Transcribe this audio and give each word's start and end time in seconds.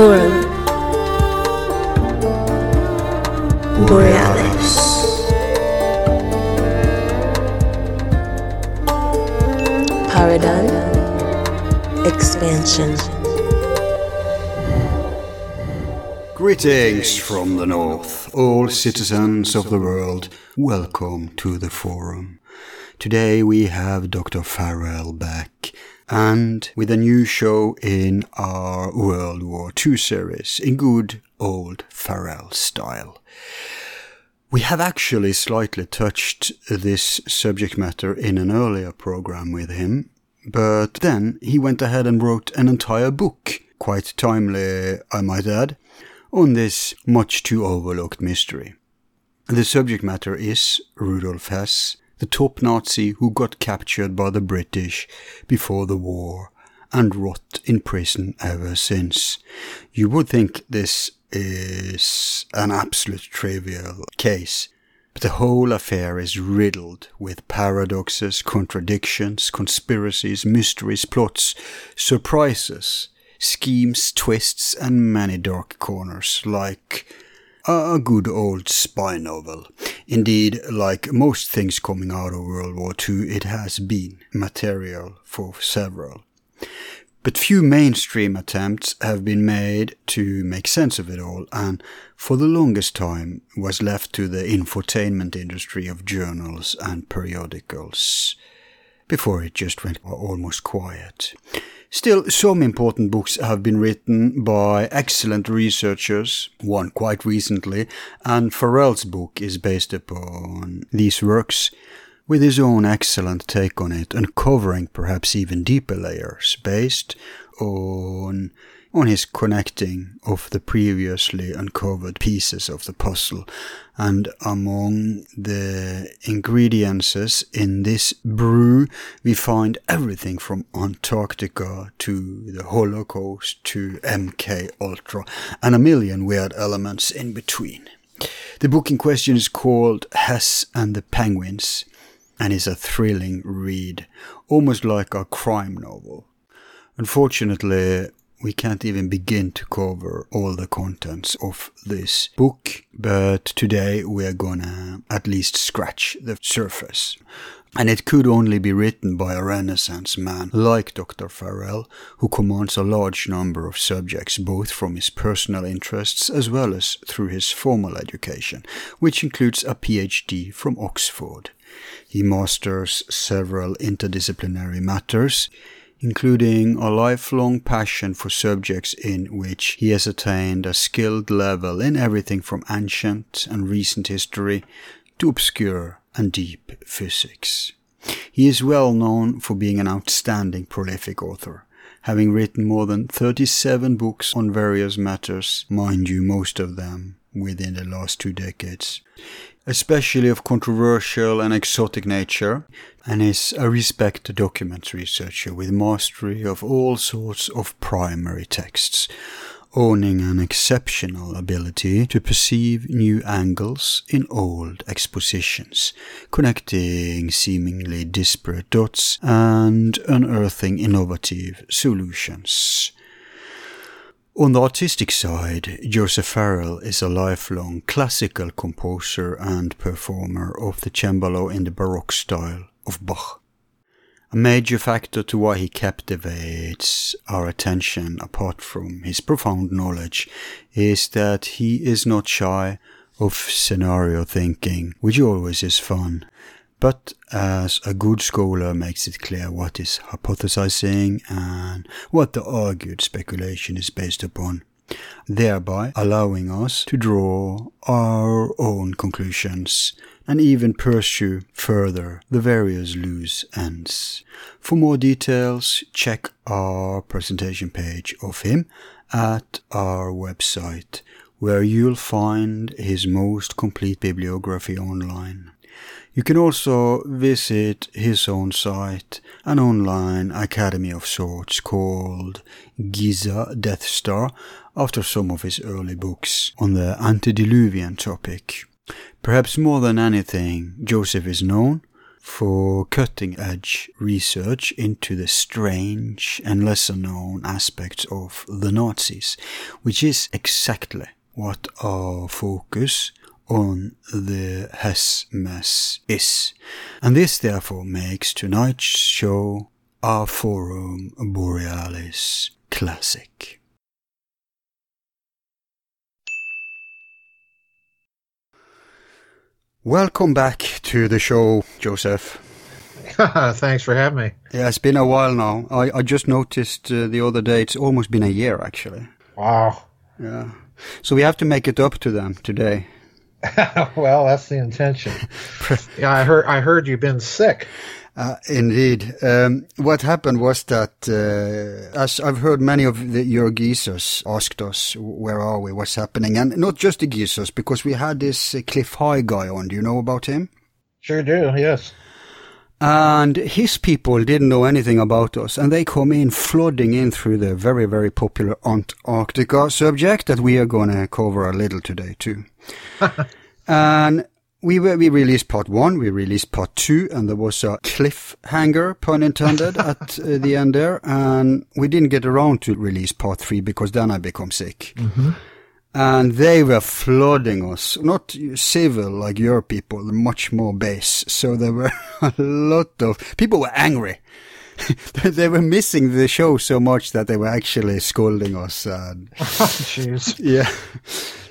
Forum 0.00 0.40
Borealis 3.86 5.26
Paradigm 10.10 10.70
Expansion 12.06 12.96
Greetings 16.34 17.18
from 17.18 17.58
the 17.58 17.66
North, 17.66 18.34
all 18.34 18.70
citizens 18.70 19.54
of 19.54 19.68
the 19.68 19.78
world. 19.78 20.30
Welcome 20.56 21.28
to 21.36 21.58
the 21.58 21.68
forum. 21.68 22.40
Today 22.98 23.42
we 23.42 23.66
have 23.66 24.10
Dr. 24.10 24.42
Farrell 24.42 25.12
back 25.12 25.72
and 26.10 26.70
with 26.74 26.90
a 26.90 26.96
new 26.96 27.24
show 27.24 27.76
in 27.82 28.24
our 28.34 28.92
World 28.94 29.44
War 29.44 29.72
II 29.86 29.96
series 29.96 30.58
in 30.58 30.76
good 30.76 31.22
old 31.38 31.84
Farrell 31.88 32.50
style. 32.50 33.22
We 34.50 34.62
have 34.62 34.80
actually 34.80 35.32
slightly 35.32 35.86
touched 35.86 36.52
this 36.68 37.20
subject 37.28 37.78
matter 37.78 38.12
in 38.12 38.36
an 38.38 38.50
earlier 38.50 38.90
program 38.90 39.52
with 39.52 39.70
him, 39.70 40.10
but 40.44 40.94
then 40.94 41.38
he 41.40 41.60
went 41.60 41.80
ahead 41.80 42.08
and 42.08 42.20
wrote 42.20 42.50
an 42.56 42.66
entire 42.66 43.12
book, 43.12 43.62
quite 43.78 44.12
timely, 44.16 44.98
I 45.12 45.20
might 45.20 45.46
add, 45.46 45.76
on 46.32 46.54
this 46.54 46.92
much 47.06 47.44
too 47.44 47.64
overlooked 47.64 48.20
mystery. 48.20 48.74
The 49.46 49.64
subject 49.64 50.02
matter 50.02 50.34
is 50.34 50.80
Rudolf 50.96 51.48
Hess, 51.48 51.96
the 52.20 52.26
top 52.26 52.62
Nazi 52.62 53.10
who 53.10 53.30
got 53.30 53.58
captured 53.58 54.14
by 54.14 54.30
the 54.30 54.40
British 54.40 55.08
before 55.48 55.86
the 55.86 55.96
war 55.96 56.52
and 56.92 57.16
rot 57.16 57.60
in 57.64 57.80
prison 57.80 58.34
ever 58.40 58.76
since. 58.76 59.38
You 59.92 60.08
would 60.10 60.28
think 60.28 60.64
this 60.68 61.10
is 61.32 62.46
an 62.54 62.70
absolute 62.70 63.22
trivial 63.22 64.04
case. 64.16 64.68
But 65.12 65.22
the 65.22 65.30
whole 65.30 65.72
affair 65.72 66.18
is 66.18 66.38
riddled 66.38 67.08
with 67.18 67.46
paradoxes, 67.48 68.42
contradictions, 68.42 69.50
conspiracies, 69.50 70.44
mysteries, 70.44 71.04
plots, 71.04 71.54
surprises, 71.96 73.08
schemes, 73.38 74.12
twists, 74.12 74.74
and 74.74 75.12
many 75.12 75.38
dark 75.38 75.78
corners, 75.78 76.42
like 76.44 77.12
a 77.70 77.98
good 77.98 78.26
old 78.28 78.68
spy 78.68 79.18
novel. 79.18 79.66
Indeed, 80.06 80.60
like 80.70 81.12
most 81.12 81.50
things 81.50 81.78
coming 81.78 82.10
out 82.10 82.32
of 82.32 82.44
World 82.44 82.76
War 82.76 82.92
II, 83.08 83.28
it 83.30 83.44
has 83.44 83.78
been 83.78 84.18
material 84.32 85.16
for 85.24 85.54
several. 85.60 86.22
But 87.22 87.36
few 87.36 87.62
mainstream 87.62 88.34
attempts 88.34 88.94
have 89.02 89.24
been 89.24 89.44
made 89.44 89.96
to 90.08 90.42
make 90.44 90.66
sense 90.66 90.98
of 90.98 91.10
it 91.10 91.20
all, 91.20 91.46
and 91.52 91.82
for 92.16 92.36
the 92.36 92.46
longest 92.46 92.96
time 92.96 93.42
was 93.56 93.82
left 93.82 94.12
to 94.14 94.26
the 94.26 94.42
infotainment 94.42 95.36
industry 95.36 95.86
of 95.86 96.06
journals 96.06 96.76
and 96.80 97.08
periodicals, 97.08 98.36
before 99.06 99.42
it 99.42 99.54
just 99.54 99.84
went 99.84 99.98
almost 100.02 100.64
quiet. 100.64 101.34
Still, 101.92 102.30
some 102.30 102.62
important 102.62 103.10
books 103.10 103.34
have 103.40 103.64
been 103.64 103.78
written 103.78 104.44
by 104.44 104.86
excellent 104.92 105.48
researchers, 105.48 106.48
one 106.60 106.90
quite 106.90 107.24
recently, 107.24 107.88
and 108.24 108.54
Farrell's 108.54 109.04
book 109.04 109.42
is 109.42 109.58
based 109.58 109.92
upon 109.92 110.84
these 110.92 111.20
works 111.20 111.72
with 112.28 112.42
his 112.42 112.60
own 112.60 112.84
excellent 112.84 113.48
take 113.48 113.80
on 113.80 113.90
it, 113.90 114.14
uncovering 114.14 114.86
perhaps 114.86 115.34
even 115.34 115.64
deeper 115.64 115.96
layers 115.96 116.56
based 116.62 117.16
on 117.60 118.52
on 118.92 119.06
his 119.06 119.24
connecting 119.24 120.18
of 120.24 120.50
the 120.50 120.58
previously 120.58 121.52
uncovered 121.52 122.18
pieces 122.18 122.68
of 122.68 122.84
the 122.84 122.92
puzzle. 122.92 123.46
And 123.96 124.28
among 124.44 125.26
the 125.36 126.12
ingredients 126.22 127.42
in 127.52 127.84
this 127.84 128.12
brew, 128.12 128.88
we 129.22 129.34
find 129.34 129.78
everything 129.88 130.38
from 130.38 130.64
Antarctica 130.74 131.92
to 131.98 132.50
the 132.50 132.64
Holocaust 132.64 133.62
to 133.64 134.00
MK 134.02 134.70
Ultra 134.80 135.24
and 135.62 135.74
a 135.74 135.78
million 135.78 136.24
weird 136.24 136.52
elements 136.56 137.10
in 137.10 137.32
between. 137.32 137.88
The 138.60 138.68
book 138.68 138.90
in 138.90 138.98
question 138.98 139.36
is 139.36 139.48
called 139.48 140.06
Hess 140.12 140.66
and 140.74 140.94
the 140.94 141.02
Penguins 141.02 141.84
and 142.38 142.52
is 142.52 142.66
a 142.66 142.74
thrilling 142.74 143.42
read, 143.44 144.06
almost 144.48 144.84
like 144.84 145.14
a 145.14 145.24
crime 145.26 145.74
novel. 145.74 146.26
Unfortunately, 146.96 148.08
we 148.42 148.52
can't 148.52 148.84
even 148.84 149.08
begin 149.08 149.52
to 149.52 149.66
cover 149.66 150.26
all 150.32 150.56
the 150.56 150.66
contents 150.66 151.36
of 151.42 151.70
this 151.84 152.28
book, 152.36 152.84
but 152.94 153.44
today 153.44 154.04
we 154.04 154.24
are 154.24 154.32
gonna 154.32 155.02
at 155.10 155.26
least 155.26 155.56
scratch 155.56 156.16
the 156.22 156.38
surface. 156.40 157.16
And 157.76 157.88
it 157.88 158.04
could 158.04 158.26
only 158.26 158.58
be 158.58 158.72
written 158.72 159.16
by 159.16 159.34
a 159.34 159.44
Renaissance 159.44 160.18
man 160.18 160.50
like 160.52 160.94
Dr. 160.94 161.28
Farrell, 161.28 161.88
who 162.18 162.28
commands 162.28 162.76
a 162.76 162.82
large 162.82 163.28
number 163.28 163.68
of 163.68 163.78
subjects 163.78 164.38
both 164.38 164.72
from 164.72 164.96
his 164.96 165.08
personal 165.08 165.64
interests 165.64 166.28
as 166.28 166.50
well 166.50 166.74
as 166.74 166.96
through 167.06 167.28
his 167.28 167.50
formal 167.50 167.96
education, 167.96 168.64
which 168.98 169.22
includes 169.22 169.62
a 169.62 169.76
PhD 169.76 170.52
from 170.52 170.78
Oxford. 170.80 171.50
He 172.08 172.24
masters 172.24 173.04
several 173.08 173.76
interdisciplinary 173.76 174.80
matters, 174.80 175.48
including 176.00 176.76
a 176.76 176.90
lifelong 176.90 177.60
passion 177.60 178.14
for 178.14 178.30
subjects 178.30 178.94
in 178.94 179.26
which 179.36 179.76
he 179.78 179.90
has 179.90 180.06
attained 180.06 180.64
a 180.64 180.74
skilled 180.74 181.30
level 181.30 181.80
in 181.80 181.96
everything 181.96 182.40
from 182.40 182.64
ancient 182.70 183.46
and 183.50 183.68
recent 183.68 184.08
history 184.08 184.64
to 185.18 185.28
obscure 185.28 186.00
and 186.16 186.32
deep 186.32 186.72
physics. 186.86 187.72
He 188.32 188.48
is 188.48 188.62
well 188.62 188.92
known 188.92 189.40
for 189.40 189.54
being 189.54 189.78
an 189.78 189.88
outstanding 189.88 190.66
prolific 190.66 191.22
author, 191.22 191.66
having 192.02 192.32
written 192.32 192.64
more 192.64 192.86
than 192.86 193.06
37 193.06 193.96
books 193.96 194.34
on 194.34 194.50
various 194.50 194.96
matters, 194.96 195.66
mind 195.68 196.08
you, 196.08 196.22
most 196.22 196.58
of 196.58 196.76
them 196.76 197.16
within 197.34 197.74
the 197.74 197.84
last 197.84 198.18
two 198.18 198.32
decades 198.32 199.02
especially 199.66 200.28
of 200.28 200.44
controversial 200.44 201.40
and 201.40 201.52
exotic 201.52 202.06
nature, 202.06 202.66
and 203.06 203.22
is 203.22 203.54
a 203.58 203.70
respected 203.70 204.36
document 204.36 204.92
researcher 204.92 205.54
with 205.54 205.70
mastery 205.70 206.42
of 206.44 206.62
all 206.62 206.96
sorts 206.96 207.48
of 207.50 207.78
primary 207.80 208.44
texts, 208.44 209.08
owning 209.74 210.20
an 210.20 210.40
exceptional 210.40 211.36
ability 211.36 212.06
to 212.06 212.20
perceive 212.20 212.90
new 212.90 213.22
angles 213.24 214.02
in 214.08 214.26
old 214.28 214.82
expositions, 214.88 215.92
connecting 216.30 217.30
seemingly 217.30 218.04
disparate 218.04 218.68
dots 218.70 219.18
and 219.22 219.98
unearthing 220.08 220.78
innovative 220.78 221.64
solutions. 221.70 222.92
On 224.36 224.52
the 224.52 224.62
artistic 224.62 225.10
side, 225.10 225.80
Joseph 225.88 226.24
Farrell 226.24 226.78
is 226.78 227.02
a 227.02 227.08
lifelong 227.08 227.82
classical 227.88 228.50
composer 228.52 229.34
and 229.34 229.76
performer 229.76 230.56
of 230.56 230.80
the 230.82 230.90
cembalo 230.90 231.52
in 231.52 231.64
the 231.64 231.72
Baroque 231.72 232.12
style 232.12 232.68
of 232.86 233.04
Bach. 233.04 233.42
A 234.32 234.36
major 234.36 234.78
factor 234.78 235.24
to 235.24 235.36
why 235.36 235.58
he 235.58 235.68
captivates 235.68 237.16
our 237.28 237.48
attention, 237.48 238.18
apart 238.20 238.62
from 238.62 239.02
his 239.02 239.20
profound 239.20 239.72
knowledge, 239.72 240.28
is 240.74 241.08
that 241.08 241.46
he 241.58 241.84
is 241.84 242.06
not 242.06 242.28
shy 242.28 242.78
of 243.18 243.34
scenario 243.34 244.24
thinking, 244.24 244.94
which 245.00 245.20
always 245.20 245.64
is 245.64 245.80
fun 245.80 246.24
but 246.80 247.12
as 247.30 247.80
a 247.84 247.94
good 247.94 248.20
scholar 248.20 248.74
makes 248.74 249.06
it 249.06 249.20
clear 249.20 249.50
what 249.50 249.78
is 249.78 250.00
hypothesizing 250.08 251.20
and 251.28 251.86
what 252.10 252.32
the 252.32 252.42
argued 252.42 253.00
speculation 253.00 253.76
is 253.76 253.90
based 253.90 254.22
upon, 254.22 254.62
thereby 255.28 255.92
allowing 255.94 256.50
us 256.50 256.84
to 256.86 256.96
draw 256.96 257.68
our 257.86 258.50
own 258.58 258.94
conclusions 258.94 259.92
and 260.26 260.40
even 260.40 260.72
pursue 260.72 261.42
further 261.52 262.22
the 262.30 262.40
various 262.40 262.96
loose 262.96 263.44
ends. 263.56 264.24
For 264.58 264.76
more 264.76 264.96
details, 264.96 265.84
check 265.92 266.30
our 266.46 267.02
presentation 267.02 267.70
page 267.70 268.14
of 268.22 268.42
him 268.42 268.66
at 269.12 269.60
our 269.72 270.10
website, 270.12 271.02
where 271.38 271.62
you'll 271.62 271.96
find 271.96 272.70
his 272.78 273.06
most 273.06 273.56
complete 273.56 274.00
bibliography 274.00 274.78
online. 274.78 275.50
You 276.20 276.24
can 276.24 276.36
also 276.36 277.02
visit 277.06 277.88
his 277.94 278.28
own 278.28 278.52
site, 278.52 279.22
an 279.46 279.58
online 279.58 280.30
academy 280.30 280.90
of 280.90 281.06
sorts 281.06 281.60
called 281.60 282.42
Giza 282.90 283.56
Death 283.58 283.84
Star, 283.84 284.28
after 284.76 285.02
some 285.02 285.30
of 285.30 285.40
his 285.40 285.60
early 285.60 285.94
books 285.94 286.52
on 286.58 286.74
the 286.74 286.94
antediluvian 287.00 287.96
topic. 287.96 288.64
Perhaps 289.22 289.56
more 289.56 289.80
than 289.80 289.98
anything, 289.98 290.74
Joseph 290.84 291.26
is 291.26 291.42
known, 291.42 291.80
for 292.20 292.84
cutting 292.84 293.40
edge 293.40 293.90
research 293.98 294.72
into 294.72 295.16
the 295.16 295.26
strange 295.26 296.42
and 296.44 296.66
lesser 296.66 296.96
known 296.96 297.40
aspects 297.46 298.04
of 298.10 298.44
the 298.46 298.70
Nazis, 298.70 299.38
which 299.80 300.02
is 300.02 300.28
exactly 300.34 301.06
what 301.32 301.66
our 301.82 302.28
focus 302.28 303.12
on 303.50 303.96
the 304.12 304.70
Hess 304.72 305.26
mess 305.32 306.00
is. 306.08 306.54
And 307.02 307.16
this 307.16 307.36
therefore 307.36 307.84
makes 307.84 308.32
tonight's 308.32 308.84
show 308.84 309.68
our 310.02 310.26
Forum 310.26 311.12
Borealis 311.18 312.50
classic. 312.70 313.60
Welcome 319.82 320.34
back 320.34 320.58
to 320.82 321.08
the 321.08 321.18
show, 321.18 321.64
Joseph. 321.78 322.38
Thanks 323.54 323.82
for 323.82 323.94
having 323.94 324.18
me. 324.18 324.32
Yeah, 324.52 324.68
it's 324.68 324.78
been 324.78 324.96
a 324.96 325.06
while 325.06 325.34
now. 325.34 325.66
I, 325.70 325.90
I 325.98 326.02
just 326.02 326.28
noticed 326.28 326.92
uh, 326.92 327.08
the 327.08 327.20
other 327.20 327.42
day, 327.42 327.62
it's 327.62 327.76
almost 327.76 328.10
been 328.10 328.22
a 328.22 328.28
year 328.28 328.60
actually. 328.62 329.08
Wow. 329.36 329.82
Yeah. 330.18 330.50
So 331.02 331.16
we 331.16 331.22
have 331.22 331.36
to 331.38 331.44
make 331.44 331.66
it 331.66 331.80
up 331.80 331.98
to 331.98 332.10
them 332.10 332.34
today. 332.34 332.86
well, 333.96 334.26
that's 334.26 334.48
the 334.48 334.58
intention. 334.58 335.12
yeah, 335.98 336.12
I 336.12 336.24
heard. 336.24 336.44
I 336.46 336.60
heard 336.60 336.86
you've 336.86 337.00
been 337.00 337.20
sick. 337.20 337.66
Uh, 338.16 338.36
indeed. 338.48 339.14
Um, 339.22 339.66
what 339.76 340.02
happened 340.02 340.40
was 340.40 340.64
that, 340.64 341.08
uh, 341.08 341.96
as 341.98 342.20
I've 342.20 342.38
heard 342.38 342.60
many 342.60 342.84
of 342.84 343.12
the, 343.12 343.24
your 343.24 343.50
geezers 343.50 344.22
asked 344.26 344.60
us, 344.60 344.96
where 344.96 345.40
are 345.40 345.60
we, 345.60 345.72
what's 345.72 345.94
happening? 345.94 346.36
And 346.36 346.56
not 346.56 346.74
just 346.74 347.00
the 347.00 347.06
geezers, 347.06 347.50
because 347.50 347.84
we 347.84 347.94
had 347.94 348.20
this 348.20 348.54
uh, 348.54 348.60
Cliff 348.66 348.94
High 348.94 349.22
guy 349.22 349.48
on. 349.48 349.68
Do 349.68 349.76
you 349.76 349.82
know 349.82 349.98
about 349.98 350.26
him? 350.26 350.50
Sure 351.00 351.22
do, 351.22 351.52
yes. 351.56 351.92
And 352.80 353.36
his 353.36 353.76
people 353.76 354.24
didn't 354.24 354.48
know 354.48 354.64
anything 354.64 354.98
about 354.98 355.36
us, 355.36 355.58
and 355.58 355.70
they 355.70 355.84
come 355.84 356.12
in 356.12 356.30
flooding 356.30 356.94
in 356.94 357.10
through 357.10 357.36
the 357.36 357.54
very, 357.54 357.84
very 357.84 358.10
popular 358.10 358.56
Antarctica 358.64 359.70
subject 359.70 360.26
that 360.26 360.40
we 360.40 360.56
are 360.56 360.66
going 360.66 360.88
to 360.88 361.06
cover 361.06 361.48
a 361.48 361.52
little 361.52 361.82
today 361.82 362.16
too. 362.18 362.44
and 363.68 364.24
we 364.62 364.78
were, 364.78 364.96
we 364.96 365.10
released 365.10 365.48
part 365.48 365.68
one, 365.68 365.98
we 365.98 366.08
released 366.08 366.52
part 366.52 366.74
two, 366.74 367.08
and 367.12 367.28
there 367.28 367.36
was 367.36 367.62
a 367.64 367.78
cliffhanger, 367.82 368.98
pun 369.00 369.22
intended, 369.22 369.76
at 369.78 370.18
uh, 370.18 370.38
the 370.38 370.56
end 370.56 370.74
there, 370.74 371.00
and 371.02 371.66
we 371.76 371.86
didn't 371.88 372.08
get 372.08 372.24
around 372.24 372.62
to 372.62 372.74
release 372.74 373.12
part 373.12 373.40
three 373.40 373.60
because 373.60 373.92
then 373.92 374.10
I 374.10 374.16
become 374.16 374.50
sick. 374.50 374.94
Mm-hmm. 374.96 375.30
And 375.92 376.32
they 376.32 376.62
were 376.62 376.80
flooding 376.80 377.68
us, 377.68 377.98
not 377.98 378.36
civil 378.54 379.10
like 379.10 379.38
your 379.38 379.60
people, 379.60 380.04
much 380.04 380.52
more 380.52 380.72
base. 380.72 381.24
So 381.26 381.56
there 381.56 381.72
were 381.72 381.90
a 382.22 382.32
lot 382.38 383.02
of 383.02 383.36
people 383.36 383.60
were 383.60 383.72
angry. 383.74 384.20
they 385.24 385.48
were 385.48 385.60
missing 385.60 386.14
the 386.14 386.28
show 386.28 386.56
so 386.56 386.80
much 386.80 387.12
that 387.12 387.26
they 387.26 387.36
were 387.36 387.48
actually 387.48 388.00
scolding 388.00 388.56
us. 388.56 388.86
And 388.86 389.30
Jeez. 389.36 390.38
yeah. 390.38 390.70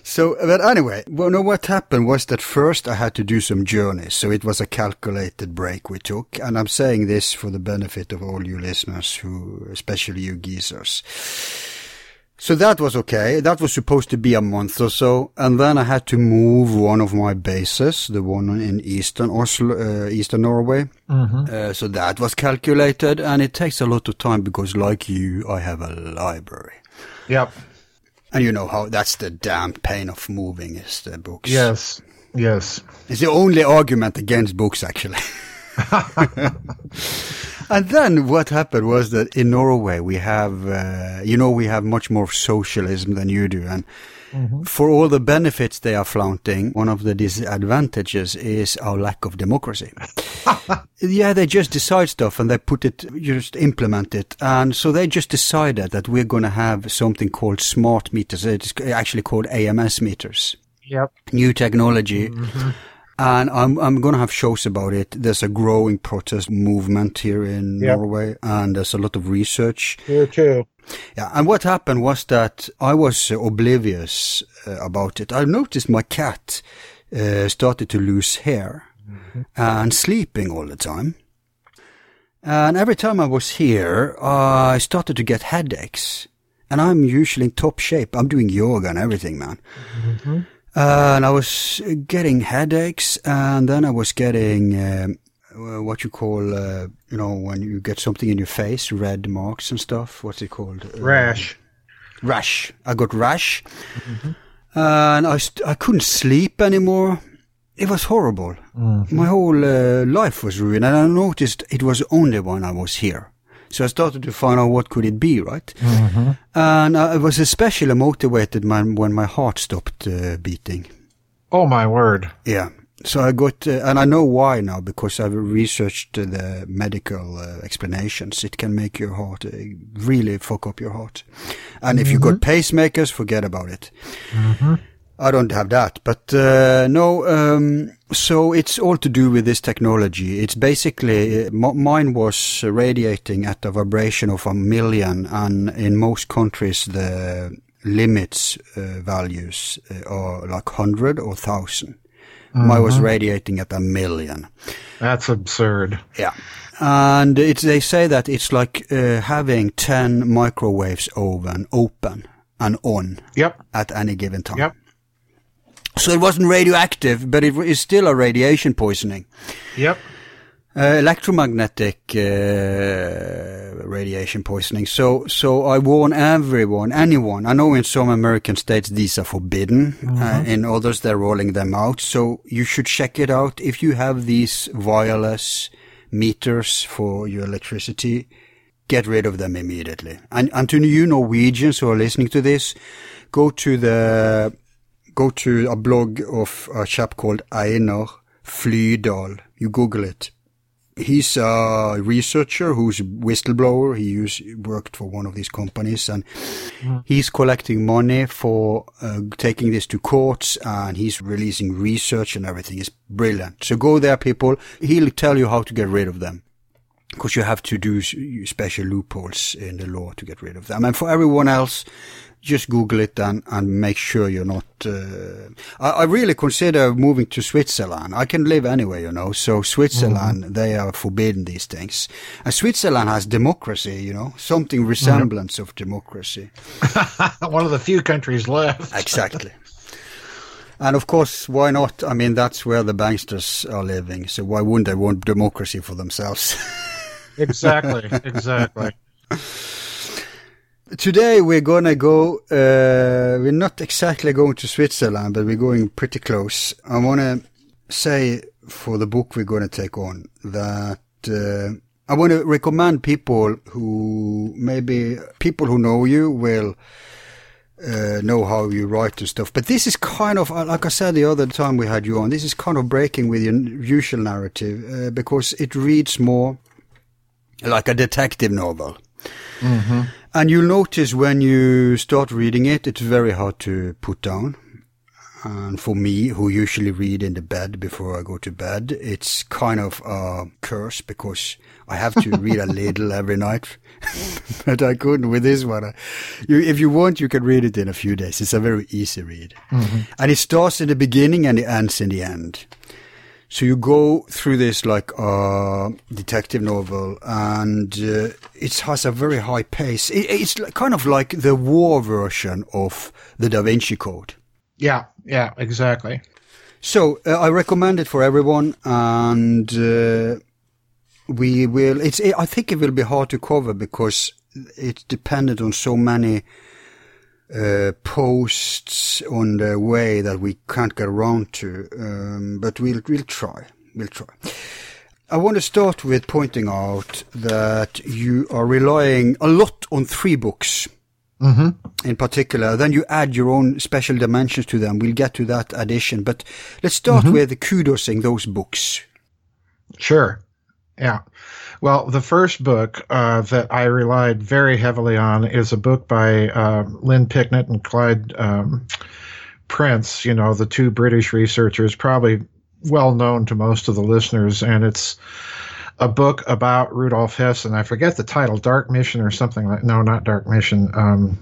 So, 0.03 0.35
but 0.43 0.61
anyway, 0.61 1.03
well, 1.07 1.29
no, 1.29 1.41
what 1.41 1.67
happened 1.67 2.07
was 2.07 2.25
that 2.25 2.41
first 2.41 2.87
I 2.87 2.95
had 2.95 3.13
to 3.15 3.23
do 3.23 3.39
some 3.41 3.63
journeys. 3.65 4.15
So 4.15 4.31
it 4.31 4.43
was 4.43 4.59
a 4.59 4.65
calculated 4.65 5.53
break 5.53 5.89
we 5.89 5.99
took. 5.99 6.39
And 6.39 6.57
I'm 6.57 6.67
saying 6.67 7.05
this 7.05 7.33
for 7.33 7.51
the 7.51 7.59
benefit 7.59 8.11
of 8.11 8.23
all 8.23 8.47
you 8.47 8.57
listeners 8.57 9.17
who, 9.17 9.67
especially 9.71 10.21
you 10.21 10.35
geezers. 10.35 11.03
So 12.41 12.55
that 12.55 12.79
was 12.79 12.95
okay. 12.95 13.41
That 13.41 13.59
was 13.59 13.73
supposed 13.73 14.09
to 14.11 14.17
be 14.17 14.33
a 14.33 14.41
month 14.41 14.79
or 14.79 14.89
so. 14.89 15.31
And 15.35 15.59
then 15.59 15.77
I 15.77 15.83
had 15.83 16.05
to 16.07 16.17
move 16.17 16.73
one 16.73 17.01
of 17.01 17.13
my 17.13 17.33
bases, 17.33 18.07
the 18.07 18.23
one 18.23 18.61
in 18.61 18.79
eastern 18.79 19.29
Oslo, 19.29 19.75
uh, 19.75 20.09
eastern 20.09 20.43
Norway. 20.43 20.89
Mm-hmm. 21.09 21.53
Uh, 21.53 21.73
so 21.73 21.89
that 21.89 22.21
was 22.21 22.33
calculated 22.35 23.19
and 23.19 23.41
it 23.41 23.53
takes 23.53 23.81
a 23.81 23.85
lot 23.85 24.07
of 24.07 24.17
time 24.17 24.41
because 24.41 24.77
like 24.77 25.09
you, 25.09 25.45
I 25.49 25.59
have 25.59 25.81
a 25.81 25.89
library. 25.89 26.75
Yep. 27.27 27.51
And 28.31 28.43
you 28.43 28.53
know 28.53 28.67
how 28.67 28.87
that's 28.87 29.17
the 29.17 29.29
damn 29.29 29.73
pain 29.73 30.09
of 30.09 30.29
moving 30.29 30.77
is 30.77 31.01
the 31.01 31.17
books. 31.17 31.49
Yes. 31.49 32.01
Yes. 32.33 32.81
It's 33.09 33.19
the 33.19 33.29
only 33.29 33.63
argument 33.63 34.17
against 34.17 34.55
books, 34.55 34.81
actually. 34.81 35.17
and 37.69 37.89
then 37.89 38.27
what 38.27 38.49
happened 38.49 38.87
was 38.87 39.11
that 39.11 39.35
in 39.35 39.49
Norway 39.49 39.99
we 39.99 40.15
have, 40.15 40.67
uh, 40.67 41.21
you 41.23 41.37
know, 41.37 41.49
we 41.51 41.65
have 41.65 41.83
much 41.83 42.09
more 42.09 42.31
socialism 42.31 43.15
than 43.15 43.29
you 43.29 43.47
do, 43.47 43.65
and 43.67 43.83
Mm-hmm. 44.31 44.61
for 44.61 44.89
all 44.89 45.09
the 45.09 45.19
benefits 45.19 45.79
they 45.79 45.95
are 45.95 46.05
flaunting, 46.05 46.71
one 46.73 46.87
of 46.87 47.01
the 47.01 47.15
disadvantages 47.15 48.35
is 48.35 48.77
our 48.77 48.95
lack 48.95 49.25
of 49.25 49.37
democracy. 49.37 49.91
yeah, 51.01 51.33
they 51.33 51.47
just 51.47 51.71
decide 51.71 52.09
stuff 52.09 52.39
and 52.39 52.49
they 52.49 52.59
put 52.59 52.85
it, 52.85 53.05
just 53.19 53.55
implement 53.55 54.13
it. 54.13 54.35
And 54.39 54.75
so 54.75 54.91
they 54.91 55.07
just 55.07 55.29
decided 55.29 55.89
that 55.91 56.07
we're 56.07 56.25
going 56.25 56.43
to 56.43 56.49
have 56.49 56.91
something 56.91 57.29
called 57.29 57.59
smart 57.59 58.13
meters. 58.13 58.45
It's 58.45 58.71
actually 58.79 59.23
called 59.23 59.47
AMS 59.47 59.99
meters. 59.99 60.55
Yep. 60.83 61.11
New 61.33 61.51
technology. 61.51 62.29
Mm-hmm. 62.29 62.69
And 63.19 63.49
I'm, 63.49 63.77
I'm 63.79 63.99
going 63.99 64.13
to 64.13 64.19
have 64.19 64.31
shows 64.31 64.65
about 64.65 64.93
it. 64.93 65.11
There's 65.11 65.43
a 65.43 65.49
growing 65.49 65.97
protest 65.97 66.49
movement 66.49 67.19
here 67.19 67.43
in 67.43 67.79
Yep. 67.81 67.97
Norway 67.97 68.35
and 68.41 68.75
there's 68.77 68.93
a 68.93 68.97
lot 68.97 69.15
of 69.17 69.27
research. 69.29 69.97
Here 70.07 70.25
too. 70.25 70.65
Yeah, 71.17 71.29
and 71.33 71.45
what 71.45 71.63
happened 71.63 72.01
was 72.01 72.23
that 72.25 72.69
I 72.79 72.93
was 72.93 73.29
uh, 73.29 73.39
oblivious 73.39 74.41
uh, 74.65 74.77
about 74.83 75.19
it. 75.19 75.33
I 75.33 75.43
noticed 75.43 75.89
my 75.89 76.01
cat 76.01 76.61
uh, 77.15 77.47
started 77.49 77.89
to 77.89 77.99
lose 77.99 78.37
hair 78.37 78.85
and 79.55 79.93
sleeping 79.93 80.49
all 80.51 80.65
the 80.65 80.75
time. 80.75 81.15
And 82.41 82.77
every 82.77 82.95
time 82.95 83.19
I 83.19 83.25
was 83.27 83.57
here, 83.57 84.15
I 84.21 84.77
started 84.79 85.17
to 85.17 85.23
get 85.23 85.43
headaches. 85.43 86.27
And 86.71 86.79
I'm 86.79 87.03
usually 87.03 87.45
in 87.47 87.51
top 87.51 87.79
shape. 87.79 88.15
I'm 88.15 88.27
doing 88.27 88.49
yoga 88.49 88.89
and 88.89 88.97
everything, 88.97 89.37
man. 89.37 89.59
And 90.75 91.25
I 91.25 91.29
was 91.29 91.81
getting 92.07 92.41
headaches, 92.41 93.17
and 93.25 93.67
then 93.67 93.85
I 93.85 93.91
was 93.91 94.11
getting 94.11 94.75
um, 94.79 95.19
uh, 95.55 95.81
what 95.83 96.03
you 96.03 96.09
call, 96.09 96.53
uh, 96.53 96.87
you 97.09 97.17
know, 97.17 97.33
when 97.33 97.61
you 97.61 97.79
get 97.81 97.99
something 97.99 98.29
in 98.29 98.37
your 98.37 98.47
face, 98.47 98.91
red 98.91 99.27
marks 99.27 99.71
and 99.71 99.79
stuff. 99.79 100.23
What's 100.23 100.41
it 100.41 100.49
called? 100.49 100.85
Uh, 100.95 101.01
Rash. 101.01 101.57
rash. 102.21 102.71
I 102.85 102.93
got 102.93 103.13
rash, 103.13 103.63
and 104.75 105.27
I 105.27 105.37
st- 105.37 105.67
I 105.67 105.73
couldn't 105.75 106.03
sleep 106.03 106.61
anymore. 106.61 107.19
It 107.75 107.89
was 107.89 108.03
horrible. 108.03 108.55
My 109.11 109.25
whole 109.27 109.63
uh, 109.63 110.05
life 110.05 110.43
was 110.43 110.59
ruined, 110.59 110.83
and 110.85 110.95
I 110.95 111.07
noticed 111.07 111.63
it 111.69 111.81
was 111.81 112.03
only 112.11 112.39
when 112.41 112.63
I 112.63 112.71
was 112.71 112.95
here. 112.97 113.31
So 113.71 113.83
I 113.83 113.87
started 113.87 114.23
to 114.23 114.31
find 114.31 114.59
out 114.59 114.71
what 114.71 114.89
could 114.89 115.05
it 115.05 115.19
be, 115.19 115.41
right? 115.41 115.73
And 116.55 116.97
I 116.97 117.17
was 117.17 117.39
especially 117.39 117.93
motivated 117.93 118.65
when 118.65 118.95
when 118.95 119.13
my 119.13 119.25
heart 119.25 119.59
stopped 119.59 120.07
uh, 120.07 120.37
beating. 120.37 120.87
Oh 121.51 121.65
my 121.67 121.87
word. 121.87 122.31
Yeah. 122.45 122.69
So 123.05 123.21
I 123.21 123.31
got, 123.31 123.65
uh, 123.65 123.79
and 123.85 123.97
I 123.97 124.03
know 124.03 124.25
why 124.25 124.59
now 124.61 124.81
because 124.81 125.21
I've 125.21 125.33
researched 125.33 126.17
uh, 126.17 126.25
the 126.25 126.65
medical 126.67 127.37
uh, 127.37 127.59
explanations. 127.63 128.43
It 128.43 128.57
can 128.57 128.75
make 128.75 128.99
your 128.99 129.13
heart 129.13 129.45
uh, 129.45 129.51
really 129.93 130.37
fuck 130.37 130.67
up 130.67 130.81
your 130.81 130.91
heart. 130.91 131.23
And 131.81 131.99
if 131.99 132.11
you 132.11 132.19
got 132.19 132.41
pacemakers, 132.41 133.09
forget 133.11 133.45
about 133.45 133.69
it. 133.69 133.91
I 135.19 135.31
don't 135.31 135.51
have 135.51 135.69
that, 135.69 135.99
but 136.03 136.33
uh, 136.33 136.87
no. 136.87 137.27
Um, 137.27 137.91
so 138.11 138.53
it's 138.53 138.79
all 138.79 138.97
to 138.97 139.09
do 139.09 139.29
with 139.29 139.45
this 139.45 139.59
technology. 139.61 140.39
It's 140.39 140.55
basically 140.55 141.43
uh, 141.43 141.47
m- 141.47 141.83
mine 141.83 142.13
was 142.13 142.63
radiating 142.63 143.45
at 143.45 143.65
a 143.65 143.71
vibration 143.71 144.29
of 144.29 144.45
a 144.47 144.53
million, 144.53 145.25
and 145.25 145.69
in 145.71 145.97
most 145.97 146.27
countries 146.29 146.85
the 146.85 147.55
limits 147.83 148.57
uh, 148.75 148.99
values 149.01 149.77
uh, 149.91 150.09
are 150.09 150.47
like 150.47 150.69
hundred 150.69 151.19
or 151.19 151.29
1000 151.35 151.95
Mine 152.53 152.81
was 152.81 152.99
radiating 152.99 153.59
at 153.59 153.71
a 153.71 153.79
million. 153.79 154.47
That's 154.99 155.29
absurd. 155.29 155.99
Yeah. 156.17 156.33
And 156.79 157.37
it's, 157.37 157.61
they 157.61 157.79
say 157.79 158.07
that 158.07 158.27
it's 158.27 158.51
like 158.51 158.91
uh, 158.91 159.21
having 159.21 159.69
10 159.71 160.27
microwaves 160.27 161.07
oven 161.15 161.67
open 161.71 162.25
and 162.59 162.75
on 162.81 163.19
Yep. 163.35 163.61
at 163.75 163.91
any 163.91 164.15
given 164.15 164.41
time. 164.41 164.57
Yep. 164.57 164.75
So 165.99 166.11
it 166.11 166.21
wasn't 166.21 166.47
radioactive, 166.47 167.29
but 167.29 167.43
it 167.43 167.55
is 167.57 167.79
still 167.81 168.07
a 168.07 168.15
radiation 168.15 168.73
poisoning. 168.73 169.25
Yep. 169.75 169.97
Uh, 170.75 170.81
electromagnetic 170.81 171.99
uh, 172.15 173.83
radiation 173.85 174.43
poisoning. 174.43 174.85
So, 174.85 175.27
so 175.27 175.65
I 175.65 175.77
warn 175.77 176.13
everyone, 176.13 176.93
anyone. 176.93 177.45
I 177.45 177.51
know 177.51 177.73
in 177.73 177.83
some 177.83 178.07
American 178.07 178.55
states 178.55 178.87
these 178.87 179.17
are 179.17 179.25
forbidden. 179.25 179.97
Uh, 180.07 180.43
in 180.47 180.63
others 180.63 181.01
they're 181.01 181.17
rolling 181.17 181.51
them 181.51 181.73
out. 181.73 181.99
So 181.99 182.41
you 182.45 182.63
should 182.63 182.85
check 182.85 183.19
it 183.19 183.29
out. 183.29 183.59
If 183.59 183.83
you 183.83 183.91
have 183.93 184.25
these 184.25 184.69
wireless 184.73 185.69
meters 186.11 186.81
for 186.83 187.27
your 187.27 187.43
electricity, 187.43 188.29
get 188.87 189.05
rid 189.05 189.25
of 189.25 189.37
them 189.37 189.57
immediately. 189.57 190.19
And, 190.31 190.49
and 190.53 190.69
to 190.69 190.81
you 190.81 191.05
Norwegians 191.05 191.79
who 191.79 191.89
are 191.89 191.97
listening 191.97 192.29
to 192.29 192.41
this, 192.41 192.73
go 193.33 193.49
to 193.49 193.75
the 193.75 194.53
go 195.15 195.29
to 195.29 195.69
a 195.69 195.75
blog 195.75 196.21
of 196.31 196.69
a 196.73 196.85
chap 196.85 197.15
called 197.15 197.41
Einar 197.51 198.07
Flydal. 198.43 199.39
You 199.57 199.69
Google 199.69 200.03
it. 200.03 200.31
he's 200.99 201.37
a 201.37 201.97
researcher 202.01 202.73
who's 202.73 202.99
a 202.99 203.03
whistleblower. 203.03 203.97
He 203.97 204.05
used, 204.05 204.41
worked 204.65 204.95
for 204.95 205.09
one 205.09 205.25
of 205.25 205.35
these 205.35 205.49
companies 205.49 206.09
and 206.09 206.25
mm. 206.81 207.03
he's 207.05 207.29
collecting 207.29 207.85
money 207.85 208.25
for 208.25 208.85
uh, 209.01 209.21
taking 209.37 209.71
this 209.71 209.87
to 209.87 209.99
courts 209.99 210.57
and 210.65 210.97
he's 210.97 211.21
releasing 211.21 211.73
research 211.73 212.35
and 212.35 212.45
everything. 212.45 212.79
It's 212.79 212.89
brilliant. 213.09 213.63
So 213.63 213.75
go 213.75 213.99
there, 213.99 214.17
people. 214.17 214.57
He'll 214.81 215.09
tell 215.09 215.37
you 215.37 215.47
how 215.47 215.63
to 215.63 215.73
get 215.73 215.87
rid 215.87 216.07
of 216.07 216.19
them. 216.19 216.43
Because 217.11 217.35
you 217.35 217.41
have 217.41 217.63
to 217.63 217.79
do 217.79 218.03
special 218.45 218.85
loopholes 218.85 219.55
in 219.55 219.77
the 219.77 219.87
law 219.87 220.11
to 220.15 220.25
get 220.25 220.43
rid 220.43 220.55
of 220.55 220.67
them. 220.67 220.85
And 220.85 220.95
for 220.95 221.09
everyone 221.09 221.47
else, 221.47 221.83
just 222.41 222.69
Google 222.69 223.01
it 223.01 223.19
and, 223.19 223.43
and 223.51 223.81
make 223.81 223.97
sure 223.97 224.29
you're 224.29 224.45
not. 224.45 224.65
Uh, 224.85 225.49
I, 225.79 225.89
I, 225.89 226.03
really 226.03 226.33
consider 226.33 226.93
moving 226.93 227.25
to 227.27 227.41
Switzerland. 227.41 228.15
I 228.15 228.25
can 228.25 228.45
live 228.45 228.65
anywhere, 228.65 228.99
you 228.99 229.11
know. 229.11 229.31
So 229.31 229.61
Switzerland, 229.61 230.43
mm-hmm. 230.43 230.53
they 230.53 230.75
are 230.75 230.93
forbidden 230.93 231.45
these 231.45 231.65
things, 231.65 232.07
and 232.45 232.53
Switzerland 232.53 233.09
has 233.09 233.25
democracy, 233.25 234.03
you 234.03 234.13
know, 234.13 234.33
something 234.37 234.85
resemblance 234.85 235.53
mm-hmm. 235.53 235.63
of 235.63 235.75
democracy. 235.75 236.49
One 237.49 237.65
of 237.65 237.71
the 237.71 237.79
few 237.79 238.01
countries 238.01 238.47
left. 238.47 238.93
exactly. 238.99 239.51
And 240.79 240.95
of 240.95 241.07
course, 241.07 241.49
why 241.49 241.71
not? 241.71 242.03
I 242.05 242.13
mean, 242.13 242.35
that's 242.35 242.65
where 242.65 242.83
the 242.83 242.93
banksters 242.93 243.69
are 243.71 243.83
living. 243.83 244.27
So 244.27 244.45
why 244.45 244.61
wouldn't 244.61 244.87
they 244.87 244.95
want 244.95 245.25
democracy 245.25 245.79
for 245.79 245.93
themselves? 245.93 246.55
exactly. 247.37 248.07
Exactly. 248.23 248.91
Today 250.97 251.39
we're 251.39 251.61
gonna 251.61 251.93
go. 251.93 252.37
Uh, 252.49 253.37
we're 253.39 253.51
not 253.51 253.79
exactly 253.79 254.33
going 254.33 254.55
to 254.55 254.67
Switzerland, 254.67 255.35
but 255.35 255.45
we're 255.45 255.55
going 255.55 255.89
pretty 255.89 256.17
close. 256.17 256.73
I 256.83 256.97
want 256.97 257.21
to 257.21 257.43
say 257.89 258.41
for 258.67 258.97
the 258.97 259.05
book 259.05 259.35
we're 259.35 259.43
to 259.43 259.67
take 259.67 259.99
on 259.99 260.25
that 260.43 260.99
uh, 261.27 261.77
I 262.11 262.15
want 262.15 262.31
to 262.31 262.43
recommend 262.43 263.03
people 263.03 263.55
who 263.69 264.51
maybe 264.57 265.17
people 265.37 265.67
who 265.67 265.77
know 265.77 266.05
you 266.05 266.31
will. 266.31 266.75
Uh, 267.81 268.19
know 268.21 268.43
how 268.43 268.67
you 268.67 268.85
write 268.85 269.21
and 269.21 269.29
stuff. 269.29 269.53
But 269.53 269.67
this 269.67 269.87
is 269.87 269.95
kind 269.95 270.37
of, 270.37 270.51
uh, 270.51 270.65
like 270.65 270.85
I 270.85 270.89
said 270.89 271.15
the 271.15 271.23
other 271.23 271.47
time 271.47 271.77
we 271.77 271.87
had 271.87 272.05
you 272.05 272.19
on, 272.19 272.29
this 272.29 272.43
is 272.43 272.53
kind 272.53 272.77
of 272.77 272.89
breaking 272.89 273.29
with 273.29 273.41
your 273.41 273.53
usual 273.53 274.19
narrative 274.19 274.83
uh, 274.91 275.11
because 275.11 275.53
it 275.53 275.75
reads 275.75 276.19
more 276.19 276.57
like 277.63 277.87
a 277.87 277.93
detective 277.93 278.51
novel. 278.51 278.97
Mm-hmm. 279.61 280.01
And 280.33 280.51
you'll 280.51 280.65
notice 280.67 281.13
when 281.13 281.41
you 281.41 281.97
start 281.97 282.31
reading 282.31 282.67
it, 282.67 282.85
it's 282.85 283.01
very 283.01 283.31
hard 283.31 283.57
to 283.59 283.95
put 284.01 284.21
down. 284.21 284.55
And 285.43 285.79
for 285.79 285.95
me, 285.95 286.27
who 286.27 286.49
usually 286.49 286.91
read 286.91 287.23
in 287.23 287.33
the 287.33 287.41
bed 287.41 287.79
before 287.79 288.19
I 288.19 288.23
go 288.23 288.37
to 288.39 288.51
bed, 288.51 288.97
it's 288.99 289.43
kind 289.43 289.79
of 289.79 290.01
a 290.05 290.45
curse 290.61 291.01
because 291.01 291.57
I 291.87 291.95
have 291.95 292.13
to 292.23 292.29
read 292.37 292.57
a 292.57 292.65
little 292.65 293.11
every 293.13 293.37
night. 293.37 293.77
but 294.65 294.81
I 294.81 294.95
couldn't 294.95 295.29
with 295.29 295.43
this 295.43 295.63
one. 295.63 295.93
You, 296.47 296.59
if 296.59 296.79
you 296.79 296.89
want, 296.89 297.19
you 297.19 297.29
can 297.29 297.43
read 297.43 297.63
it 297.63 297.77
in 297.77 297.87
a 297.87 297.93
few 297.93 298.15
days. 298.15 298.41
It's 298.41 298.53
a 298.53 298.59
very 298.59 298.85
easy 298.89 299.23
read. 299.23 299.55
Mm-hmm. 299.71 300.11
And 300.19 300.31
it 300.31 300.37
starts 300.37 300.81
in 300.81 300.89
the 300.89 300.95
beginning 300.95 301.47
and 301.47 301.57
it 301.57 301.65
ends 301.65 302.01
in 302.01 302.09
the 302.09 302.21
end. 302.23 302.65
So 303.51 303.65
you 303.65 303.75
go 303.75 304.25
through 304.29 304.57
this 304.57 304.85
like 304.85 305.11
a 305.17 305.21
uh, 305.21 305.89
detective 306.13 306.61
novel, 306.61 307.17
and 307.23 307.91
uh, 307.99 308.29
it 308.53 308.79
has 308.81 309.05
a 309.05 309.11
very 309.11 309.37
high 309.37 309.63
pace. 309.63 310.11
It, 310.11 310.29
it's 310.29 310.53
kind 310.73 310.93
of 310.93 311.07
like 311.07 311.41
the 311.41 311.55
war 311.55 312.01
version 312.01 312.63
of 312.73 313.11
the 313.39 313.49
Da 313.49 313.63
Vinci 313.63 313.95
Code. 313.95 314.35
Yeah, 314.77 315.05
yeah, 315.25 315.53
exactly. 315.57 316.21
So 316.79 317.19
uh, 317.25 317.39
I 317.39 317.49
recommend 317.49 317.99
it 317.99 318.07
for 318.07 318.21
everyone, 318.21 318.75
and 318.85 319.71
uh, 319.73 320.39
we 321.27 321.65
will. 321.65 321.99
It's. 322.01 322.21
I 322.21 322.45
think 322.45 322.71
it 322.71 322.79
will 322.79 322.91
be 322.91 323.01
hard 323.01 323.31
to 323.31 323.39
cover 323.39 323.73
because 323.73 324.31
it's 324.77 325.03
dependent 325.03 325.59
on 325.59 325.73
so 325.73 325.97
many 325.97 326.43
uh, 327.53 327.91
posts 328.03 329.21
on 329.23 329.57
the 329.57 329.79
way 329.79 330.21
that 330.21 330.39
we 330.39 330.57
can't 330.67 330.95
get 330.95 331.07
around 331.07 331.51
to, 331.53 331.87
um, 331.97 332.59
but 332.59 332.79
we'll 332.79 333.01
we'll 333.07 333.23
try. 333.23 333.65
We'll 333.95 334.07
try. 334.07 334.27
I 335.31 335.37
want 335.37 335.57
to 335.57 335.61
start 335.61 336.03
with 336.03 336.27
pointing 336.27 336.67
out 336.67 337.23
that 337.35 337.99
you 337.99 338.47
are 338.49 338.65
relying 338.65 339.35
a 339.39 339.47
lot 339.47 339.85
on 339.91 340.05
three 340.05 340.35
books. 340.35 340.87
Mm-hmm. 341.39 342.07
In 342.07 342.15
particular, 342.15 342.75
then 342.75 342.91
you 342.91 343.05
add 343.07 343.35
your 343.35 343.49
own 343.49 343.79
special 343.79 344.17
dimensions 344.17 344.65
to 344.67 344.79
them. 344.79 344.99
We'll 344.99 345.13
get 345.13 345.33
to 345.35 345.45
that 345.45 345.71
addition, 345.75 346.23
but 346.23 346.43
let's 346.83 346.95
start 346.95 347.25
mm-hmm. 347.25 347.33
with 347.33 347.59
kudosing 347.59 348.21
those 348.21 348.45
books. 348.45 349.01
Sure. 349.97 350.41
Yeah. 350.99 351.21
Well, 351.81 352.07
the 352.07 352.21
first 352.21 352.61
book 352.61 353.05
uh, 353.09 353.41
that 353.41 353.73
I 353.73 353.83
relied 353.83 354.43
very 354.43 354.77
heavily 354.77 355.15
on 355.15 355.45
is 355.45 355.71
a 355.71 355.77
book 355.77 356.07
by 356.07 356.49
uh, 356.49 356.83
Lynn 356.83 357.27
Picknett 357.27 357.69
and 357.69 357.81
Clive 357.81 358.25
um, 358.35 358.85
Prince, 359.69 360.25
you 360.25 360.33
know, 360.33 360.53
the 360.53 360.65
two 360.65 360.91
British 360.91 361.31
researchers, 361.31 361.95
probably 361.95 362.41
well 362.89 363.15
known 363.15 363.45
to 363.45 363.55
most 363.55 363.87
of 363.87 363.95
the 363.95 364.03
listeners. 364.03 364.61
And 364.61 364.83
it's 364.83 365.17
a 365.99 366.09
book 366.09 366.43
about 366.47 366.93
Rudolf 366.93 367.35
Hess, 367.37 367.63
and 367.63 367.75
I 367.75 367.83
forget 367.83 368.17
the 368.17 368.23
title, 368.23 368.57
Dark 368.57 368.89
Mission 368.89 369.21
or 369.21 369.31
something 369.31 369.67
like 369.67 369.83
No, 369.83 370.01
not 370.01 370.25
Dark 370.25 370.47
Mission. 370.47 370.89
Um, 370.93 371.39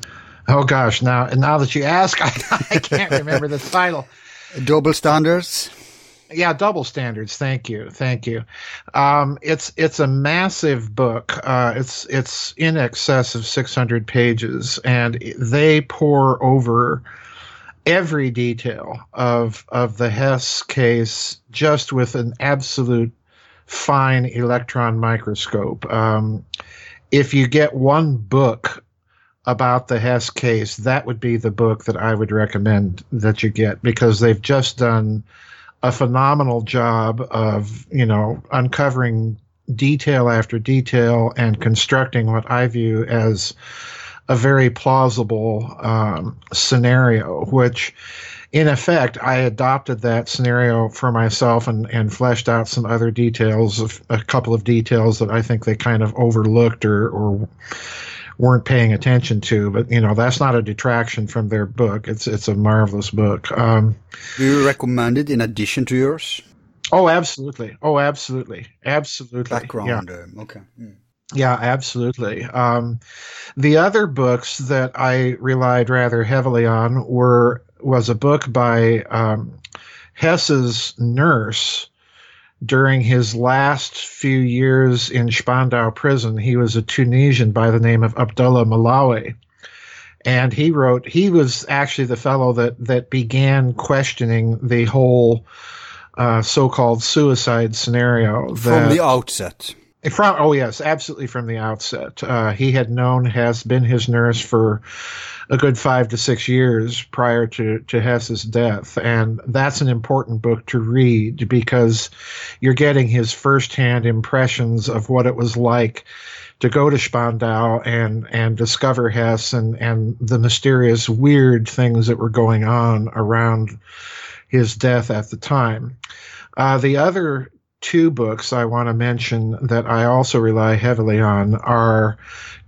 oh, 0.47 0.63
gosh. 0.63 1.01
Now, 1.01 1.27
now 1.27 1.57
that 1.57 1.73
you 1.73 1.83
ask, 1.83 2.21
I, 2.21 2.27
I 2.75 2.79
can't 2.79 3.11
remember 3.11 3.47
the 3.47 3.59
title. 3.59 4.07
Double 4.63 4.93
Standards? 4.93 5.69
Yeah 6.31 6.53
double 6.53 6.83
standards. 6.83 7.37
Thank 7.37 7.69
you. 7.69 7.89
Thank 7.89 8.27
you. 8.27 8.43
Um, 8.93 9.37
it's 9.41 9.73
it's 9.77 9.99
a 9.99 10.07
massive 10.07 10.95
book. 10.95 11.39
Uh, 11.43 11.73
it's 11.75 12.05
it's 12.05 12.53
in 12.57 12.77
excess 12.77 13.35
of 13.35 13.45
600 13.45 14.07
pages 14.07 14.79
and 14.79 15.15
they 15.37 15.81
pour 15.81 16.43
over 16.43 17.03
every 17.85 18.29
detail 18.29 18.99
of 19.13 19.65
of 19.69 19.97
the 19.97 20.09
hess 20.09 20.61
case 20.63 21.39
just 21.51 21.93
with 21.93 22.15
an 22.15 22.33
absolute 22.39 23.11
fine 23.65 24.25
electron 24.25 24.97
microscope. 24.99 25.85
Um, 25.91 26.45
if 27.11 27.33
you 27.33 27.47
get 27.47 27.73
one 27.73 28.17
book 28.17 28.83
about 29.45 29.87
the 29.87 29.99
Hess 29.99 30.29
case, 30.29 30.75
that 30.77 31.05
would 31.05 31.19
be 31.19 31.37
the 31.37 31.51
book 31.51 31.85
that 31.85 31.95
I 31.95 32.13
would 32.13 32.31
recommend 32.31 33.03
that 33.13 33.43
you 33.43 33.49
get 33.49 33.81
because 33.81 34.19
they've 34.19 34.41
just 34.41 34.77
done 34.77 35.23
a 35.83 35.91
phenomenal 35.91 36.61
job 36.61 37.21
of 37.31 37.85
you 37.91 38.05
know 38.05 38.41
uncovering 38.51 39.37
detail 39.75 40.29
after 40.29 40.59
detail 40.59 41.33
and 41.37 41.61
constructing 41.61 42.27
what 42.27 42.49
I 42.49 42.67
view 42.67 43.03
as 43.05 43.53
a 44.29 44.35
very 44.35 44.69
plausible 44.69 45.75
um, 45.79 46.37
scenario, 46.53 47.45
which 47.45 47.93
in 48.53 48.67
effect, 48.67 49.17
I 49.21 49.35
adopted 49.35 50.01
that 50.01 50.29
scenario 50.29 50.89
for 50.89 51.11
myself 51.11 51.67
and, 51.67 51.89
and 51.91 52.13
fleshed 52.13 52.47
out 52.47 52.67
some 52.67 52.85
other 52.85 53.11
details, 53.11 54.01
a 54.09 54.23
couple 54.23 54.53
of 54.53 54.63
details 54.63 55.19
that 55.19 55.29
I 55.29 55.41
think 55.41 55.65
they 55.65 55.75
kind 55.75 56.01
of 56.01 56.15
overlooked 56.15 56.85
or, 56.85 57.09
or 57.09 57.49
weren't 58.37 58.65
paying 58.65 58.93
attention 58.93 59.41
to. 59.41 59.71
But 59.71 59.91
you 59.91 60.01
know, 60.01 60.13
that's 60.13 60.39
not 60.39 60.55
a 60.55 60.61
detraction 60.61 61.27
from 61.27 61.49
their 61.49 61.65
book. 61.65 62.07
It's 62.07 62.27
it's 62.27 62.47
a 62.47 62.55
marvelous 62.55 63.09
book. 63.09 63.51
Um, 63.51 63.95
Do 64.37 64.43
you 64.43 64.65
recommend 64.65 65.17
it 65.17 65.29
in 65.29 65.41
addition 65.41 65.85
to 65.85 65.95
yours? 65.95 66.41
Oh, 66.91 67.09
absolutely. 67.09 67.77
Oh, 67.81 67.99
absolutely, 67.99 68.67
absolutely. 68.85 69.49
Background. 69.49 70.09
Yeah. 70.09 70.23
Um, 70.23 70.39
okay. 70.39 70.61
Mm. 70.79 70.95
Yeah, 71.33 71.53
absolutely. 71.59 72.45
Um, 72.45 73.01
the 73.57 73.77
other 73.77 74.07
books 74.07 74.59
that 74.59 74.91
I 74.95 75.31
relied 75.39 75.89
rather 75.89 76.23
heavily 76.23 76.65
on 76.65 77.05
were 77.05 77.63
was 77.81 78.09
a 78.09 78.15
book 78.15 78.51
by 78.51 79.01
um, 79.03 79.59
Hess's 80.13 80.93
nurse 80.97 81.89
during 82.65 83.01
his 83.01 83.35
last 83.35 83.95
few 83.95 84.37
years 84.39 85.09
in 85.09 85.31
Spandau 85.31 85.91
prison, 85.91 86.37
he 86.37 86.55
was 86.55 86.75
a 86.75 86.81
Tunisian 86.81 87.51
by 87.51 87.71
the 87.71 87.79
name 87.79 88.03
of 88.03 88.17
Abdullah 88.17 88.65
Melaouhi. 88.65 89.35
And 90.25 90.51
he 90.51 90.71
wrote, 90.71 91.07
he 91.07 91.29
was 91.29 91.65
actually 91.69 92.05
the 92.05 92.17
fellow 92.17 92.53
that, 92.53 92.83
that 92.85 93.09
began 93.09 93.73
questioning 93.73 94.59
the 94.61 94.85
whole 94.85 95.45
uh, 96.17 96.41
so 96.41 96.67
called 96.67 97.03
suicide 97.03 97.75
scenario. 97.75 98.53
That, 98.55 98.59
From 98.59 98.89
the 98.89 99.03
outset. 99.03 99.75
From 100.11 100.35
oh 100.39 100.53
yes, 100.53 100.79
absolutely 100.79 101.27
from 101.27 101.47
the 101.47 101.57
outset. 101.57 102.23
Uh, 102.23 102.51
he 102.51 102.71
had 102.71 102.89
known 102.89 103.25
has 103.25 103.63
been 103.63 103.83
his 103.83 104.07
nurse 104.07 104.39
for 104.39 104.81
a 105.49 105.57
good 105.57 105.77
five 105.77 106.09
to 106.09 106.17
six 106.17 106.47
years 106.47 107.01
prior 107.03 107.47
to, 107.47 107.79
to 107.79 108.01
Hess's 108.01 108.43
death. 108.43 108.97
And 108.97 109.39
that's 109.47 109.81
an 109.81 109.87
important 109.87 110.41
book 110.41 110.65
to 110.67 110.79
read 110.79 111.47
because 111.47 112.09
you're 112.59 112.73
getting 112.73 113.07
his 113.07 113.33
firsthand 113.33 114.05
impressions 114.05 114.89
of 114.89 115.09
what 115.09 115.25
it 115.25 115.35
was 115.35 115.55
like 115.55 116.05
to 116.59 116.69
go 116.69 116.89
to 116.89 116.97
Spandau 116.97 117.79
and, 117.79 118.27
and 118.31 118.57
discover 118.57 119.09
Hess 119.09 119.53
and, 119.53 119.75
and 119.75 120.17
the 120.19 120.39
mysterious, 120.39 121.07
weird 121.07 121.67
things 121.69 122.07
that 122.07 122.17
were 122.17 122.29
going 122.29 122.63
on 122.63 123.09
around 123.13 123.79
his 124.47 124.75
death 124.75 125.11
at 125.11 125.29
the 125.29 125.37
time. 125.37 125.97
Uh, 126.55 126.77
the 126.77 126.97
other 126.97 127.51
two 127.81 128.11
books 128.11 128.53
I 128.53 128.65
want 128.65 128.87
to 128.87 128.93
mention 128.93 129.57
that 129.67 129.85
I 129.85 130.05
also 130.05 130.39
rely 130.39 130.75
heavily 130.75 131.19
on 131.19 131.55
are 131.55 132.17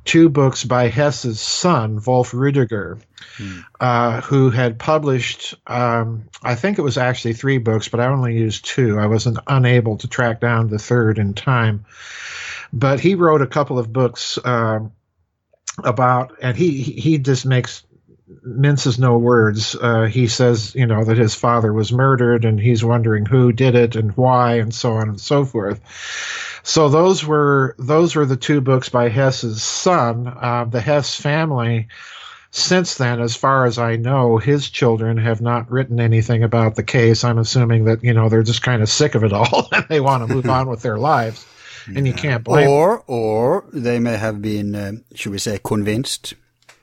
two 0.06 0.30
books 0.30 0.64
by 0.64 0.88
Hess's 0.88 1.40
son, 1.40 2.02
Wolf 2.06 2.34
Rudiger, 2.34 2.98
hmm. 3.38 3.60
uh, 3.80 4.22
who 4.22 4.50
had 4.50 4.80
published, 4.80 5.56
um, 5.68 6.26
I 6.42 6.56
think 6.56 6.78
it 6.78 6.84
was 6.84 6.98
actually 6.98 7.34
three 7.34 7.58
books, 7.58 7.88
but 7.88 8.00
I 8.00 8.08
only 8.08 8.38
used 8.38 8.66
two. 8.66 8.98
I 9.00 9.08
wasn't 9.08 9.40
unable 9.48 9.98
to 9.98 10.08
track 10.08 10.42
down 10.42 10.68
the 10.68 10.80
third 10.80 11.20
in 11.20 11.34
time. 11.34 11.86
But 12.72 13.00
he 13.00 13.16
wrote 13.16 13.42
a 13.42 13.48
couple 13.48 13.80
of 13.80 13.92
books 13.92 14.38
uh, 14.44 14.80
about, 15.84 16.36
and 16.42 16.56
he 16.56 16.82
he 16.82 17.18
just 17.18 17.46
makes 17.46 17.84
minces 18.44 19.00
no 19.00 19.18
words. 19.18 19.76
Uh, 19.76 20.06
he 20.06 20.28
says, 20.28 20.76
you 20.76 20.86
know, 20.86 21.04
that 21.04 21.18
his 21.18 21.36
father 21.36 21.74
was 21.74 21.92
murdered, 21.92 22.46
and 22.46 22.60
he's 22.60 22.84
wondering 22.84 23.26
who 23.26 23.52
did 23.52 23.76
it 23.76 23.96
and 23.96 24.16
why, 24.18 24.56
and 24.56 24.74
so 24.74 24.94
on 24.94 25.10
and 25.10 25.20
so 25.20 25.46
forth. 25.46 25.80
So 26.64 26.90
those 26.90 27.26
were 27.26 27.76
those 27.80 28.16
were 28.16 28.26
the 28.26 28.38
two 28.38 28.62
books 28.62 28.90
by 28.90 29.10
Hess's 29.10 29.64
son. 29.64 30.28
Uh, 30.28 30.66
the 30.66 30.82
Hess 30.82 31.16
family. 31.16 31.88
Since 32.52 32.96
then, 32.96 33.22
as 33.22 33.36
far 33.36 33.66
as 33.66 33.78
I 33.78 33.96
know, 33.96 34.40
his 34.40 34.72
children 34.72 35.18
have 35.18 35.40
not 35.40 35.70
written 35.70 36.00
anything 36.00 36.44
about 36.44 36.76
the 36.76 36.84
case. 36.84 37.24
I'm 37.24 37.38
assuming 37.38 37.86
that 37.86 38.04
you 38.04 38.14
know 38.14 38.28
they're 38.28 38.44
just 38.44 38.64
kind 38.64 38.82
of 38.82 38.90
sick 38.90 39.14
of 39.16 39.24
it 39.24 39.34
all 39.34 39.68
and 39.72 39.86
they 39.88 40.00
want 40.00 40.28
to 40.28 40.34
move 40.34 40.50
on 40.50 40.68
with 40.68 40.82
their 40.82 40.98
lives, 40.98 41.46
and 41.88 42.08
you 42.08 42.14
can't 42.14 42.44
blame. 42.44 42.68
Or, 42.68 43.04
or 43.06 43.66
they 43.72 44.00
may 44.00 44.18
have 44.18 44.42
been, 44.42 44.76
uh, 44.76 44.92
should 45.14 45.32
we 45.32 45.38
say, 45.38 45.60
convinced 45.64 46.34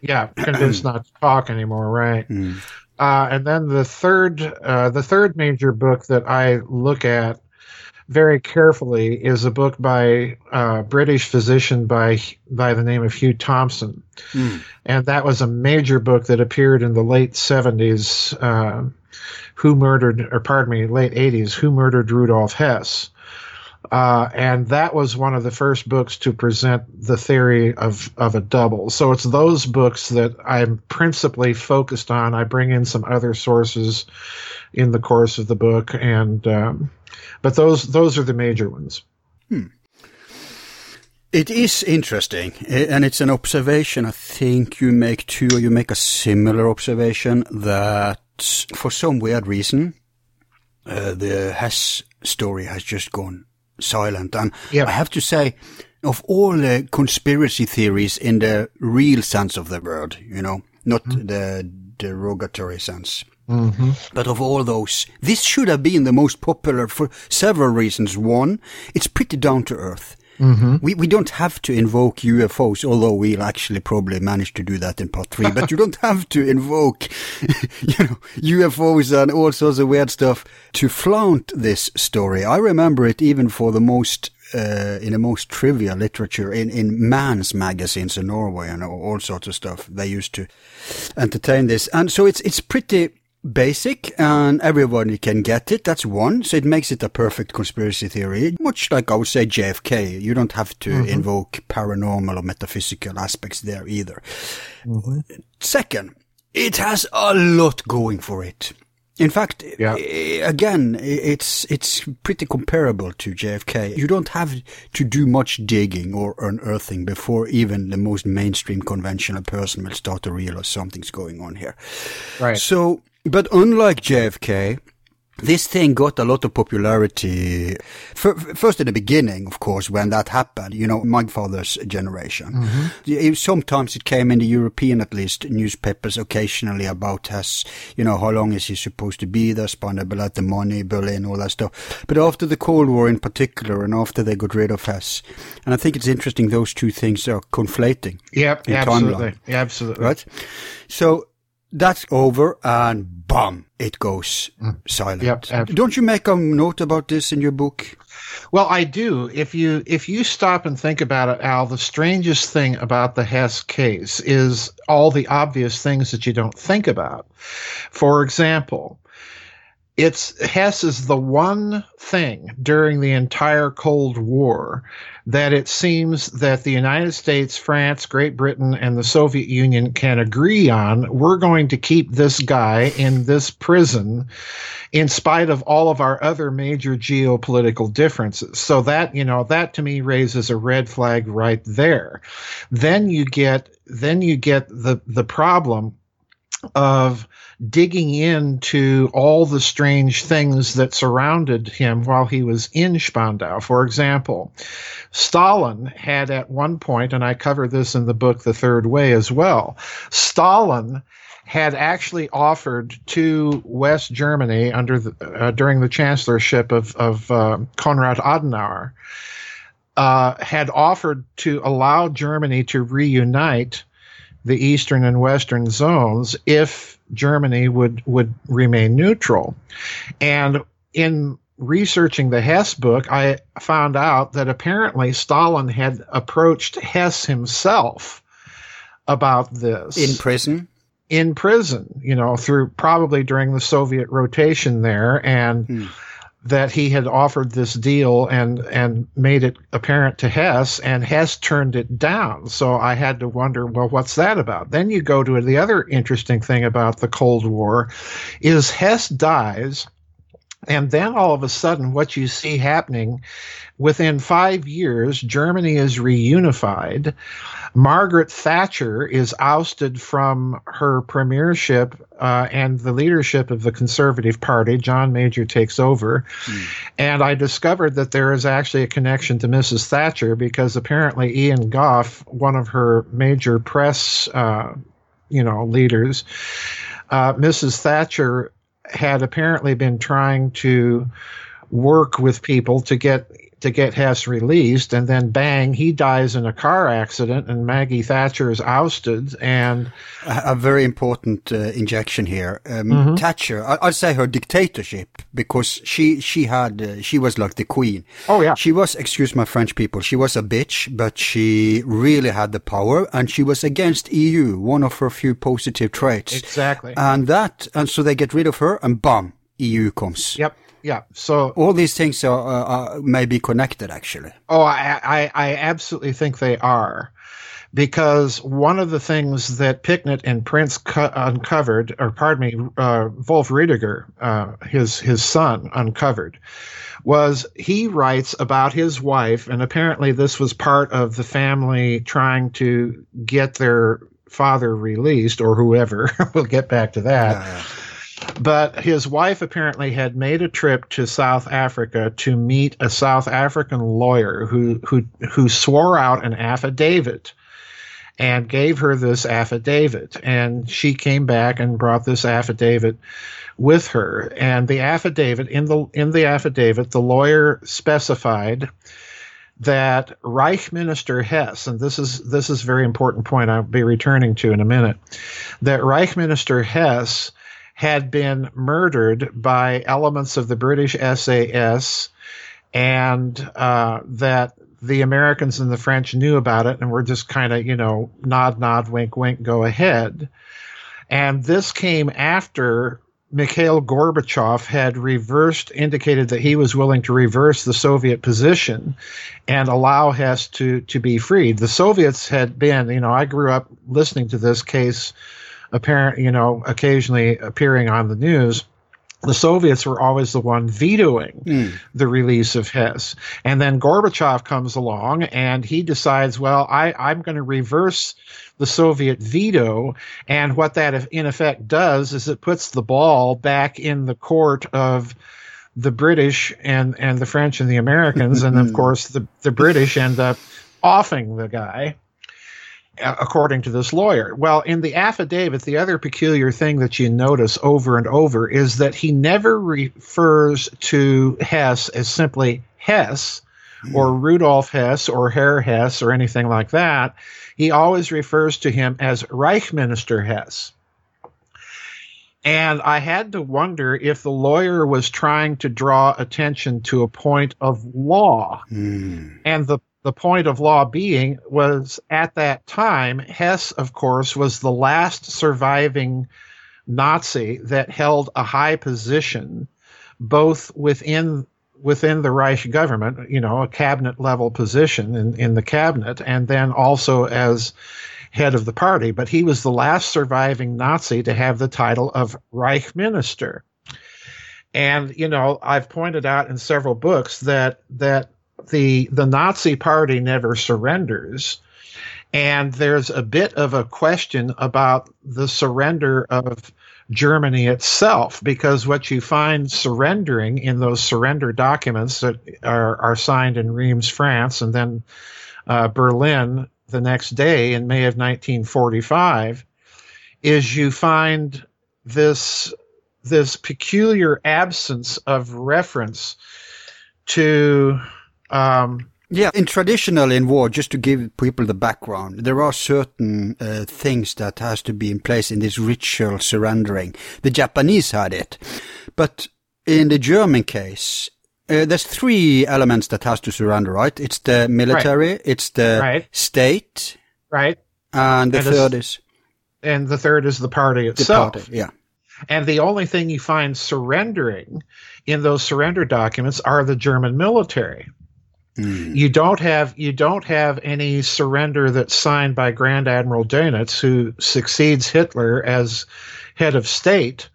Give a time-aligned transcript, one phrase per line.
[0.08, 2.28] yeah, convinced not to talk anymore, right?
[2.28, 2.58] Mm.
[2.98, 7.40] Uh, and then the third, uh, the third major book that I look at
[8.08, 12.20] very carefully is a book by a uh, British physician by
[12.50, 14.62] by the name of Hugh Thompson, mm.
[14.84, 18.32] and that was a major book that appeared in the late seventies.
[18.40, 18.84] Uh,
[19.54, 21.54] who murdered, or pardon me, late eighties?
[21.54, 23.10] Who murdered Rudolf Hess?
[23.90, 28.34] Uh, and that was one of the first books to present the theory of, of
[28.34, 28.90] a double.
[28.90, 32.34] So it's those books that I'm principally focused on.
[32.34, 34.06] I bring in some other sources
[34.72, 36.90] in the course of the book, and um,
[37.42, 39.02] but those those are the major ones.
[39.48, 39.66] Hmm.
[41.32, 44.06] It is interesting, and it's an observation.
[44.06, 48.20] I think you make too, or you make a similar observation that
[48.74, 49.94] for some weird reason,
[50.86, 53.44] uh, the Hess story has just gone
[53.80, 54.34] silent.
[54.34, 54.52] And.
[54.86, 55.54] I have to say,
[56.02, 61.04] of all the conspiracy theories in the real sense of the word, you know, not
[61.04, 61.26] mm-hmm.
[61.26, 63.24] the derogatory sense.
[63.48, 63.90] Mm-hmm.
[64.12, 68.18] But of all those, this should have been the most popular for several reasons.
[68.18, 68.60] One,
[68.94, 70.16] it's pretty down to earth.
[70.38, 70.76] Mm-hmm.
[70.82, 75.00] We we don't have to invoke UFOs, although we'll actually probably manage to do that
[75.00, 75.50] in part three.
[75.50, 77.08] but you don't have to invoke,
[77.82, 80.44] you know, UFOs and all sorts of weird stuff
[80.74, 82.44] to flaunt this story.
[82.44, 87.08] I remember it even for the most uh, in the most trivial literature in, in
[87.08, 89.86] man's magazines in Norway and all sorts of stuff.
[89.86, 90.46] They used to
[91.16, 91.88] entertain this.
[91.88, 93.10] And so it's, it's pretty,
[93.52, 95.84] basic and everybody can get it.
[95.84, 96.42] That's one.
[96.42, 98.56] So it makes it a perfect conspiracy theory.
[98.60, 100.20] Much like I would say JFK.
[100.20, 101.08] You don't have to mm-hmm.
[101.08, 104.22] invoke paranormal or metaphysical aspects there either.
[104.84, 105.20] Mm-hmm.
[105.60, 106.14] Second,
[106.54, 108.72] it has a lot going for it.
[109.18, 109.96] In fact, yeah.
[110.46, 113.96] again, it's it's pretty comparable to JFK.
[113.96, 114.52] You don't have
[114.92, 120.22] to do much digging or unearthing before even the most mainstream conventional person will start
[120.24, 121.76] to realize something's going on here.
[122.38, 122.58] Right.
[122.58, 124.78] So but unlike JFK,
[125.38, 127.76] this thing got a lot of popularity.
[128.14, 132.54] First, in the beginning, of course, when that happened, you know, my father's generation.
[132.54, 133.34] Mm-hmm.
[133.34, 138.30] Sometimes it came in the European, at least, newspapers occasionally about us, you know, how
[138.30, 142.02] long is he supposed to be there, Spandable the money, Berlin, all that stuff.
[142.06, 145.22] But after the Cold War in particular, and after they got rid of Hess,
[145.66, 148.20] and I think it's interesting those two things are conflating.
[148.32, 149.34] Yep, absolutely.
[149.46, 150.02] Yeah, absolutely.
[150.02, 150.24] Right?
[150.88, 151.28] So,
[151.72, 154.76] that's over and bam, it goes mm.
[154.88, 155.22] silent.
[155.22, 157.96] Yep, Don't you make a note about this in your book?
[158.52, 159.30] Well, I do.
[159.32, 163.24] If you if you stop and think about it, Al, the strangest thing about the
[163.24, 167.26] Hess case is all the obvious things that you don't think about.
[167.36, 168.98] For example,
[169.96, 174.84] it's Hess is the one thing during the entire Cold War
[175.26, 180.20] that it seems that the United States, France, Great Britain, and the Soviet Union can
[180.20, 181.12] agree on.
[181.12, 184.28] We're going to keep this guy in this prison
[184.92, 188.58] in spite of all of our other major geopolitical differences.
[188.58, 192.20] So that, you know, that to me raises a red flag right there.
[192.70, 195.96] Then you get then you get the the problem
[196.74, 197.28] of
[197.68, 203.60] digging into all the strange things that surrounded him while he was in Spandau.
[203.60, 204.52] For example,
[205.10, 209.12] Stalin had at one point, and I cover this in the book The Third Way
[209.12, 209.76] as well,
[210.10, 211.02] Stalin
[211.44, 217.58] had actually offered to West Germany under the, uh, during the chancellorship of, of uh,
[217.76, 218.92] Konrad Adenauer,
[219.96, 223.84] uh, had offered to allow Germany to reunite
[224.46, 229.56] the eastern and western zones if Germany would would remain neutral.
[230.20, 230.62] And
[230.94, 238.22] in researching the Hess book, I found out that apparently Stalin had approached Hess himself
[239.08, 240.68] about this in prison.
[241.08, 245.66] In prison, you know, through probably during the Soviet rotation there, and.
[245.66, 245.86] Hmm
[246.48, 251.36] that he had offered this deal and and made it apparent to Hess, and Hess
[251.36, 252.48] turned it down.
[252.48, 254.70] So I had to wonder, well, what's that about?
[254.70, 257.90] Then you go to the other interesting thing about the Cold War,
[258.40, 259.86] is Hess dies.
[260.68, 263.22] And then all of a sudden, what you see happening
[263.78, 267.14] within five years, Germany is reunified.
[267.74, 274.78] Margaret Thatcher is ousted from her premiership uh, and the leadership of the Conservative Party.
[274.78, 276.24] John Major takes over.
[276.46, 276.64] Mm.
[276.96, 279.86] And I discovered that there is actually a connection to Mrs.
[279.88, 284.74] Thatcher because apparently Ian Gow, one of her major press, uh,
[285.28, 286.24] you know, leaders,
[287.10, 287.78] uh, Mrs.
[287.80, 288.52] Thatcher
[288.90, 291.06] had apparently been trying to
[291.70, 293.30] work with people to get
[293.66, 298.02] to get Hess released, and then bang, he dies in a car accident, and Maggie
[298.02, 299.34] Thatcher is ousted.
[299.40, 299.92] And
[300.24, 303.14] a, a very important uh, injection here, um, mm-hmm.
[303.16, 303.64] Thatcher.
[303.64, 308.04] I, would say her dictatorship because she she had uh, she was like the queen.
[308.28, 308.94] Oh yeah, she was.
[308.94, 310.00] Excuse my French people.
[310.00, 314.58] She was a bitch, but she really had the power, and she was against EU.
[314.58, 316.36] One of her few positive traits.
[316.36, 316.94] Exactly.
[316.96, 320.38] And that, and so they get rid of her, and bam, EU comes.
[320.38, 321.02] Yep yeah.
[321.12, 324.30] So all these things are, are may be connected, actually.
[324.48, 327.12] Oh, I, I, I absolutely think they are,
[327.74, 333.08] because one of the things that Picknett and Prince cu- uncovered, or pardon me, uh,
[333.26, 336.38] Wolf Rudiger, uh, his his son, uncovered,
[337.02, 342.50] was he writes about his wife, and apparently this was part of the family trying
[342.50, 346.12] to get their father released or whoever.
[346.34, 347.32] we'll get back to that.
[347.32, 347.64] Yeah, yeah
[348.40, 353.28] but his wife apparently had made a trip to South Africa to meet a South
[353.28, 357.32] African lawyer who who who swore out an affidavit
[358.18, 360.16] and gave her this affidavit.
[360.22, 362.96] And she came back and brought this affidavit
[363.58, 364.32] with her.
[364.36, 368.70] And the affidavit in the in the affidavit the lawyer specified
[369.60, 373.82] that Reich Minister Hess, and this is this is a very important point I'll be
[373.82, 374.98] returning to in a minute,
[375.62, 377.32] that Reich Minister Hess
[377.76, 382.08] had been murdered by elements of the British SAS,
[382.72, 387.52] and uh, that the Americans and the French knew about it and were just kind
[387.52, 390.30] of, you know, nod, nod, wink, wink, go ahead.
[391.10, 397.66] And this came after Mikhail Gorbachev had reversed, indicated that he was willing to reverse
[397.66, 398.96] the Soviet position
[399.46, 401.58] and allow Hess to, to be freed.
[401.58, 405.12] The Soviets had been, you know, I grew up listening to this case
[405.76, 408.64] apparent, you know, occasionally appearing on the news
[409.22, 411.72] the Soviets were always the one vetoing mm.
[411.94, 413.16] the release of Hess.
[413.44, 418.14] And then Gorbachev comes along and he decides, well, I, I'm going to reverse
[418.58, 419.96] the Soviet veto.
[420.28, 424.66] And what that in effect does is it puts the ball back in the court
[424.72, 425.14] of
[425.76, 428.42] the British and, and the French and the Americans.
[428.42, 430.38] and of course, the, the British end up
[430.82, 431.96] offing the guy
[432.98, 434.34] according to this lawyer.
[434.34, 438.78] Well, in the affidavit, the other peculiar thing that you notice over and over is
[438.78, 443.42] that he never refers to Hess as simply Hess
[443.94, 444.20] or hmm.
[444.20, 447.16] Rudolf Hess or Herr Hess or anything like that.
[447.56, 450.72] He always refers to him as Reichsminister Hess.
[452.44, 457.08] And I had to wonder if the lawyer was trying to draw attention to a
[457.08, 458.62] point of law.
[458.70, 459.40] Mm.
[459.44, 464.60] And the the point of law being was at that time, Hess, of course, was
[464.60, 466.28] the last surviving
[466.86, 469.66] Nazi that held a high position,
[470.20, 471.44] both within
[471.82, 476.46] within the Reich government, you know, a cabinet level position in, in the cabinet, and
[476.46, 477.72] then also as
[478.30, 479.10] head of the party.
[479.10, 483.64] But he was the last surviving Nazi to have the title of Reich Minister.
[484.72, 488.30] And you know, I've pointed out in several books that that
[488.70, 491.60] the the Nazi Party never surrenders,
[492.32, 496.72] and there's a bit of a question about the surrender of
[497.10, 503.56] Germany itself, because what you find surrendering in those surrender documents that are, are signed
[503.56, 505.02] in Reims, France, and then
[505.66, 509.64] uh, Berlin the next day in May of 1945,
[510.42, 511.64] is you find
[512.04, 512.72] this
[513.24, 516.36] this peculiar absence of reference
[517.26, 518.00] to
[518.50, 523.56] um, yeah, in traditional in war, just to give people the background, there are certain
[523.58, 527.14] uh, things that has to be in place in this ritual surrendering.
[527.42, 528.56] The Japanese had it,
[529.16, 529.48] but
[529.84, 531.28] in the German case,
[531.68, 534.18] uh, there's three elements that has to surrender, right?
[534.20, 535.42] It's the military, right.
[535.44, 536.28] it's the right.
[536.30, 537.16] state,
[537.50, 537.78] right,
[538.12, 539.18] and the and third is,
[539.82, 541.54] and the third is the party itself.
[541.54, 541.90] The party, yeah.
[542.48, 544.82] And the only thing you find surrendering
[545.24, 548.08] in those surrender documents are the German military.
[548.76, 549.16] Mm.
[549.16, 554.34] You don't have you don't have any surrender that's signed by Grand Admiral Dönitz, who
[554.38, 556.06] succeeds Hitler as
[556.54, 557.48] head of state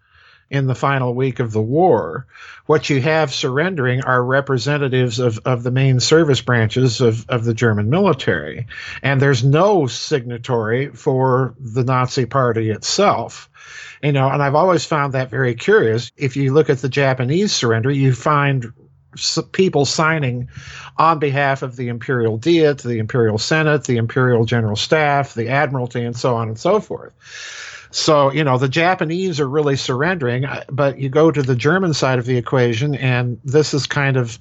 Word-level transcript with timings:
in 0.50 0.68
the 0.68 0.76
final 0.76 1.16
week 1.16 1.40
of 1.40 1.54
the 1.54 1.62
war. 1.62 2.28
What 2.66 2.90
you 2.90 3.02
have 3.02 3.34
surrendering 3.34 4.04
are 4.04 4.24
representatives 4.24 5.18
of, 5.18 5.40
of 5.46 5.64
the 5.64 5.72
main 5.72 6.00
service 6.00 6.42
branches 6.42 7.02
of, 7.02 7.28
of 7.30 7.46
the 7.46 7.54
German 7.54 7.90
military. 7.90 8.68
And 9.02 9.22
there's 9.22 9.44
no 9.44 9.88
signatory 9.88 10.90
for 10.90 11.56
the 11.60 11.84
Nazi 11.84 12.26
Party 12.26 12.70
itself. 12.70 13.50
You 14.04 14.12
know, 14.12 14.30
and 14.30 14.44
I've 14.44 14.56
always 14.56 14.86
found 14.86 15.14
that 15.14 15.30
very 15.30 15.56
curious. 15.56 16.12
If 16.18 16.36
you 16.36 16.54
look 16.54 16.70
at 16.70 16.80
the 16.80 16.90
Japanese 16.90 17.54
surrender, 17.54 17.92
you 17.92 18.14
find 18.14 18.74
people 19.52 19.86
signing 19.86 20.50
on 20.98 21.20
behalf 21.20 21.62
of 21.62 21.76
the 21.76 21.88
imperial 21.90 22.38
diet, 22.38 22.80
the 22.80 23.00
imperial 23.00 23.38
senate, 23.38 23.84
the 23.86 23.98
imperial 23.98 24.46
general 24.46 24.76
staff, 24.76 25.34
the 25.34 25.50
admiralty, 25.50 26.04
and 26.04 26.16
so 26.16 26.36
on 26.36 26.48
and 26.48 26.60
so 26.60 26.80
forth. 26.80 27.14
So, 27.92 28.32
you 28.32 28.44
know, 28.44 28.58
the 28.58 28.70
Japanese 28.70 29.40
are 29.40 29.50
really 29.50 29.76
surrendering, 29.76 30.46
uh, 30.46 30.64
but 30.70 30.98
you 30.98 31.10
go 31.10 31.30
to 31.30 31.42
the 31.42 31.56
German 31.56 31.94
side 31.94 32.20
of 32.20 32.26
the 32.26 32.38
equation, 32.38 32.96
and 32.96 33.40
this 33.44 33.74
is 33.74 33.86
kind 33.86 34.16
of 34.16 34.40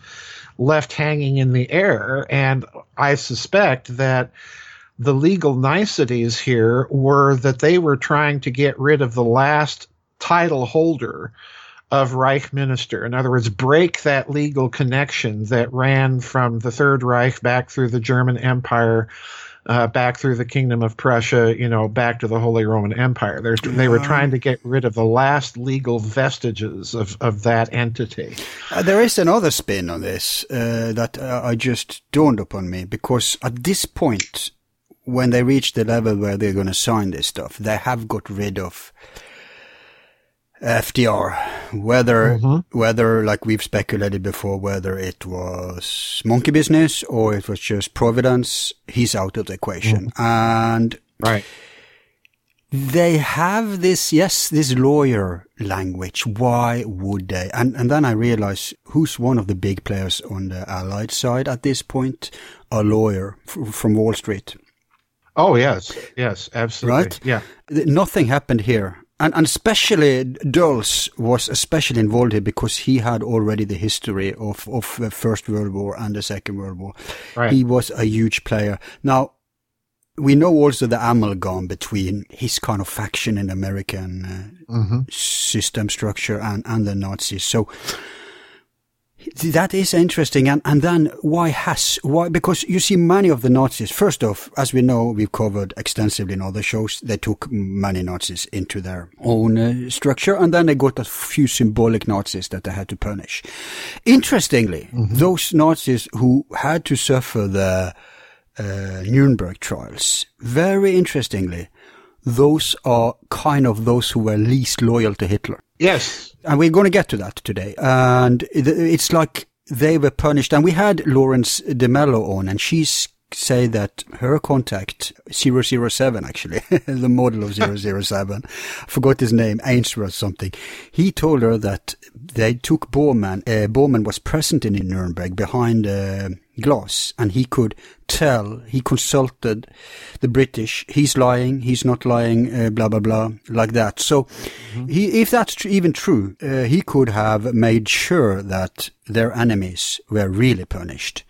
left 0.56 0.92
hanging 0.92 1.38
in 1.38 1.52
the 1.52 1.70
air. 1.70 2.26
And 2.30 2.64
I 2.96 3.16
suspect 3.16 3.96
that 3.96 4.30
the 5.00 5.14
legal 5.14 5.56
niceties 5.56 6.38
here 6.38 6.86
were 6.90 7.34
that 7.36 7.58
they 7.58 7.78
were 7.78 7.96
trying 7.96 8.40
to 8.40 8.50
get 8.50 8.78
rid 8.78 9.02
of 9.02 9.14
the 9.14 9.24
last 9.24 9.88
title 10.20 10.66
holder 10.66 11.32
of 11.90 12.14
Reich 12.14 12.52
minister. 12.52 13.04
In 13.04 13.14
other 13.14 13.30
words, 13.30 13.48
break 13.48 14.02
that 14.02 14.30
legal 14.30 14.68
connection 14.68 15.44
that 15.46 15.72
ran 15.72 16.20
from 16.20 16.60
the 16.60 16.70
Third 16.70 17.02
Reich 17.02 17.40
back 17.40 17.70
through 17.70 17.88
the 17.88 18.00
German 18.00 18.38
Empire 18.38 19.08
uh, 19.66 19.86
back 19.86 20.18
through 20.18 20.36
the 20.36 20.44
Kingdom 20.44 20.82
of 20.82 20.96
Prussia, 20.96 21.54
you 21.56 21.68
know, 21.68 21.88
back 21.88 22.20
to 22.20 22.26
the 22.26 22.40
Holy 22.40 22.64
Roman 22.64 22.98
Empire. 22.98 23.40
They 23.62 23.88
were 23.88 23.98
trying 23.98 24.30
to 24.30 24.38
get 24.38 24.58
rid 24.64 24.84
of 24.84 24.94
the 24.94 25.04
last 25.04 25.56
legal 25.56 25.98
vestiges 25.98 26.94
of, 26.94 27.16
of 27.20 27.42
that 27.42 27.72
entity. 27.72 28.36
Uh, 28.70 28.82
there 28.82 29.00
is 29.00 29.18
another 29.18 29.50
spin 29.50 29.90
on 29.90 30.00
this 30.00 30.44
uh, 30.50 30.92
that 30.94 31.18
uh, 31.18 31.42
I 31.44 31.54
just 31.56 32.02
dawned 32.10 32.40
upon 32.40 32.70
me 32.70 32.84
because 32.84 33.36
at 33.42 33.62
this 33.64 33.84
point, 33.84 34.50
when 35.04 35.30
they 35.30 35.42
reach 35.42 35.72
the 35.72 35.84
level 35.84 36.16
where 36.16 36.36
they're 36.36 36.52
going 36.52 36.66
to 36.66 36.74
sign 36.74 37.10
this 37.10 37.26
stuff, 37.26 37.58
they 37.58 37.76
have 37.76 38.08
got 38.08 38.28
rid 38.30 38.58
of 38.58 38.92
FDR, 40.62 41.72
whether 41.72 42.38
mm-hmm. 42.38 42.78
whether 42.78 43.24
like 43.24 43.46
we've 43.46 43.62
speculated 43.62 44.22
before, 44.22 44.58
whether 44.58 44.98
it 44.98 45.24
was 45.24 46.20
monkey 46.24 46.50
business 46.50 47.02
or 47.04 47.34
it 47.34 47.48
was 47.48 47.60
just 47.60 47.94
providence, 47.94 48.72
he's 48.86 49.14
out 49.14 49.36
of 49.36 49.46
the 49.46 49.54
equation. 49.54 50.10
Mm-hmm. 50.10 50.22
And 50.22 50.98
right, 51.20 51.44
they 52.70 53.16
have 53.16 53.80
this 53.80 54.12
yes, 54.12 54.50
this 54.50 54.74
lawyer 54.74 55.46
language. 55.58 56.26
Why 56.26 56.84
would 56.86 57.28
they? 57.28 57.50
And 57.54 57.74
and 57.74 57.90
then 57.90 58.04
I 58.04 58.10
realize 58.10 58.74
who's 58.84 59.18
one 59.18 59.38
of 59.38 59.46
the 59.46 59.54
big 59.54 59.84
players 59.84 60.20
on 60.22 60.48
the 60.48 60.68
Allied 60.68 61.10
side 61.10 61.48
at 61.48 61.62
this 61.62 61.80
point, 61.80 62.30
a 62.70 62.82
lawyer 62.82 63.38
f- 63.48 63.74
from 63.74 63.94
Wall 63.94 64.12
Street. 64.12 64.56
Oh 65.36 65.56
yes, 65.56 65.96
yes, 66.18 66.50
absolutely. 66.52 67.02
Right? 67.02 67.20
Yeah. 67.24 67.40
Nothing 67.70 68.26
happened 68.26 68.62
here 68.62 68.99
and, 69.20 69.34
and 69.34 69.46
especially 69.46 70.24
Dulles 70.24 71.10
was 71.18 71.48
especially 71.48 72.00
involved 72.00 72.32
here 72.32 72.40
because 72.40 72.78
he 72.78 72.98
had 72.98 73.22
already 73.22 73.64
the 73.64 73.74
history 73.74 74.34
of, 74.34 74.66
of 74.68 74.96
the 74.98 75.10
First 75.10 75.48
World 75.48 75.72
War 75.72 75.94
and 75.98 76.16
the 76.16 76.22
Second 76.22 76.56
World 76.56 76.78
War. 76.78 76.94
Right. 77.36 77.52
He 77.52 77.62
was 77.62 77.90
a 77.90 78.04
huge 78.04 78.44
player. 78.44 78.78
Now, 79.02 79.32
we 80.16 80.34
know 80.34 80.52
also 80.52 80.86
the 80.86 80.98
amalgam 80.98 81.66
between 81.66 82.24
his 82.30 82.58
kind 82.58 82.80
of 82.80 82.88
faction 82.88 83.38
in 83.38 83.50
American 83.50 84.24
uh, 84.24 84.72
mm-hmm. 84.72 85.00
system 85.10 85.88
structure 85.88 86.40
and, 86.40 86.62
and 86.66 86.86
the 86.86 86.94
Nazis. 86.94 87.44
So 87.44 87.68
that 89.36 89.74
is 89.74 89.94
interesting. 89.94 90.48
And, 90.48 90.62
and 90.64 90.82
then 90.82 91.06
why 91.22 91.48
has, 91.48 91.98
why, 92.02 92.28
because 92.28 92.62
you 92.64 92.80
see 92.80 92.96
many 92.96 93.28
of 93.28 93.42
the 93.42 93.50
Nazis, 93.50 93.90
first 93.90 94.22
off, 94.24 94.50
as 94.56 94.72
we 94.72 94.82
know, 94.82 95.10
we've 95.10 95.32
covered 95.32 95.74
extensively 95.76 96.34
in 96.34 96.42
other 96.42 96.62
shows, 96.62 97.00
they 97.00 97.16
took 97.16 97.50
many 97.50 98.02
Nazis 98.02 98.46
into 98.46 98.80
their 98.80 99.10
own 99.20 99.58
uh, 99.58 99.90
structure 99.90 100.34
and 100.34 100.54
then 100.54 100.66
they 100.66 100.74
got 100.74 100.98
a 100.98 101.04
few 101.04 101.46
symbolic 101.46 102.06
Nazis 102.06 102.48
that 102.48 102.64
they 102.64 102.72
had 102.72 102.88
to 102.88 102.96
punish. 102.96 103.42
Interestingly, 104.04 104.88
mm-hmm. 104.92 105.14
those 105.14 105.54
Nazis 105.54 106.08
who 106.12 106.46
had 106.56 106.84
to 106.86 106.96
suffer 106.96 107.46
the 107.46 107.94
uh, 108.58 109.02
Nuremberg 109.06 109.60
trials, 109.60 110.26
very 110.40 110.96
interestingly, 110.96 111.68
those 112.24 112.76
are 112.84 113.14
kind 113.30 113.66
of 113.66 113.84
those 113.84 114.10
who 114.10 114.20
were 114.20 114.36
least 114.36 114.82
loyal 114.82 115.14
to 115.14 115.26
Hitler. 115.26 115.60
Yes. 115.78 116.34
And 116.44 116.58
we're 116.58 116.70
going 116.70 116.84
to 116.84 116.90
get 116.90 117.08
to 117.08 117.16
that 117.18 117.36
today. 117.36 117.74
And 117.78 118.46
it's 118.52 119.12
like 119.12 119.46
they 119.70 119.98
were 119.98 120.10
punished. 120.10 120.52
And 120.52 120.64
we 120.64 120.72
had 120.72 121.06
Lawrence 121.06 121.60
de 121.60 121.88
Mello 121.88 122.24
on, 122.32 122.48
and 122.48 122.60
she's 122.60 123.08
say 123.32 123.66
that 123.66 124.04
her 124.14 124.38
contact 124.38 125.12
007 125.30 126.24
actually 126.24 126.58
the 126.86 127.08
model 127.08 127.44
of 127.44 127.54
007 127.54 128.42
forgot 128.86 129.20
his 129.20 129.32
name 129.32 129.60
Ainsworth 129.64 130.14
something 130.14 130.52
he 130.90 131.12
told 131.12 131.42
her 131.42 131.56
that 131.58 131.94
they 132.14 132.54
took 132.54 132.90
Bormann 132.90 133.40
uh, 133.48 133.68
Bormann 133.68 134.04
was 134.04 134.18
present 134.18 134.64
in 134.64 134.74
Nuremberg 134.74 135.36
behind 135.36 135.86
uh, 135.86 136.30
glass 136.60 137.12
and 137.18 137.32
he 137.32 137.44
could 137.44 137.74
tell, 138.06 138.58
he 138.66 138.80
consulted 138.80 139.66
the 140.20 140.28
British, 140.28 140.84
he's 140.88 141.16
lying, 141.16 141.60
he's 141.60 141.84
not 141.84 142.04
lying, 142.04 142.52
uh, 142.54 142.70
blah, 142.70 142.88
blah, 142.88 143.00
blah, 143.00 143.30
like 143.48 143.72
that. 143.72 144.00
So 144.00 144.24
mm-hmm. 144.24 144.88
he, 144.88 145.22
if 145.22 145.30
that's 145.30 145.54
tr- 145.54 145.68
even 145.68 145.92
true, 145.92 146.36
uh, 146.42 146.64
he 146.64 146.82
could 146.82 147.08
have 147.08 147.54
made 147.54 147.88
sure 147.88 148.42
that 148.42 148.90
their 149.06 149.32
enemies 149.32 150.00
were 150.10 150.28
really 150.28 150.64
punished. 150.64 151.24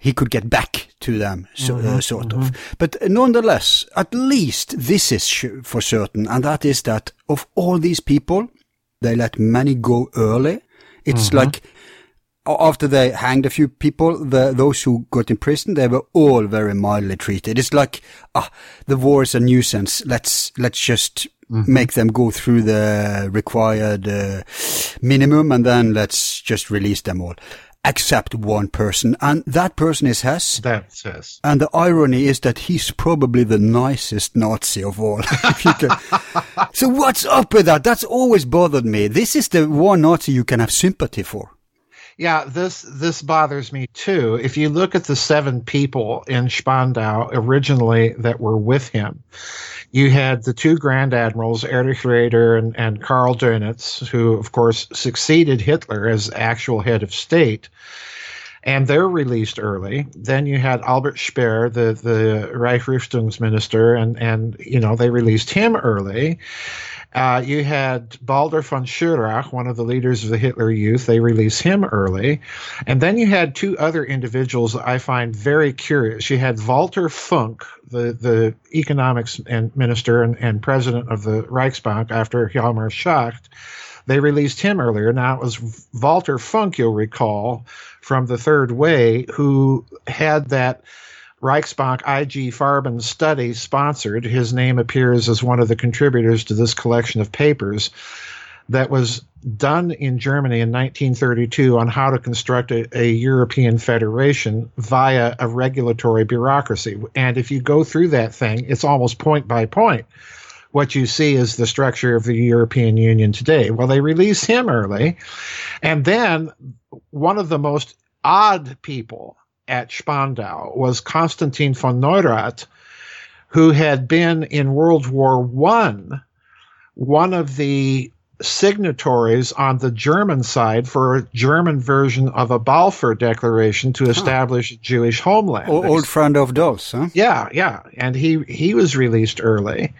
He 0.00 0.12
could 0.12 0.30
get 0.30 0.50
back 0.50 0.88
to 1.00 1.18
them, 1.18 1.46
so, 1.54 1.76
uh, 1.76 1.78
mm-hmm. 1.78 1.88
uh, 1.88 2.00
sort 2.00 2.28
mm-hmm. 2.28 2.40
of. 2.40 2.76
But 2.78 2.96
nonetheless, 3.08 3.86
at 3.94 4.12
least 4.12 4.74
this 4.78 5.12
is 5.12 5.26
sh- 5.26 5.62
for 5.62 5.80
certain, 5.80 6.26
and 6.26 6.42
that 6.42 6.64
is 6.64 6.82
that 6.82 7.12
of 7.28 7.46
all 7.54 7.78
these 7.78 8.00
people, 8.00 8.48
they 9.00 9.14
let 9.14 9.38
many 9.38 9.74
go 9.74 10.10
early. 10.16 10.60
It's 11.04 11.28
mm-hmm. 11.28 11.36
like 11.36 11.62
after 12.46 12.88
they 12.88 13.10
hanged 13.10 13.46
a 13.46 13.50
few 13.50 13.68
people, 13.68 14.24
the, 14.24 14.52
those 14.52 14.82
who 14.82 15.06
got 15.10 15.30
in 15.30 15.36
prison, 15.36 15.74
they 15.74 15.88
were 15.88 16.04
all 16.12 16.46
very 16.46 16.74
mildly 16.74 17.16
treated. 17.16 17.58
It's 17.58 17.72
like, 17.72 18.02
ah, 18.34 18.50
the 18.86 18.96
war 18.96 19.22
is 19.22 19.34
a 19.34 19.40
nuisance. 19.40 20.04
Let's, 20.06 20.52
let's 20.58 20.80
just 20.80 21.28
mm-hmm. 21.50 21.72
make 21.72 21.92
them 21.92 22.08
go 22.08 22.30
through 22.30 22.62
the 22.62 23.28
required 23.30 24.08
uh, 24.08 24.42
minimum 25.02 25.52
and 25.52 25.66
then 25.66 25.92
let's 25.92 26.40
just 26.40 26.70
release 26.70 27.02
them 27.02 27.20
all. 27.20 27.34
Except 27.82 28.34
one 28.34 28.68
person, 28.68 29.16
and 29.22 29.42
that 29.46 29.74
person 29.74 30.06
is 30.06 30.20
Hess. 30.20 30.58
That's 30.58 31.02
Hess. 31.02 31.40
And 31.42 31.62
the 31.62 31.70
irony 31.72 32.26
is 32.26 32.40
that 32.40 32.58
he's 32.60 32.90
probably 32.90 33.42
the 33.42 33.58
nicest 33.58 34.36
Nazi 34.36 34.84
of 34.84 35.00
all. 35.00 35.22
so 36.74 36.88
what's 36.88 37.24
up 37.24 37.54
with 37.54 37.66
that? 37.66 37.82
That's 37.82 38.04
always 38.04 38.44
bothered 38.44 38.84
me. 38.84 39.08
This 39.08 39.34
is 39.34 39.48
the 39.48 39.68
one 39.68 40.02
Nazi 40.02 40.32
you 40.32 40.44
can 40.44 40.60
have 40.60 40.70
sympathy 40.70 41.22
for. 41.22 41.52
Yeah, 42.20 42.44
this 42.44 42.82
this 42.82 43.22
bothers 43.22 43.72
me 43.72 43.86
too. 43.94 44.34
If 44.34 44.58
you 44.58 44.68
look 44.68 44.94
at 44.94 45.04
the 45.04 45.16
seven 45.16 45.62
people 45.62 46.22
in 46.28 46.50
Spandau 46.50 47.30
originally 47.32 48.12
that 48.18 48.40
were 48.40 48.58
with 48.58 48.88
him, 48.88 49.22
you 49.90 50.10
had 50.10 50.44
the 50.44 50.52
two 50.52 50.76
Grand 50.76 51.14
Admirals, 51.14 51.64
Erich 51.64 52.00
Raeder 52.00 52.58
and, 52.58 52.76
and 52.78 53.00
Karl 53.00 53.34
Dönitz, 53.34 54.06
who 54.06 54.34
of 54.34 54.52
course 54.52 54.86
succeeded 54.92 55.62
Hitler 55.62 56.10
as 56.10 56.30
actual 56.34 56.82
head 56.82 57.02
of 57.02 57.14
state 57.14 57.70
and 58.62 58.86
they're 58.86 59.08
released 59.08 59.58
early. 59.58 60.06
Then 60.14 60.44
you 60.44 60.58
had 60.58 60.82
Albert 60.82 61.18
Speer, 61.18 61.70
the 61.70 61.94
the 61.94 62.50
Reichsrüstungsminister, 62.52 63.98
and 63.98 64.20
and 64.20 64.56
you 64.60 64.78
know 64.78 64.94
they 64.94 65.08
released 65.08 65.50
him 65.50 65.74
early. 65.76 66.38
Uh, 67.12 67.42
you 67.44 67.64
had 67.64 68.16
Baldur 68.24 68.62
von 68.62 68.84
Schirach, 68.84 69.52
one 69.52 69.66
of 69.66 69.76
the 69.76 69.82
leaders 69.82 70.22
of 70.22 70.30
the 70.30 70.38
Hitler 70.38 70.70
Youth. 70.70 71.06
They 71.06 71.18
released 71.18 71.62
him 71.62 71.84
early. 71.84 72.40
And 72.86 73.00
then 73.00 73.18
you 73.18 73.26
had 73.26 73.54
two 73.54 73.76
other 73.78 74.04
individuals 74.04 74.76
I 74.76 74.98
find 74.98 75.34
very 75.34 75.72
curious. 75.72 76.30
You 76.30 76.38
had 76.38 76.64
Walter 76.64 77.08
Funk, 77.08 77.64
the, 77.88 78.12
the 78.12 78.54
economics 78.72 79.40
and 79.44 79.74
minister 79.76 80.22
and, 80.22 80.36
and 80.38 80.62
president 80.62 81.10
of 81.10 81.24
the 81.24 81.42
Reichsbank 81.42 82.12
after 82.12 82.48
Hjalmar 82.48 82.90
Schacht. 82.90 83.48
They 84.06 84.20
released 84.20 84.60
him 84.60 84.80
earlier. 84.80 85.12
Now 85.12 85.34
it 85.34 85.40
was 85.40 85.86
Walter 85.92 86.38
Funk, 86.38 86.78
you'll 86.78 86.94
recall, 86.94 87.66
from 88.00 88.26
the 88.26 88.38
Third 88.38 88.70
Way, 88.70 89.26
who 89.34 89.84
had 90.06 90.50
that 90.50 90.82
Reichsbank 91.42 92.02
IG 92.02 92.52
Farben 92.52 93.00
study 93.00 93.54
sponsored. 93.54 94.24
His 94.24 94.52
name 94.52 94.78
appears 94.78 95.28
as 95.28 95.42
one 95.42 95.60
of 95.60 95.68
the 95.68 95.76
contributors 95.76 96.44
to 96.44 96.54
this 96.54 96.74
collection 96.74 97.20
of 97.20 97.32
papers 97.32 97.90
that 98.68 98.90
was 98.90 99.22
done 99.56 99.90
in 99.90 100.18
Germany 100.18 100.60
in 100.60 100.70
1932 100.70 101.78
on 101.78 101.88
how 101.88 102.10
to 102.10 102.18
construct 102.18 102.70
a, 102.70 102.86
a, 102.96 103.10
European 103.10 103.78
federation 103.78 104.70
via 104.76 105.34
a 105.38 105.48
regulatory 105.48 106.24
bureaucracy. 106.24 107.00
And 107.14 107.38
if 107.38 107.50
you 107.50 107.60
go 107.60 107.84
through 107.84 108.08
that 108.08 108.34
thing, 108.34 108.66
it's 108.68 108.84
almost 108.84 109.18
point 109.18 109.48
by 109.48 109.66
point. 109.66 110.06
What 110.72 110.94
you 110.94 111.06
see 111.06 111.34
is 111.34 111.56
the 111.56 111.66
structure 111.66 112.14
of 112.14 112.24
the 112.24 112.36
European 112.36 112.96
Union 112.96 113.32
today. 113.32 113.70
Well, 113.70 113.88
they 113.88 114.00
release 114.00 114.44
him 114.44 114.68
early. 114.68 115.16
And 115.82 116.04
then 116.04 116.52
one 117.10 117.38
of 117.38 117.48
the 117.48 117.58
most 117.58 117.96
odd 118.22 118.76
people 118.82 119.36
at 119.70 119.92
Spandau 119.92 120.72
was 120.74 121.00
Konstantin 121.00 121.74
von 121.74 122.00
Neurath, 122.00 122.66
who 123.48 123.70
had 123.70 124.08
been 124.08 124.42
in 124.42 124.74
World 124.74 125.06
War 125.06 125.40
One 125.40 126.22
one 126.94 127.32
of 127.32 127.56
the 127.56 128.12
signatories 128.40 129.52
on 129.52 129.78
the 129.78 129.90
German 129.90 130.42
side 130.42 130.88
for 130.88 131.16
a 131.16 131.22
German 131.34 131.80
version 131.80 132.28
of 132.28 132.50
a 132.50 132.58
Balfour 132.58 133.14
Declaration 133.14 133.92
to 133.94 134.04
establish 134.04 134.70
huh. 134.70 134.76
Jewish 134.82 135.20
homeland. 135.20 135.70
O- 135.70 135.84
old 135.84 136.06
friend 136.06 136.36
of 136.36 136.54
those, 136.54 136.92
huh? 136.92 137.08
Yeah, 137.14 137.48
yeah, 137.52 137.82
and 137.96 138.14
he 138.14 138.42
he 138.48 138.74
was 138.74 138.96
released 138.96 139.40
early. 139.42 139.92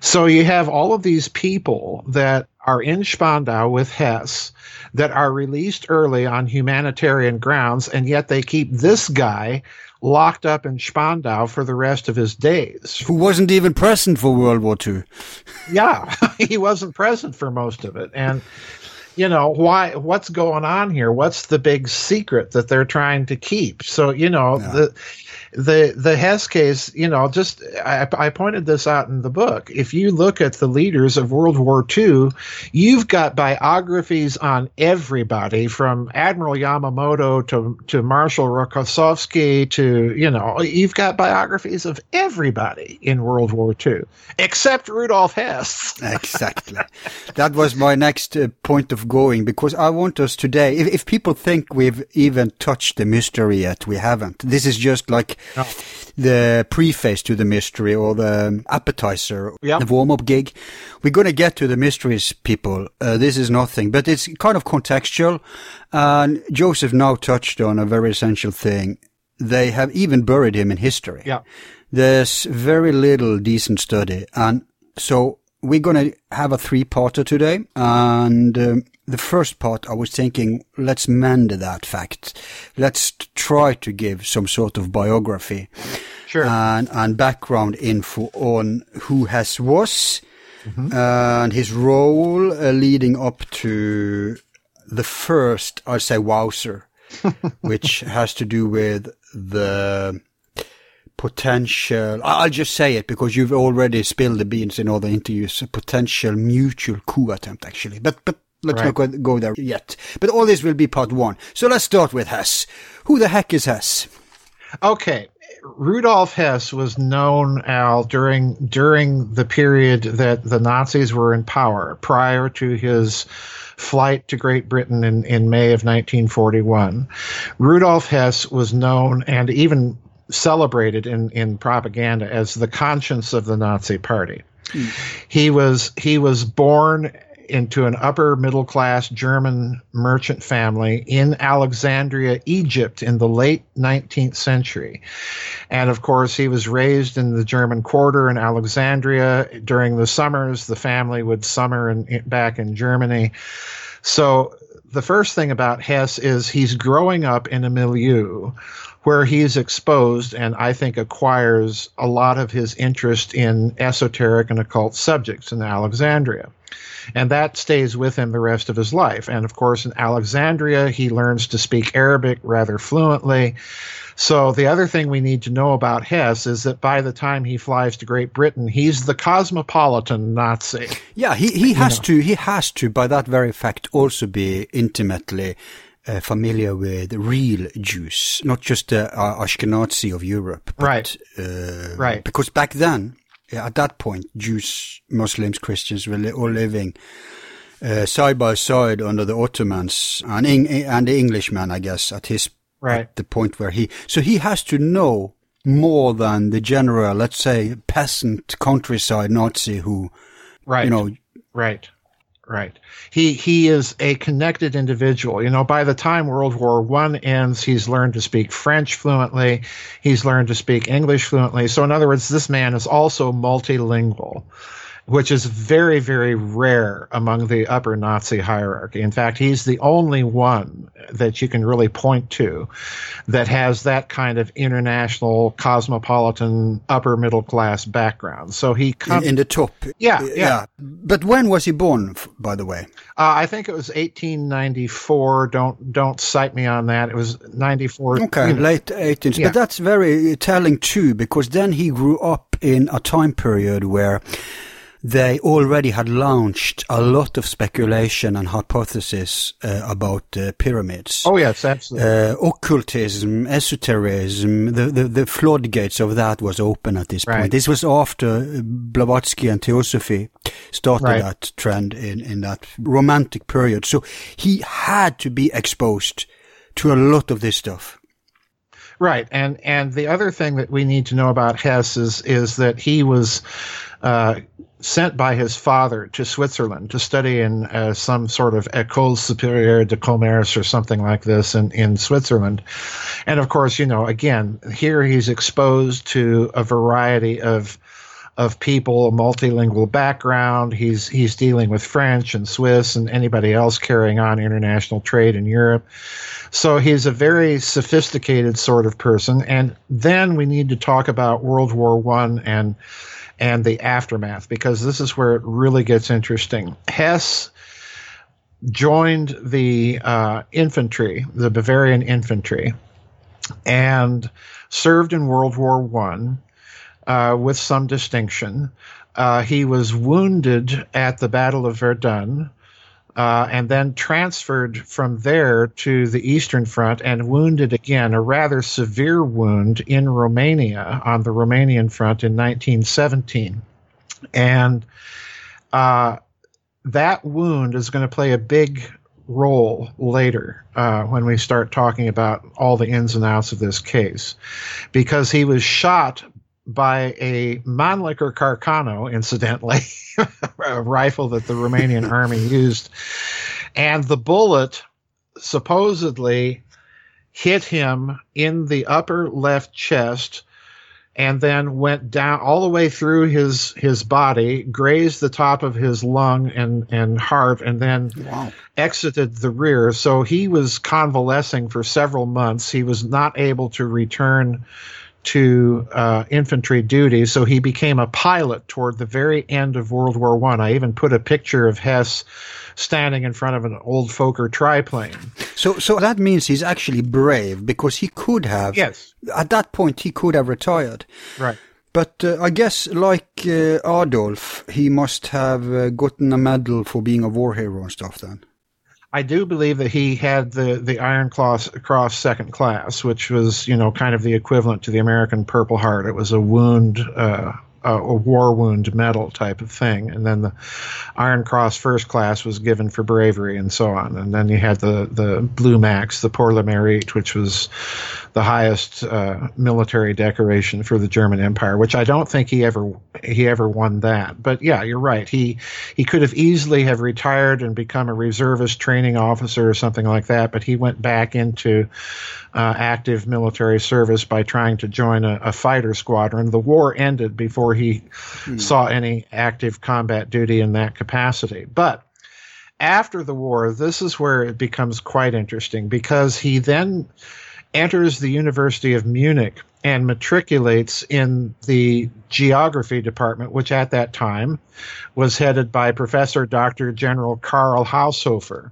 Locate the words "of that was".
266.00-266.58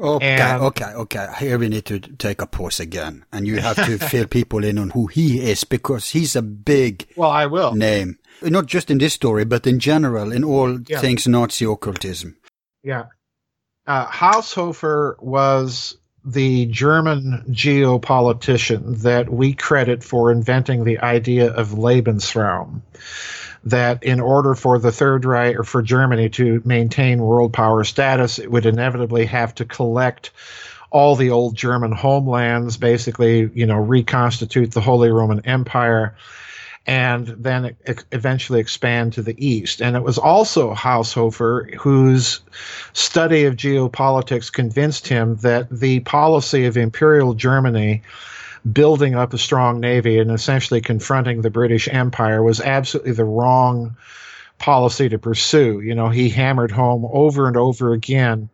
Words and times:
Okay, 0.00 0.26
and, 0.26 0.62
okay, 0.62 0.92
okay. 0.94 1.28
Here 1.38 1.58
we 1.58 1.68
need 1.68 1.84
to 1.86 2.00
take 2.00 2.40
a 2.40 2.46
pause 2.46 2.80
again, 2.80 3.24
and 3.30 3.46
you 3.46 3.60
have 3.60 3.76
to 3.76 3.98
fill 3.98 4.26
people 4.26 4.64
in 4.64 4.78
on 4.78 4.90
who 4.90 5.06
he 5.06 5.38
is 5.38 5.64
because 5.64 6.10
he's 6.10 6.34
a 6.34 6.42
big 6.42 7.06
well, 7.14 7.30
I 7.30 7.46
will 7.46 7.74
name, 7.74 8.18
not 8.44 8.66
just 8.66 8.90
in 8.90 8.98
this 8.98 9.14
story, 9.14 9.44
but 9.44 9.66
in 9.66 9.78
general 9.78 10.32
in 10.32 10.44
all 10.44 10.80
yeah. 10.80 11.00
things 11.00 11.26
Nazi 11.26 11.64
occultism. 11.64 12.36
Yeah, 12.82 13.06
uh, 13.86 14.06
Haushofer 14.06 15.20
was 15.22 15.96
the 16.24 16.66
German 16.66 17.44
geopolitician 17.50 19.02
that 19.02 19.28
we 19.28 19.54
credit 19.54 20.04
for 20.04 20.30
inventing 20.30 20.84
the 20.84 21.00
idea 21.00 21.52
of 21.52 21.70
Lebensraum 21.70 22.82
that 23.64 24.02
in 24.02 24.20
order 24.20 24.54
for 24.54 24.78
the 24.78 24.92
Third 24.92 25.24
Reich 25.24 25.56
or 25.56 25.64
for 25.64 25.82
Germany 25.82 26.28
to 26.30 26.62
maintain 26.64 27.22
world 27.22 27.52
power 27.52 27.84
status, 27.84 28.38
it 28.38 28.50
would 28.50 28.66
inevitably 28.66 29.26
have 29.26 29.54
to 29.56 29.64
collect 29.64 30.30
all 30.90 31.16
the 31.16 31.30
old 31.30 31.54
German 31.54 31.92
homelands, 31.92 32.76
basically, 32.76 33.50
you 33.54 33.66
know, 33.66 33.78
reconstitute 33.78 34.72
the 34.72 34.80
Holy 34.80 35.10
Roman 35.10 35.46
Empire, 35.46 36.16
and 36.86 37.28
then 37.28 37.76
eventually 38.10 38.58
expand 38.58 39.12
to 39.12 39.22
the 39.22 39.36
east. 39.44 39.80
And 39.80 39.96
it 39.96 40.02
was 40.02 40.18
also 40.18 40.74
Haushofer 40.74 41.74
whose 41.76 42.40
study 42.92 43.44
of 43.44 43.56
geopolitics 43.56 44.52
convinced 44.52 45.06
him 45.06 45.36
that 45.36 45.70
the 45.70 46.00
policy 46.00 46.66
of 46.66 46.76
Imperial 46.76 47.34
Germany 47.34 48.02
building 48.70 49.14
up 49.14 49.32
a 49.32 49.38
strong 49.38 49.80
navy 49.80 50.18
and 50.18 50.30
essentially 50.30 50.80
confronting 50.80 51.42
the 51.42 51.50
British 51.50 51.88
Empire 51.88 52.42
was 52.42 52.60
absolutely 52.60 53.12
the 53.12 53.24
wrong 53.24 53.96
policy 54.58 55.08
to 55.08 55.18
pursue. 55.18 55.80
You 55.80 55.94
know, 55.94 56.08
he 56.08 56.30
hammered 56.30 56.70
home 56.70 57.08
over 57.12 57.48
and 57.48 57.56
over 57.56 57.92
again 57.92 58.48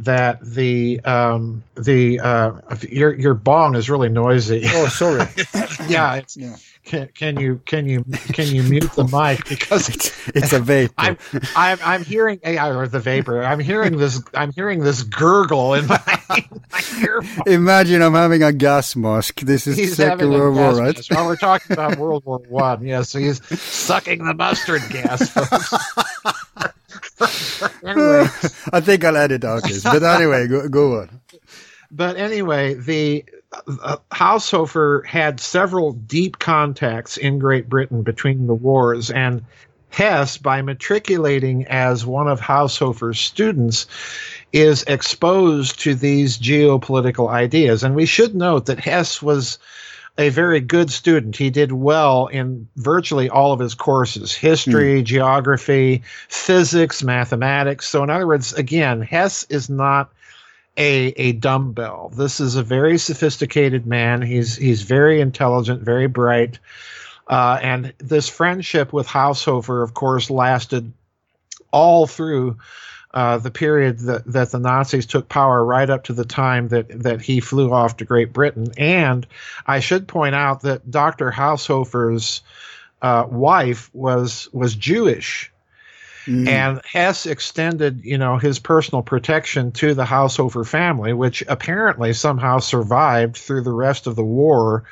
that 0.00 0.40
the 0.42 1.00
um, 1.04 1.62
the 1.76 2.20
uh, 2.20 2.52
your 2.88 3.14
your 3.14 3.34
bong 3.34 3.76
is 3.76 3.90
really 3.90 4.08
noisy. 4.08 4.62
Oh, 4.66 4.88
sorry. 4.88 5.26
yeah, 5.88 6.16
it's, 6.16 6.36
Yeah. 6.36 6.56
Can, 6.82 7.08
can 7.14 7.38
you 7.38 7.60
can 7.66 7.86
you 7.86 8.04
can 8.32 8.48
you 8.48 8.62
mute 8.62 8.90
the 8.92 9.04
mic 9.04 9.46
because 9.48 9.88
It's, 9.90 10.28
it's 10.28 10.52
a 10.54 10.58
vapor. 10.60 10.94
I'm 10.96 11.18
I'm 11.54 11.78
I'm 11.84 12.04
hearing 12.04 12.40
AI 12.42 12.70
or 12.70 12.88
the 12.88 12.98
vapor. 12.98 13.42
I'm 13.42 13.60
hearing 13.60 13.98
this. 13.98 14.20
I'm 14.34 14.50
hearing 14.50 14.80
this 14.80 15.02
gurgle 15.02 15.74
in 15.74 15.86
my, 15.86 16.00
my 16.28 16.82
earphone. 17.00 17.44
Imagine 17.46 18.00
I'm 18.02 18.14
having 18.14 18.42
a 18.42 18.52
gas 18.52 18.96
mask. 18.96 19.40
This 19.40 19.66
is 19.66 19.76
He's 19.76 19.94
Second 19.96 20.30
World 20.30 20.56
War, 20.56 20.74
right? 20.74 20.96
mask. 20.96 21.10
Well, 21.10 21.26
we're 21.26 21.36
talking 21.36 21.72
about 21.74 21.98
World 21.98 22.24
War 22.24 22.38
One. 22.48 22.84
Yes, 22.84 23.10
so 23.10 23.18
he's 23.18 23.44
sucking 23.60 24.24
the 24.24 24.34
mustard 24.34 24.82
gas, 24.90 25.28
folks. 25.28 25.74
anyway, 27.84 28.26
I 28.72 28.80
think 28.80 29.04
I'll 29.04 29.16
edit 29.16 29.44
out 29.44 29.62
this. 29.64 29.82
But 29.82 30.02
anyway, 30.02 30.46
go, 30.46 30.68
go 30.68 31.00
on. 31.00 31.20
but 31.90 32.16
anyway, 32.16 32.74
the 32.74 33.24
uh, 33.52 33.98
Haushofer 34.10 35.04
had 35.06 35.40
several 35.40 35.92
deep 35.92 36.38
contacts 36.38 37.16
in 37.16 37.38
Great 37.38 37.68
Britain 37.68 38.02
between 38.02 38.46
the 38.46 38.54
wars, 38.54 39.10
and 39.10 39.44
Hess, 39.90 40.38
by 40.38 40.62
matriculating 40.62 41.66
as 41.66 42.06
one 42.06 42.28
of 42.28 42.40
Haushofer's 42.40 43.18
students, 43.18 43.86
is 44.52 44.84
exposed 44.84 45.80
to 45.80 45.94
these 45.94 46.38
geopolitical 46.38 47.28
ideas. 47.28 47.82
And 47.82 47.96
we 47.96 48.06
should 48.06 48.34
note 48.34 48.66
that 48.66 48.78
Hess 48.78 49.20
was 49.20 49.58
a 50.20 50.28
very 50.28 50.60
good 50.60 50.90
student. 50.90 51.34
He 51.34 51.48
did 51.48 51.72
well 51.72 52.26
in 52.26 52.68
virtually 52.76 53.30
all 53.30 53.52
of 53.52 53.58
his 53.58 53.74
courses 53.74 54.34
history, 54.34 55.02
geography, 55.02 56.02
physics, 56.28 57.02
mathematics. 57.02 57.88
So, 57.88 58.04
in 58.04 58.10
other 58.10 58.26
words, 58.26 58.52
again, 58.52 59.00
Hess 59.00 59.46
is 59.48 59.70
not 59.70 60.12
a, 60.76 61.06
a 61.16 61.32
dumbbell. 61.32 62.12
This 62.14 62.38
is 62.38 62.56
a 62.56 62.62
very 62.62 62.98
sophisticated 62.98 63.86
man. 63.86 64.20
He's, 64.20 64.56
he's 64.56 64.82
very 64.82 65.22
intelligent, 65.22 65.82
very 65.82 66.06
bright. 66.06 66.58
Uh, 67.26 67.58
and 67.62 67.94
this 67.96 68.28
friendship 68.28 68.92
with 68.92 69.06
Haushofer, 69.06 69.82
of 69.82 69.94
course, 69.94 70.28
lasted 70.28 70.92
all 71.72 72.06
through 72.06 72.58
uh, 73.12 73.38
the 73.38 73.50
period 73.50 73.98
that, 74.00 74.24
that 74.26 74.50
the 74.52 74.58
Nazis 74.58 75.06
took 75.06 75.28
power 75.28 75.64
right 75.64 75.90
up 75.90 76.04
to 76.04 76.12
the 76.12 76.24
time 76.24 76.68
that, 76.68 77.02
that 77.02 77.20
he 77.20 77.40
flew 77.40 77.72
off 77.72 77.96
to 77.96 78.04
Great 78.04 78.32
Britain. 78.32 78.72
And 78.76 79.26
I 79.66 79.80
should 79.80 80.06
point 80.06 80.34
out 80.34 80.62
that 80.62 80.90
Dr. 80.90 81.30
Haushofer's 81.30 82.42
uh, 83.02 83.26
wife 83.28 83.90
was 83.94 84.48
was 84.52 84.74
Jewish. 84.74 85.50
Mm. 86.26 86.48
And 86.48 86.80
Hess 86.84 87.24
extended, 87.24 88.04
you 88.04 88.18
know, 88.18 88.36
his 88.36 88.58
personal 88.58 89.02
protection 89.02 89.72
to 89.72 89.94
the 89.94 90.04
Haushofer 90.04 90.66
family, 90.66 91.14
which 91.14 91.42
apparently 91.48 92.12
somehow 92.12 92.58
survived 92.58 93.38
through 93.38 93.62
the 93.62 93.72
rest 93.72 94.06
of 94.06 94.16
the 94.16 94.24
war 94.24 94.84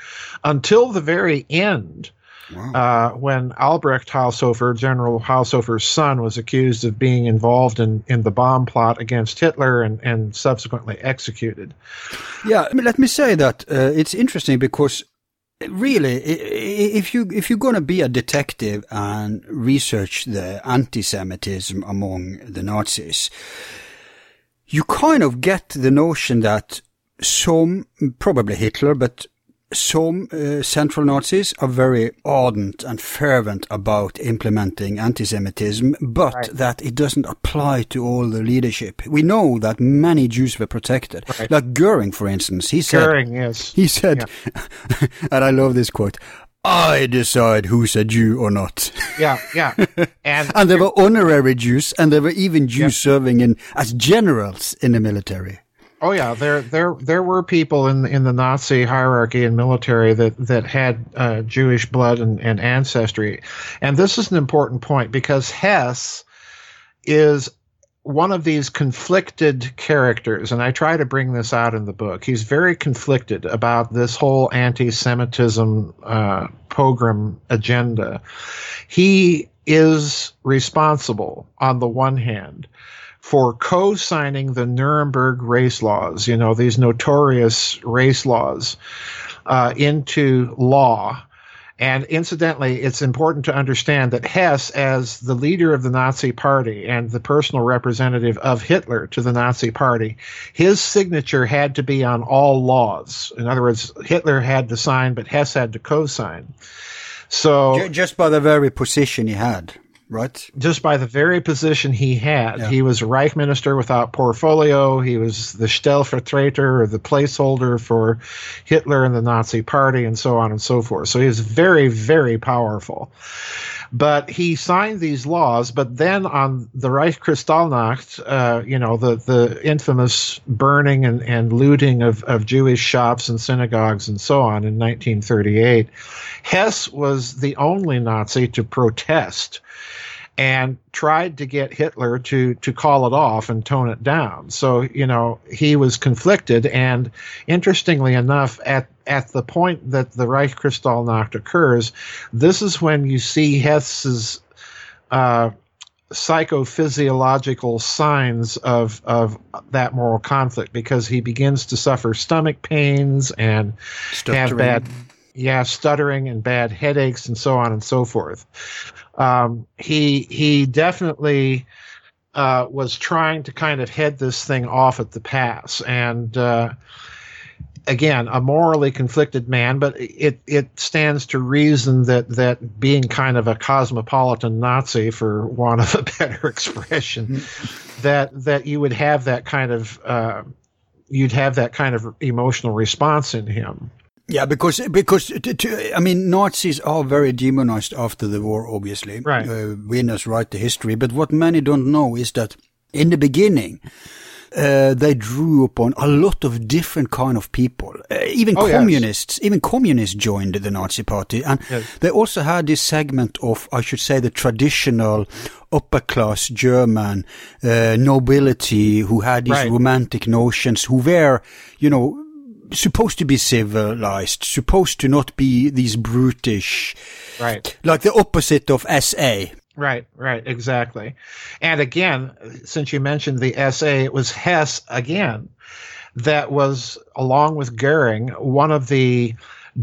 until 0.42 0.88
the 0.88 1.02
very 1.02 1.44
end 1.50 2.10
Wow. 2.54 2.72
uh, 2.72 3.10
when 3.16 3.52
Albrecht 3.52 4.08
Haushofer, 4.08 4.74
General 4.76 5.20
Haushofer's 5.20 5.84
son, 5.84 6.22
was 6.22 6.38
accused 6.38 6.84
of 6.84 6.98
being 6.98 7.26
involved 7.26 7.78
in, 7.80 8.02
in 8.06 8.22
the 8.22 8.30
bomb 8.30 8.64
plot 8.66 9.00
against 9.00 9.38
Hitler 9.38 9.82
and, 9.82 10.00
and 10.02 10.34
subsequently 10.34 10.96
executed. 10.98 11.74
Yeah, 12.46 12.66
I 12.70 12.74
mean, 12.74 12.84
let 12.84 12.98
me 12.98 13.06
say 13.06 13.34
that 13.34 13.64
uh, 13.70 13.92
it's 13.94 14.14
interesting 14.14 14.58
because 14.58 15.04
really, 15.68 16.14
i- 16.16 16.42
i- 16.44 16.96
if 16.98 17.12
you 17.12 17.28
if 17.32 17.50
you're 17.50 17.58
gonna 17.58 17.80
be 17.80 18.00
a 18.00 18.08
detective 18.08 18.84
and 18.90 19.44
research 19.48 20.24
the 20.24 20.60
anti-Semitism 20.64 21.82
among 21.82 22.38
the 22.38 22.62
Nazis, 22.62 23.28
you 24.68 24.84
kind 24.84 25.22
of 25.22 25.40
get 25.40 25.68
the 25.70 25.90
notion 25.90 26.40
that 26.40 26.80
some, 27.20 27.86
probably 28.18 28.54
Hitler, 28.54 28.94
but 28.94 29.26
some 29.72 30.28
uh, 30.32 30.62
central 30.62 31.04
Nazis 31.04 31.52
are 31.58 31.68
very 31.68 32.10
ardent 32.24 32.82
and 32.84 33.00
fervent 33.00 33.66
about 33.70 34.18
implementing 34.20 34.98
anti-Semitism, 34.98 35.94
but 36.00 36.34
Right. 36.34 36.50
that 36.54 36.80
it 36.82 36.94
doesn't 36.94 37.26
apply 37.26 37.82
to 37.90 38.04
all 38.04 38.28
the 38.30 38.42
leadership. 38.42 39.06
We 39.06 39.22
know 39.22 39.58
that 39.58 39.78
many 39.80 40.26
Jews 40.28 40.58
were 40.58 40.66
protected. 40.66 41.24
Right. 41.38 41.50
Like 41.50 41.74
Goering, 41.74 42.12
for 42.12 42.26
instance, 42.28 42.70
he 42.70 42.80
said, 42.82 43.04
Goering, 43.04 43.34
yes. 43.34 43.72
he 43.74 43.86
said, 43.88 44.24
and 45.30 45.44
I 45.44 45.50
love 45.50 45.74
this 45.74 45.90
quote, 45.90 46.16
I 46.64 47.06
decide 47.06 47.66
who's 47.66 47.94
a 47.94 48.04
Jew 48.04 48.40
or 48.40 48.50
not. 48.50 48.90
Yeah, 49.18 49.38
yeah. 49.54 49.74
And 50.24 50.50
and 50.54 50.68
there 50.68 50.78
were 50.78 50.92
honorary 50.98 51.54
Jews, 51.54 51.92
and 51.98 52.12
there 52.12 52.20
were 52.20 52.30
even 52.30 52.68
Jews 52.68 52.96
serving 52.96 53.40
in 53.40 53.56
as 53.76 53.92
generals 53.94 54.74
in 54.82 54.92
the 54.92 55.00
military. 55.00 55.60
Oh 56.00 56.12
yeah, 56.12 56.34
there 56.34 56.62
there 56.62 56.94
there 57.00 57.22
were 57.22 57.42
people 57.42 57.88
in 57.88 58.06
in 58.06 58.22
the 58.22 58.32
Nazi 58.32 58.84
hierarchy 58.84 59.44
and 59.44 59.56
military 59.56 60.14
that 60.14 60.36
that 60.38 60.64
had 60.64 61.04
uh, 61.16 61.42
Jewish 61.42 61.86
blood 61.86 62.20
and, 62.20 62.40
and 62.40 62.60
ancestry, 62.60 63.42
and 63.80 63.96
this 63.96 64.16
is 64.16 64.30
an 64.30 64.36
important 64.36 64.82
point 64.82 65.10
because 65.10 65.50
Hess 65.50 66.24
is 67.04 67.48
one 68.02 68.30
of 68.30 68.44
these 68.44 68.70
conflicted 68.70 69.76
characters, 69.76 70.52
and 70.52 70.62
I 70.62 70.70
try 70.70 70.96
to 70.96 71.04
bring 71.04 71.32
this 71.32 71.52
out 71.52 71.74
in 71.74 71.84
the 71.84 71.92
book. 71.92 72.24
He's 72.24 72.44
very 72.44 72.76
conflicted 72.76 73.44
about 73.44 73.92
this 73.92 74.16
whole 74.16 74.50
anti-Semitism 74.52 75.94
uh, 76.02 76.46
pogrom 76.68 77.40
agenda. 77.50 78.22
He 78.86 79.48
is 79.66 80.32
responsible 80.44 81.46
on 81.58 81.80
the 81.80 81.88
one 81.88 82.16
hand 82.16 82.68
for 83.28 83.52
co-signing 83.52 84.54
the 84.54 84.64
Nuremberg 84.64 85.42
race 85.42 85.82
laws, 85.82 86.26
you 86.26 86.34
know, 86.34 86.54
these 86.54 86.78
notorious 86.78 87.78
race 87.84 88.24
laws, 88.24 88.78
uh, 89.44 89.74
into 89.76 90.54
law. 90.56 91.22
And 91.78 92.04
incidentally, 92.04 92.80
it's 92.80 93.02
important 93.02 93.44
to 93.44 93.54
understand 93.54 94.12
that 94.12 94.24
Hess, 94.24 94.70
as 94.70 95.20
the 95.20 95.34
leader 95.34 95.74
of 95.74 95.82
the 95.82 95.90
Nazi 95.90 96.32
Party 96.32 96.88
and 96.88 97.10
the 97.10 97.20
personal 97.20 97.62
representative 97.66 98.38
of 98.38 98.62
Hitler 98.62 99.06
to 99.08 99.20
the 99.20 99.34
Nazi 99.34 99.72
Party, 99.72 100.16
his 100.54 100.80
signature 100.80 101.44
had 101.44 101.74
to 101.74 101.82
be 101.82 102.04
on 102.04 102.22
all 102.22 102.64
laws. 102.64 103.30
In 103.36 103.46
other 103.46 103.60
words, 103.60 103.92
Hitler 104.06 104.40
had 104.40 104.70
to 104.70 104.76
sign, 104.78 105.12
but 105.12 105.28
Hess 105.28 105.52
had 105.52 105.74
to 105.74 105.78
co-sign. 105.78 106.54
So 107.28 107.88
Just 107.90 108.16
by 108.16 108.30
the 108.30 108.40
very 108.40 108.70
position 108.70 109.26
he 109.26 109.34
had, 109.34 109.74
right? 110.08 110.50
just 110.58 110.82
by 110.82 110.96
the 110.96 111.06
very 111.06 111.40
position 111.40 111.92
he 111.92 112.16
had. 112.16 112.58
Yeah. 112.58 112.68
He 112.68 112.82
was 112.82 113.02
a 113.02 113.06
Reich 113.06 113.36
minister 113.36 113.76
without 113.76 114.12
portfolio. 114.12 115.00
He 115.00 115.16
was 115.16 115.52
the 115.52 115.66
Stellvertreter 115.66 116.82
or 116.82 116.86
the 116.86 116.98
placeholder 116.98 117.80
for 117.80 118.18
Hitler 118.64 119.04
and 119.04 119.14
the 119.14 119.22
Nazi 119.22 119.62
Party 119.62 120.04
and 120.04 120.18
so 120.18 120.38
on 120.38 120.50
and 120.50 120.60
so 120.60 120.82
forth. 120.82 121.08
So 121.08 121.20
he 121.20 121.26
was 121.26 121.40
very, 121.40 121.88
very 121.88 122.38
powerful. 122.38 123.10
But 123.90 124.28
he 124.28 124.54
signed 124.54 125.00
these 125.00 125.24
laws, 125.24 125.70
but 125.70 125.96
then 125.96 126.26
on 126.26 126.68
the 126.74 126.90
Reich 126.90 127.20
Kristallnacht, 127.20 128.20
uh, 128.26 128.62
you 128.66 128.78
know, 128.78 128.98
the, 128.98 129.16
the 129.16 129.66
infamous 129.66 130.40
burning 130.46 131.06
and, 131.06 131.22
and 131.22 131.52
looting 131.52 132.02
of, 132.02 132.22
of 132.24 132.44
Jewish 132.44 132.80
shops 132.80 133.30
and 133.30 133.40
synagogues 133.40 134.08
and 134.08 134.20
so 134.20 134.42
on 134.42 134.64
in 134.64 134.78
1938, 134.78 135.88
Hess 136.42 136.88
was 136.88 137.36
the 137.40 137.56
only 137.56 137.98
Nazi 137.98 138.46
to 138.48 138.62
protest 138.62 139.60
and 140.38 140.78
tried 140.92 141.38
to 141.38 141.46
get 141.46 141.74
Hitler 141.74 142.20
to 142.20 142.54
to 142.54 142.72
call 142.72 143.06
it 143.06 143.12
off 143.12 143.50
and 143.50 143.66
tone 143.66 143.88
it 143.90 144.02
down. 144.02 144.50
So 144.50 144.82
you 144.82 145.06
know 145.06 145.40
he 145.52 145.76
was 145.76 145.96
conflicted, 145.96 146.64
and 146.66 147.10
interestingly 147.46 148.14
enough, 148.14 148.60
at 148.64 148.86
at 149.06 149.28
the 149.28 149.42
point 149.42 149.90
that 149.90 150.12
the 150.12 150.28
Reich 150.28 150.54
Kristallnacht 150.54 151.34
occurs, 151.34 151.92
this 152.32 152.62
is 152.62 152.80
when 152.80 153.04
you 153.04 153.18
see 153.18 153.58
Hess's 153.58 154.40
uh, 155.10 155.50
psychophysiological 156.10 157.80
signs 157.80 158.56
of 158.58 159.02
of 159.04 159.38
that 159.72 159.92
moral 159.94 160.20
conflict 160.20 160.72
because 160.72 161.08
he 161.08 161.20
begins 161.20 161.66
to 161.66 161.76
suffer 161.76 162.14
stomach 162.14 162.62
pains 162.62 163.30
and 163.32 163.72
have 163.74 164.14
Stuttering. 164.14 164.56
bad 164.56 164.84
yeah 165.34 165.62
stuttering 165.62 166.28
and 166.28 166.42
bad 166.42 166.72
headaches 166.72 167.26
and 167.26 167.36
so 167.36 167.58
on 167.58 167.72
and 167.72 167.84
so 167.84 168.06
forth 168.06 168.46
um, 169.18 169.66
he 169.76 170.20
he 170.22 170.64
definitely 170.64 171.66
uh, 172.34 172.66
was 172.70 172.96
trying 172.96 173.42
to 173.42 173.52
kind 173.52 173.80
of 173.80 173.90
head 173.90 174.18
this 174.18 174.44
thing 174.44 174.66
off 174.66 175.00
at 175.00 175.10
the 175.10 175.20
pass. 175.20 175.80
And 175.82 176.36
uh, 176.36 176.74
again 177.88 178.28
a 178.28 178.40
morally 178.40 178.90
conflicted 178.90 179.48
man 179.48 179.78
but 179.78 179.98
it 179.98 180.40
it 180.46 180.68
stands 180.78 181.26
to 181.26 181.38
reason 181.38 182.04
that 182.04 182.28
that 182.28 182.78
being 182.78 183.02
kind 183.02 183.36
of 183.36 183.48
a 183.48 183.54
cosmopolitan 183.54 184.60
nazi 184.60 185.10
for 185.10 185.46
want 185.46 185.80
of 185.80 185.94
a 185.94 186.02
better 186.18 186.46
expression 186.46 187.40
that 188.02 188.30
that 188.44 188.66
you 188.66 188.78
would 188.78 188.92
have 188.92 189.24
that 189.24 189.44
kind 189.44 189.72
of 189.72 189.98
uh, 190.04 190.42
you'd 191.08 191.32
have 191.32 191.54
that 191.54 191.72
kind 191.72 191.94
of 191.94 192.14
emotional 192.20 192.74
response 192.74 193.34
in 193.34 193.46
him 193.46 193.90
Yeah, 194.28 194.44
because 194.46 194.80
because 194.90 195.26
to, 195.28 195.54
to, 195.54 195.92
I 195.96 196.00
mean 196.00 196.28
Nazis 196.30 196.80
are 196.80 197.02
very 197.02 197.32
demonized 197.32 197.94
after 197.94 198.26
the 198.28 198.40
war, 198.42 198.66
obviously. 198.68 199.20
Right. 199.20 199.48
Uh, 199.48 199.76
winners 199.86 200.26
write 200.26 200.50
the 200.50 200.58
history, 200.58 200.96
but 200.96 201.12
what 201.12 201.32
many 201.32 201.60
don't 201.62 201.90
know 201.90 202.14
is 202.16 202.32
that 202.32 202.56
in 202.92 203.10
the 203.10 203.16
beginning. 203.18 203.80
Uh, 204.56 204.94
they 204.94 205.12
drew 205.12 205.62
upon 205.62 205.92
a 205.98 206.06
lot 206.06 206.42
of 206.42 206.66
different 206.66 207.10
kind 207.10 207.36
of 207.36 207.52
people. 207.52 207.94
Uh, 208.10 208.16
even 208.32 208.56
Oh, 208.56 208.64
yes. 208.64 208.78
communists, 208.78 209.38
even 209.42 209.60
communists 209.60 210.14
joined 210.16 210.54
the 210.54 210.70
Nazi 210.70 211.02
party, 211.02 211.44
and 211.44 211.60
Yes. 211.70 211.84
they 212.00 212.08
also 212.08 212.40
had 212.40 212.66
this 212.66 212.80
segment 212.80 213.36
of, 213.42 213.68
I 213.74 213.82
should 213.82 214.00
say, 214.00 214.20
the 214.20 214.30
traditional 214.30 215.26
upper 215.70 216.00
class 216.00 216.48
German 216.48 217.26
uh, 217.62 217.96
nobility 217.98 219.00
who 219.00 219.20
had 219.20 219.44
these 219.44 219.52
Right. 219.52 219.70
romantic 219.70 220.26
notions, 220.26 220.84
who 220.84 220.96
were, 220.96 221.42
you 221.78 221.90
know, 221.90 222.16
supposed 222.72 223.18
to 223.18 223.24
be 223.24 223.36
civilized, 223.36 224.44
supposed 224.44 225.00
to 225.00 225.08
not 225.08 225.34
be 225.36 225.70
these 225.70 225.96
brutish, 225.96 226.94
Right. 227.40 227.76
like 227.84 228.02
the 228.02 228.12
opposite 228.12 228.70
of 228.70 228.86
SA. 228.88 229.46
Right, 229.76 230.06
right, 230.16 230.42
exactly. 230.44 231.14
And 231.62 231.80
again, 231.80 232.32
since 232.64 232.92
you 232.92 233.00
mentioned 233.00 233.38
the 233.38 233.54
SA, 233.70 233.86
it 233.86 234.12
was 234.12 234.32
Hess 234.32 234.82
again 234.88 235.48
that 236.16 236.50
was, 236.50 236.98
along 237.14 237.54
with 237.54 237.76
Goering, 237.76 238.28
one 238.30 238.72
of 238.72 238.88
the 238.88 239.34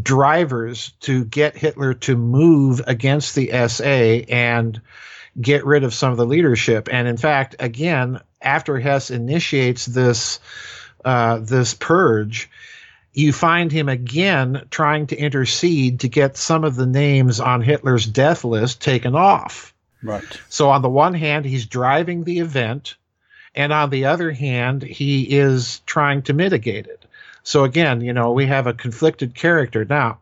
drivers 0.02 0.92
to 1.02 1.24
get 1.26 1.56
Hitler 1.58 1.94
to 1.94 2.18
move 2.18 2.82
against 2.86 3.36
the 3.36 3.52
SA 3.70 4.26
and 4.30 4.82
get 5.40 5.66
rid 5.66 5.84
of 5.84 5.94
some 5.94 6.12
of 6.12 6.18
the 6.18 6.26
leadership. 6.26 6.90
And 6.92 7.08
in 7.08 7.18
fact, 7.18 7.56
again, 7.60 8.20
after 8.42 8.80
Hess 8.80 9.12
initiates 9.12 9.86
this 9.86 10.40
uh, 11.04 11.40
this 11.40 11.74
purge, 11.74 12.50
you 13.16 13.32
find 13.32 13.72
him 13.72 13.88
again 13.88 14.68
trying 14.70 15.08
to 15.08 15.16
intercede 15.16 16.02
to 16.02 16.10
get 16.10 16.36
some 16.36 16.66
of 16.66 16.76
the 16.76 16.86
names 16.86 17.40
on 17.40 17.62
Hitler's 17.62 18.06
death 18.06 18.44
list 18.44 18.82
taken 18.82 19.16
off. 19.16 19.74
Right. 20.04 20.40
So 20.50 20.70
on 20.70 20.82
the 20.82 20.90
one 20.90 21.14
hand, 21.14 21.46
he's 21.46 21.66
driving 21.66 22.26
the 22.26 22.40
event, 22.40 22.96
and 23.56 23.72
on 23.72 23.90
the 23.90 24.06
other 24.06 24.32
hand, 24.32 24.84
he 24.84 25.24
is 25.24 25.80
trying 25.86 26.24
to 26.24 26.34
mitigate 26.34 26.88
it. 26.88 27.06
So 27.44 27.64
again, 27.64 28.02
you 28.02 28.12
know, 28.12 28.34
we 28.34 28.48
have 28.48 28.68
a 28.68 28.74
conflicted 28.74 29.34
character. 29.34 29.86
Now, 29.86 30.20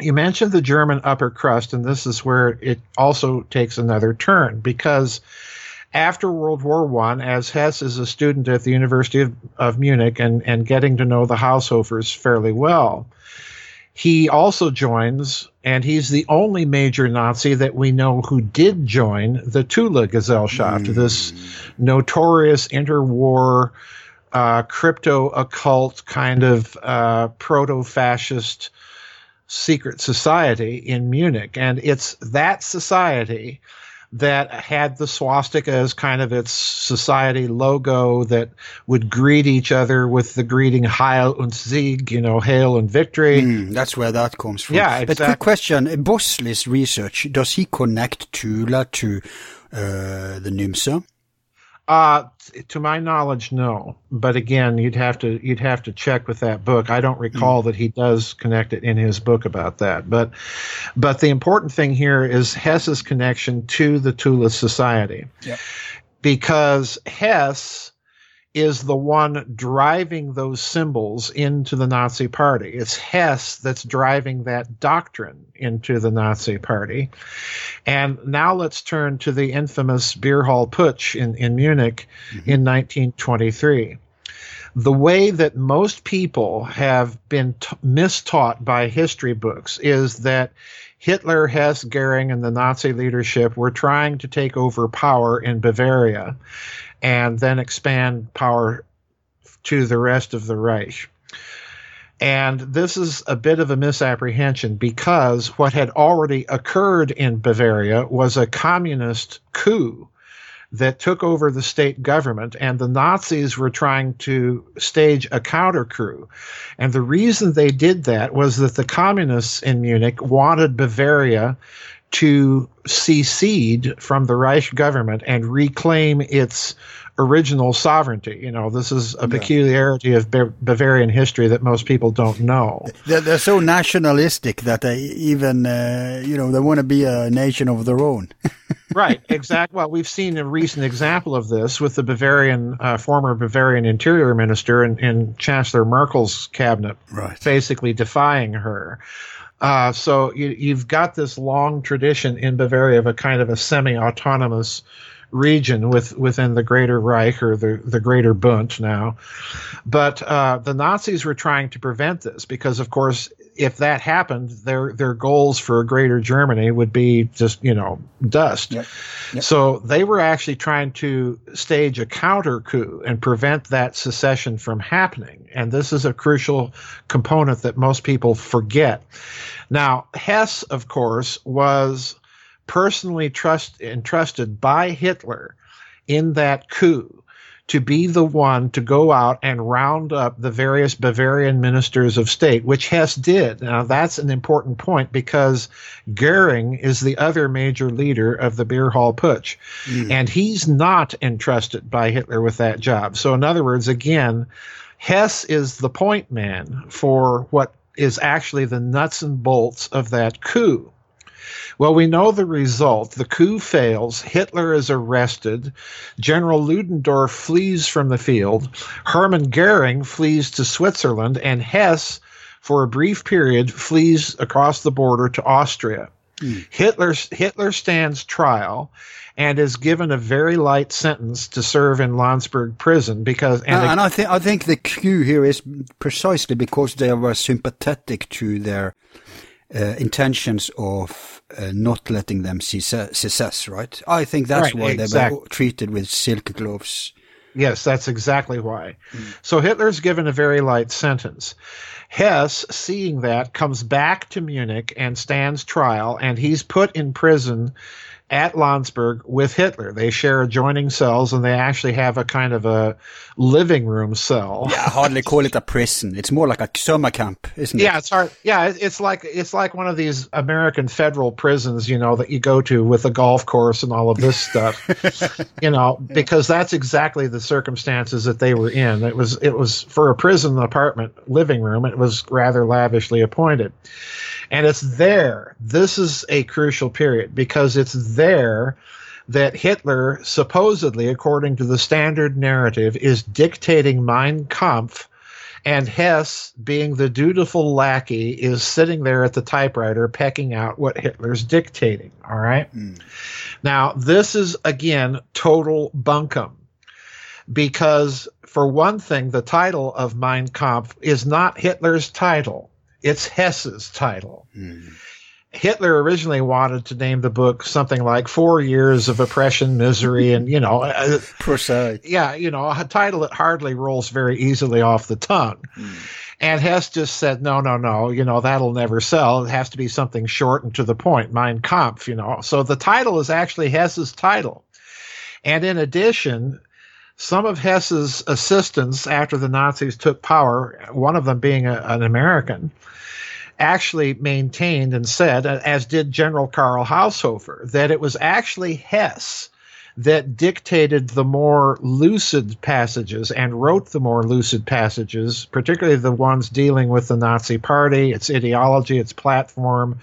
you 0.00 0.14
mentioned 0.14 0.52
the 0.52 0.62
German 0.62 1.02
upper 1.04 1.28
crust, 1.28 1.74
and 1.74 1.84
this 1.84 2.06
is 2.06 2.24
where 2.24 2.58
it 2.62 2.80
also 2.96 3.42
takes 3.50 3.76
another 3.76 4.14
turn 4.14 4.60
because 4.60 5.20
after 5.92 6.30
World 6.30 6.62
War 6.62 6.86
One, 6.86 7.20
as 7.20 7.50
Hess 7.50 7.82
is 7.82 7.98
a 7.98 8.06
student 8.06 8.48
at 8.48 8.62
the 8.62 8.70
University 8.70 9.22
of, 9.22 9.34
of 9.56 9.78
Munich 9.78 10.20
and, 10.20 10.42
and 10.46 10.66
getting 10.66 10.98
to 10.98 11.04
know 11.04 11.26
the 11.26 11.36
Haushofers 11.36 12.14
fairly 12.14 12.52
well, 12.52 13.06
he 13.92 14.28
also 14.28 14.70
joins, 14.70 15.48
and 15.64 15.84
he's 15.84 16.08
the 16.08 16.24
only 16.28 16.64
major 16.64 17.08
Nazi 17.08 17.54
that 17.54 17.74
we 17.74 17.90
know 17.90 18.22
who 18.22 18.40
did 18.40 18.86
join 18.86 19.42
the 19.44 19.64
Thule 19.64 20.06
Gesellschaft, 20.06 20.94
this 20.94 21.32
notorious 21.76 22.68
interwar 22.68 23.72
uh, 24.32 24.62
crypto 24.62 25.28
occult 25.30 26.04
kind 26.06 26.44
of 26.44 26.76
uh, 26.82 27.28
proto 27.38 27.82
fascist 27.82 28.70
secret 29.48 30.00
society 30.00 30.76
in 30.76 31.10
Munich. 31.10 31.58
And 31.58 31.80
it's 31.82 32.14
that 32.22 32.62
society 32.62 33.60
that 34.12 34.50
had 34.50 34.98
the 34.98 35.06
swastika 35.06 35.70
as 35.72 35.94
kind 35.94 36.20
of 36.20 36.32
its 36.32 36.50
society 36.50 37.46
logo 37.46 38.24
that 38.24 38.50
would 38.86 39.08
greet 39.08 39.46
each 39.46 39.70
other 39.70 40.08
with 40.08 40.34
the 40.34 40.42
greeting 40.42 40.82
Heil 40.82 41.36
und 41.38 41.54
Sieg, 41.54 42.10
you 42.10 42.20
know, 42.20 42.40
hail 42.40 42.76
and 42.76 42.90
victory. 42.90 43.40
Mm, 43.42 43.72
that's 43.72 43.96
where 43.96 44.10
that 44.12 44.36
comes 44.36 44.62
from. 44.62 44.76
Yeah, 44.76 45.00
But 45.00 45.10
exactly. 45.10 45.26
quick 45.26 45.38
question: 45.38 46.02
Bosley's 46.02 46.66
research 46.66 47.28
does 47.30 47.52
he 47.52 47.66
connect 47.70 48.36
Thule 48.36 48.84
to 48.84 49.20
uh, 49.72 50.38
the 50.40 50.50
NIMSA? 50.50 51.04
Uh, 51.90 52.28
to 52.68 52.78
my 52.78 53.00
knowledge, 53.00 53.50
no. 53.50 53.96
But 54.12 54.36
again, 54.36 54.78
you'd 54.78 54.94
have 54.94 55.18
to 55.18 55.44
you'd 55.44 55.58
have 55.58 55.82
to 55.82 55.92
check 55.92 56.28
with 56.28 56.38
that 56.38 56.64
book. 56.64 56.88
I 56.88 57.00
don't 57.00 57.18
recall 57.18 57.62
that 57.62 57.74
he 57.74 57.88
does 57.88 58.32
connect 58.32 58.72
it 58.72 58.84
in 58.84 58.96
his 58.96 59.18
book 59.18 59.44
about 59.44 59.78
that. 59.78 60.08
But 60.08 60.30
but 60.96 61.18
the 61.18 61.30
important 61.30 61.72
thing 61.72 61.92
here 61.92 62.24
is 62.24 62.54
Hess's 62.54 63.02
connection 63.02 63.66
to 63.66 63.98
the 63.98 64.12
Thule 64.12 64.48
Society, 64.50 65.26
Yeah. 65.42 65.56
because 66.22 66.96
Hess 67.06 67.90
is 68.52 68.82
the 68.82 68.96
one 68.96 69.52
driving 69.54 70.32
those 70.32 70.60
symbols 70.60 71.30
into 71.30 71.76
the 71.76 71.86
Nazi 71.86 72.26
Party. 72.26 72.70
It's 72.70 72.96
Hess 72.96 73.58
that's 73.58 73.84
driving 73.84 74.44
that 74.44 74.80
doctrine 74.80 75.46
into 75.54 76.00
the 76.00 76.10
Nazi 76.10 76.58
Party. 76.58 77.10
And 77.86 78.18
now 78.26 78.54
let's 78.54 78.82
turn 78.82 79.18
to 79.18 79.32
the 79.32 79.52
infamous 79.52 80.14
beer 80.14 80.42
hall 80.42 80.66
putsch 80.66 81.14
in, 81.14 81.36
in 81.36 81.54
Munich 81.54 82.08
mm-hmm. 82.30 82.50
in 82.50 82.64
1923. 82.64 83.98
The 84.74 84.92
way 84.92 85.30
that 85.30 85.56
most 85.56 86.02
people 86.04 86.64
have 86.64 87.28
been 87.28 87.54
t- 87.58 87.76
mistaught 87.84 88.64
by 88.64 88.88
history 88.88 89.34
books 89.34 89.78
is 89.78 90.18
that 90.18 90.52
Hitler, 90.98 91.46
Hess, 91.46 91.82
Goering, 91.82 92.30
and 92.30 92.44
the 92.44 92.50
Nazi 92.50 92.92
leadership 92.92 93.56
were 93.56 93.70
trying 93.70 94.18
to 94.18 94.28
take 94.28 94.56
over 94.56 94.86
power 94.86 95.40
in 95.40 95.60
Bavaria 95.60 96.36
and 97.02 97.38
then 97.38 97.58
expand 97.58 98.32
power 98.34 98.84
to 99.64 99.86
the 99.86 99.98
rest 99.98 100.34
of 100.34 100.46
the 100.46 100.56
Reich. 100.56 101.08
And 102.20 102.60
this 102.60 102.98
is 102.98 103.22
a 103.26 103.36
bit 103.36 103.60
of 103.60 103.70
a 103.70 103.76
misapprehension 103.76 104.76
because 104.76 105.58
what 105.58 105.72
had 105.72 105.90
already 105.90 106.44
occurred 106.48 107.10
in 107.10 107.40
Bavaria 107.40 108.06
was 108.06 108.36
a 108.36 108.46
communist 108.46 109.40
coup 109.52 110.08
that 110.72 110.98
took 111.00 111.24
over 111.24 111.50
the 111.50 111.62
state 111.62 112.00
government, 112.02 112.54
and 112.60 112.78
the 112.78 112.86
Nazis 112.86 113.58
were 113.58 113.70
trying 113.70 114.14
to 114.14 114.64
stage 114.78 115.26
a 115.32 115.40
counter 115.40 115.84
coup. 115.84 116.28
And 116.78 116.92
the 116.92 117.00
reason 117.00 117.52
they 117.52 117.70
did 117.70 118.04
that 118.04 118.32
was 118.32 118.58
that 118.58 118.76
the 118.76 118.84
communists 118.84 119.62
in 119.62 119.80
Munich 119.80 120.22
wanted 120.22 120.76
Bavaria 120.76 121.56
to 122.12 122.68
secede 122.86 123.94
from 124.02 124.24
the 124.24 124.34
Reich 124.34 124.74
government 124.74 125.22
and 125.26 125.44
reclaim 125.44 126.20
its 126.20 126.74
original 127.18 127.72
sovereignty. 127.72 128.40
You 128.42 128.50
know, 128.50 128.70
this 128.70 128.90
is 128.92 129.14
a 129.14 129.28
peculiarity 129.28 130.14
of 130.14 130.30
Ba- 130.30 130.52
Bavarian 130.62 131.10
history 131.10 131.48
that 131.48 131.62
most 131.62 131.84
people 131.86 132.10
don't 132.10 132.40
know. 132.40 132.86
They're, 133.06 133.20
they're 133.20 133.38
so 133.38 133.60
nationalistic 133.60 134.62
that 134.62 134.80
they 134.80 134.96
even, 134.98 135.66
uh, 135.66 136.22
you 136.24 136.36
know, 136.36 136.50
they 136.50 136.60
want 136.60 136.78
to 136.78 136.84
be 136.84 137.04
a 137.04 137.28
nation 137.30 137.68
of 137.68 137.84
their 137.84 138.00
own. 138.00 138.28
right, 138.94 139.20
exactly. 139.28 139.76
Well, 139.76 139.90
we've 139.90 140.08
seen 140.08 140.38
a 140.38 140.44
recent 140.44 140.84
example 140.84 141.36
of 141.36 141.48
this 141.48 141.78
with 141.80 141.94
the 141.94 142.02
Bavarian, 142.02 142.76
uh, 142.80 142.96
former 142.96 143.34
Bavarian 143.34 143.84
interior 143.84 144.34
minister 144.34 144.82
in, 144.82 144.98
in 144.98 145.36
Chancellor 145.36 145.84
Merkel's 145.84 146.48
cabinet, 146.48 146.96
Right. 147.12 147.38
basically 147.44 147.92
defying 147.92 148.54
her. 148.54 148.98
Uh, 149.60 149.92
so 149.92 150.32
you, 150.34 150.48
you've 150.48 150.88
got 150.88 151.14
this 151.14 151.36
long 151.36 151.82
tradition 151.82 152.38
in 152.38 152.56
Bavaria 152.56 152.98
of 152.98 153.06
a 153.06 153.14
kind 153.14 153.42
of 153.42 153.50
a 153.50 153.56
semi-autonomous 153.56 154.82
region 155.32 155.90
with 155.90 156.16
within 156.16 156.54
the 156.54 156.62
Greater 156.62 157.00
Reich 157.00 157.42
or 157.42 157.56
the 157.56 157.80
the 157.84 158.00
Greater 158.00 158.34
Bund 158.34 158.80
now. 158.80 159.16
But 159.86 160.22
uh, 160.22 160.58
the 160.58 160.74
Nazis 160.74 161.24
were 161.24 161.34
trying 161.34 161.70
to 161.70 161.78
prevent 161.78 162.22
this 162.22 162.44
because, 162.44 162.80
of 162.80 162.90
course, 162.90 163.30
if 163.60 163.76
that 163.76 164.00
happened, 164.00 164.48
their 164.64 164.92
their 164.94 165.12
goals 165.12 165.58
for 165.58 165.80
a 165.80 165.86
Greater 165.86 166.18
Germany 166.18 166.70
would 166.70 166.92
be 166.92 167.24
just 167.34 167.62
you 167.62 167.74
know 167.74 168.00
dust. 168.26 168.72
Yep. 168.72 168.86
Yep. 169.34 169.44
So 169.44 169.78
they 169.80 170.02
were 170.04 170.18
actually 170.18 170.56
trying 170.56 170.92
to 170.92 171.38
stage 171.52 172.00
a 172.00 172.06
counter 172.06 172.60
coup 172.60 173.02
and 173.06 173.20
prevent 173.20 173.64
that 173.64 173.94
secession 173.94 174.56
from 174.56 174.80
happening. 174.80 175.46
And 175.54 175.70
this 175.70 175.92
is 175.92 176.06
a 176.06 176.14
crucial 176.14 176.72
component 177.08 177.60
that 177.62 177.76
most 177.76 178.02
people 178.02 178.34
forget. 178.34 179.04
Now, 179.68 180.06
Hess, 180.14 180.62
of 180.64 180.88
course, 180.88 181.38
was 181.44 182.16
personally 182.66 183.28
trust, 183.28 183.80
entrusted 183.80 184.60
by 184.60 184.90
Hitler 184.90 185.54
in 186.08 186.32
that 186.32 186.70
coup 186.70 187.19
to 187.70 187.80
be 187.80 188.08
the 188.08 188.24
one 188.24 188.68
to 188.68 188.80
go 188.80 189.12
out 189.12 189.38
and 189.44 189.70
round 189.70 190.12
up 190.12 190.34
the 190.36 190.50
various 190.50 190.96
Bavarian 190.96 191.60
ministers 191.60 192.18
of 192.18 192.28
state, 192.28 192.64
which 192.64 192.88
Hess 192.88 193.14
did. 193.14 193.60
Now, 193.60 193.84
that's 193.84 194.18
an 194.18 194.28
important 194.28 194.78
point 194.78 195.12
because 195.12 195.68
Goering 196.12 196.74
is 196.74 196.98
the 196.98 197.16
other 197.16 197.48
major 197.48 197.88
leader 197.88 198.34
of 198.34 198.56
the 198.56 198.64
beer 198.64 198.90
hall 198.90 199.14
putsch, 199.14 199.56
hmm. 199.84 200.10
and 200.10 200.28
he's 200.28 200.66
not 200.66 201.14
entrusted 201.22 201.88
by 201.88 202.10
Hitler 202.10 202.40
with 202.40 202.56
that 202.56 202.80
job. 202.80 203.16
So, 203.16 203.34
in 203.34 203.44
other 203.44 203.62
words, 203.62 203.86
again, 203.86 204.46
Hess 204.98 205.44
is 205.44 205.78
the 205.78 205.90
point 205.90 206.28
man 206.28 206.82
for 206.88 207.46
what 207.50 207.72
is 207.96 208.18
actually 208.20 208.64
the 208.64 208.80
nuts 208.80 209.22
and 209.22 209.44
bolts 209.44 209.86
of 209.88 210.10
that 210.10 210.40
coup. 210.40 210.90
Well, 211.80 211.94
we 211.94 212.06
know 212.06 212.30
the 212.30 212.44
result. 212.44 213.12
The 213.12 213.24
coup 213.24 213.58
fails. 213.58 214.20
Hitler 214.20 214.74
is 214.74 214.90
arrested. 214.90 215.72
General 216.20 216.62
Ludendorff 216.62 217.30
flees 217.30 217.88
from 217.88 218.10
the 218.10 218.18
field. 218.18 218.68
Hermann 219.06 219.44
Goering 219.44 220.04
flees 220.04 220.50
to 220.52 220.66
Switzerland, 220.66 221.38
and 221.38 221.62
Hess 221.62 222.20
for 222.60 222.82
a 222.82 222.86
brief 222.86 223.24
period, 223.24 223.72
flees 223.72 224.36
across 224.38 224.82
the 224.82 224.90
border 224.90 225.30
to 225.30 225.42
Austria. 225.42 226.10
Hitler 226.68 227.14
Hitler 227.30 227.72
stands 227.72 228.24
trial 228.24 228.92
and 229.38 229.58
is 229.58 229.76
given 229.76 230.10
a 230.10 230.18
very 230.18 230.56
light 230.56 230.92
sentence 230.92 231.48
to 231.48 231.62
serve 231.62 231.98
in 231.98 232.18
Landsberg 232.18 232.76
prison 232.76 233.24
because 233.24 233.62
and, 233.62 233.76
and, 233.76 233.92
and 233.92 234.00
I 234.00 234.10
think 234.10 234.28
I 234.28 234.38
think 234.38 234.64
the 234.64 234.76
cue 234.76 235.22
here 235.22 235.46
is 235.46 235.62
precisely 235.98 236.56
because 236.56 236.96
they 236.96 237.10
were 237.14 237.34
sympathetic 237.34 238.28
to 238.30 238.58
their 238.58 238.94
uh, 239.74 239.94
intentions 239.98 240.70
of 240.76 241.39
uh, 241.56 241.72
not 241.72 242.10
letting 242.10 242.42
them 242.42 242.60
see 242.60 242.80
secess, 242.80 243.68
right? 243.68 244.00
I 244.06 244.24
think 244.24 244.48
that's 244.48 244.74
right, 244.74 244.74
why 244.74 244.90
exactly. 244.92 245.36
they 245.36 245.40
were 245.40 245.48
treated 245.48 245.90
with 245.90 246.08
silk 246.08 246.52
gloves. 246.52 247.12
Yes, 247.54 247.82
that's 247.82 248.08
exactly 248.08 248.60
why. 248.60 248.96
Mm. 249.12 249.36
So 249.42 249.60
Hitler's 249.60 250.00
given 250.00 250.26
a 250.26 250.32
very 250.32 250.60
light 250.60 250.90
sentence. 250.90 251.54
Hess, 252.08 252.64
seeing 252.70 253.20
that, 253.22 253.52
comes 253.52 253.82
back 253.82 254.28
to 254.30 254.40
Munich 254.40 254.92
and 254.96 255.16
stands 255.16 255.64
trial, 255.64 256.18
and 256.20 256.38
he's 256.38 256.62
put 256.62 256.94
in 256.96 257.12
prison 257.12 257.72
at 258.30 258.56
Landsberg 258.56 259.22
with 259.24 259.54
Hitler. 259.54 259.92
They 259.92 260.10
share 260.10 260.42
adjoining 260.42 260.88
cells 260.90 261.32
and 261.32 261.44
they 261.44 261.52
actually 261.52 261.94
have 261.94 262.16
a 262.16 262.24
kind 262.24 262.52
of 262.52 262.64
a 262.64 262.96
living 263.36 263.86
room 263.86 264.14
cell. 264.14 264.68
Yeah, 264.70 264.84
I 264.86 264.90
hardly 264.90 265.22
call 265.22 265.44
it 265.44 265.56
a 265.56 265.60
prison. 265.60 266.16
It's 266.16 266.30
more 266.30 266.46
like 266.46 266.60
a 266.60 266.70
summer 266.76 267.10
camp, 267.10 267.48
isn't 267.56 267.78
it? 267.78 267.82
Yeah, 267.82 267.98
it's 267.98 268.08
hard. 268.08 268.30
Yeah, 268.44 268.72
it's 268.78 269.00
like 269.00 269.22
it's 269.24 269.52
like 269.52 269.74
one 269.74 269.88
of 269.88 269.96
these 269.96 270.28
American 270.32 270.86
federal 270.86 271.32
prisons, 271.32 271.88
you 271.88 271.98
know, 271.98 272.16
that 272.16 272.30
you 272.30 272.38
go 272.38 272.60
to 272.62 272.84
with 272.84 273.04
a 273.04 273.10
golf 273.10 273.46
course 273.46 273.82
and 273.82 273.92
all 273.92 274.10
of 274.10 274.18
this 274.18 274.36
stuff. 274.36 274.88
you 275.62 275.70
know, 275.70 275.98
because 276.00 276.46
that's 276.46 276.72
exactly 276.72 277.26
the 277.26 277.40
circumstances 277.40 278.24
that 278.24 278.38
they 278.38 278.54
were 278.54 278.70
in. 278.70 279.02
It 279.02 279.16
was 279.16 279.38
it 279.42 279.56
was 279.58 279.82
for 279.82 280.10
a 280.10 280.14
prison 280.14 280.56
apartment 280.58 281.28
living 281.28 281.62
room. 281.62 281.84
It 281.84 281.98
was 281.98 282.24
rather 282.30 282.64
lavishly 282.64 283.22
appointed. 283.22 283.72
And 284.52 284.66
it's 284.66 284.80
there. 284.80 285.54
This 285.60 285.96
is 285.96 286.24
a 286.28 286.42
crucial 286.42 286.90
period 286.90 287.34
because 287.34 287.76
it's 287.76 287.92
there 288.16 288.19
that 289.28 289.54
Hitler, 289.54 290.20
supposedly, 290.24 291.08
according 291.08 291.56
to 291.56 291.64
the 291.64 291.78
standard 291.78 292.36
narrative, 292.36 292.96
is 292.96 293.22
dictating 293.22 294.04
Mein 294.04 294.46
Kampf, 294.46 295.08
and 295.64 295.86
Hess, 295.86 296.52
being 296.62 296.94
the 296.94 297.10
dutiful 297.10 297.74
lackey, 297.74 298.30
is 298.30 298.62
sitting 298.62 299.04
there 299.04 299.24
at 299.24 299.34
the 299.34 299.42
typewriter 299.42 300.08
pecking 300.08 300.54
out 300.54 300.78
what 300.78 300.98
Hitler's 300.98 301.44
dictating. 301.44 302.10
All 302.28 302.38
right. 302.38 302.74
Mm. 302.74 302.98
Now, 303.62 303.92
this 303.92 304.34
is, 304.34 304.56
again, 304.64 305.20
total 305.34 305.90
bunkum. 305.90 306.52
Because, 307.52 308.28
for 308.46 308.66
one 308.66 308.98
thing, 308.98 309.30
the 309.30 309.42
title 309.42 309.94
of 309.94 310.16
Mein 310.16 310.48
Kampf 310.48 310.96
is 311.02 311.26
not 311.26 311.58
Hitler's 311.58 312.10
title. 312.10 312.70
It's 313.02 313.26
Hess's 313.26 313.90
title. 313.90 314.46
Mm. 314.56 314.94
Hitler 315.52 316.02
originally 316.02 316.40
wanted 316.40 316.84
to 316.86 316.94
name 316.94 317.22
the 317.22 317.30
book 317.30 317.64
something 317.64 318.04
like 318.04 318.28
Four 318.28 318.60
Years 318.60 319.08
of 319.08 319.18
Oppression, 319.18 319.78
Misery, 319.78 320.32
and, 320.32 320.48
you 320.48 320.60
know, 320.60 320.82
uh, 320.82 321.18
Precise. 321.40 321.98
Yeah, 322.04 322.34
you 322.34 322.52
know, 322.52 322.70
a 322.70 322.84
title 322.84 323.20
that 323.20 323.32
hardly 323.32 323.74
rolls 323.74 324.10
very 324.10 324.38
easily 324.38 324.80
off 324.80 325.08
the 325.08 325.16
tongue. 325.16 325.64
Mm. 325.76 326.16
And 326.40 326.60
Hess 326.60 326.88
just 326.88 327.16
said, 327.16 327.42
no, 327.42 327.60
no, 327.60 327.76
no, 327.76 328.10
you 328.10 328.24
know, 328.24 328.40
that'll 328.40 328.72
never 328.72 329.00
sell. 329.00 329.44
It 329.44 329.50
has 329.50 329.70
to 329.70 329.76
be 329.76 329.88
something 329.88 330.26
short 330.26 330.62
and 330.62 330.74
to 330.76 330.84
the 330.84 330.94
point, 330.94 331.32
Mein 331.32 331.60
Kampf, 331.60 332.06
you 332.08 332.14
know. 332.14 332.40
So 332.42 332.62
the 332.62 332.76
title 332.76 333.18
is 333.18 333.28
actually 333.28 333.70
Hess's 333.70 334.12
title. 334.12 334.64
And 335.44 335.64
in 335.64 335.76
addition, 335.76 336.60
some 337.16 337.44
of 337.44 337.58
Hess's 337.58 338.22
assistants 338.26 339.06
after 339.06 339.36
the 339.36 339.48
Nazis 339.48 339.96
took 339.96 340.22
power, 340.22 340.78
one 340.92 341.16
of 341.16 341.26
them 341.26 341.40
being 341.40 341.66
a, 341.66 341.74
an 341.74 342.02
American, 342.02 342.70
actually 343.60 344.14
maintained 344.14 344.94
and 344.94 345.08
said, 345.08 345.46
as 345.46 345.86
did 345.86 346.10
General 346.10 346.48
Karl 346.48 346.84
Haushofer, 346.84 347.70
that 347.72 347.90
it 347.90 348.00
was 348.00 348.16
actually 348.20 348.74
Hess 348.74 349.50
that 349.96 350.36
dictated 350.36 351.10
the 351.10 351.24
more 351.24 351.78
lucid 351.82 352.58
passages 352.62 353.30
and 353.30 353.60
wrote 353.60 353.90
the 353.90 354.00
more 354.00 354.22
lucid 354.22 354.64
passages, 354.66 355.46
particularly 355.52 355.98
the 355.98 356.12
ones 356.12 356.48
dealing 356.48 356.88
with 356.88 357.08
the 357.08 357.16
Nazi 357.16 357.58
Party, 357.58 358.12
its 358.12 358.30
ideology, 358.30 358.98
its 358.98 359.12
platform, 359.12 359.98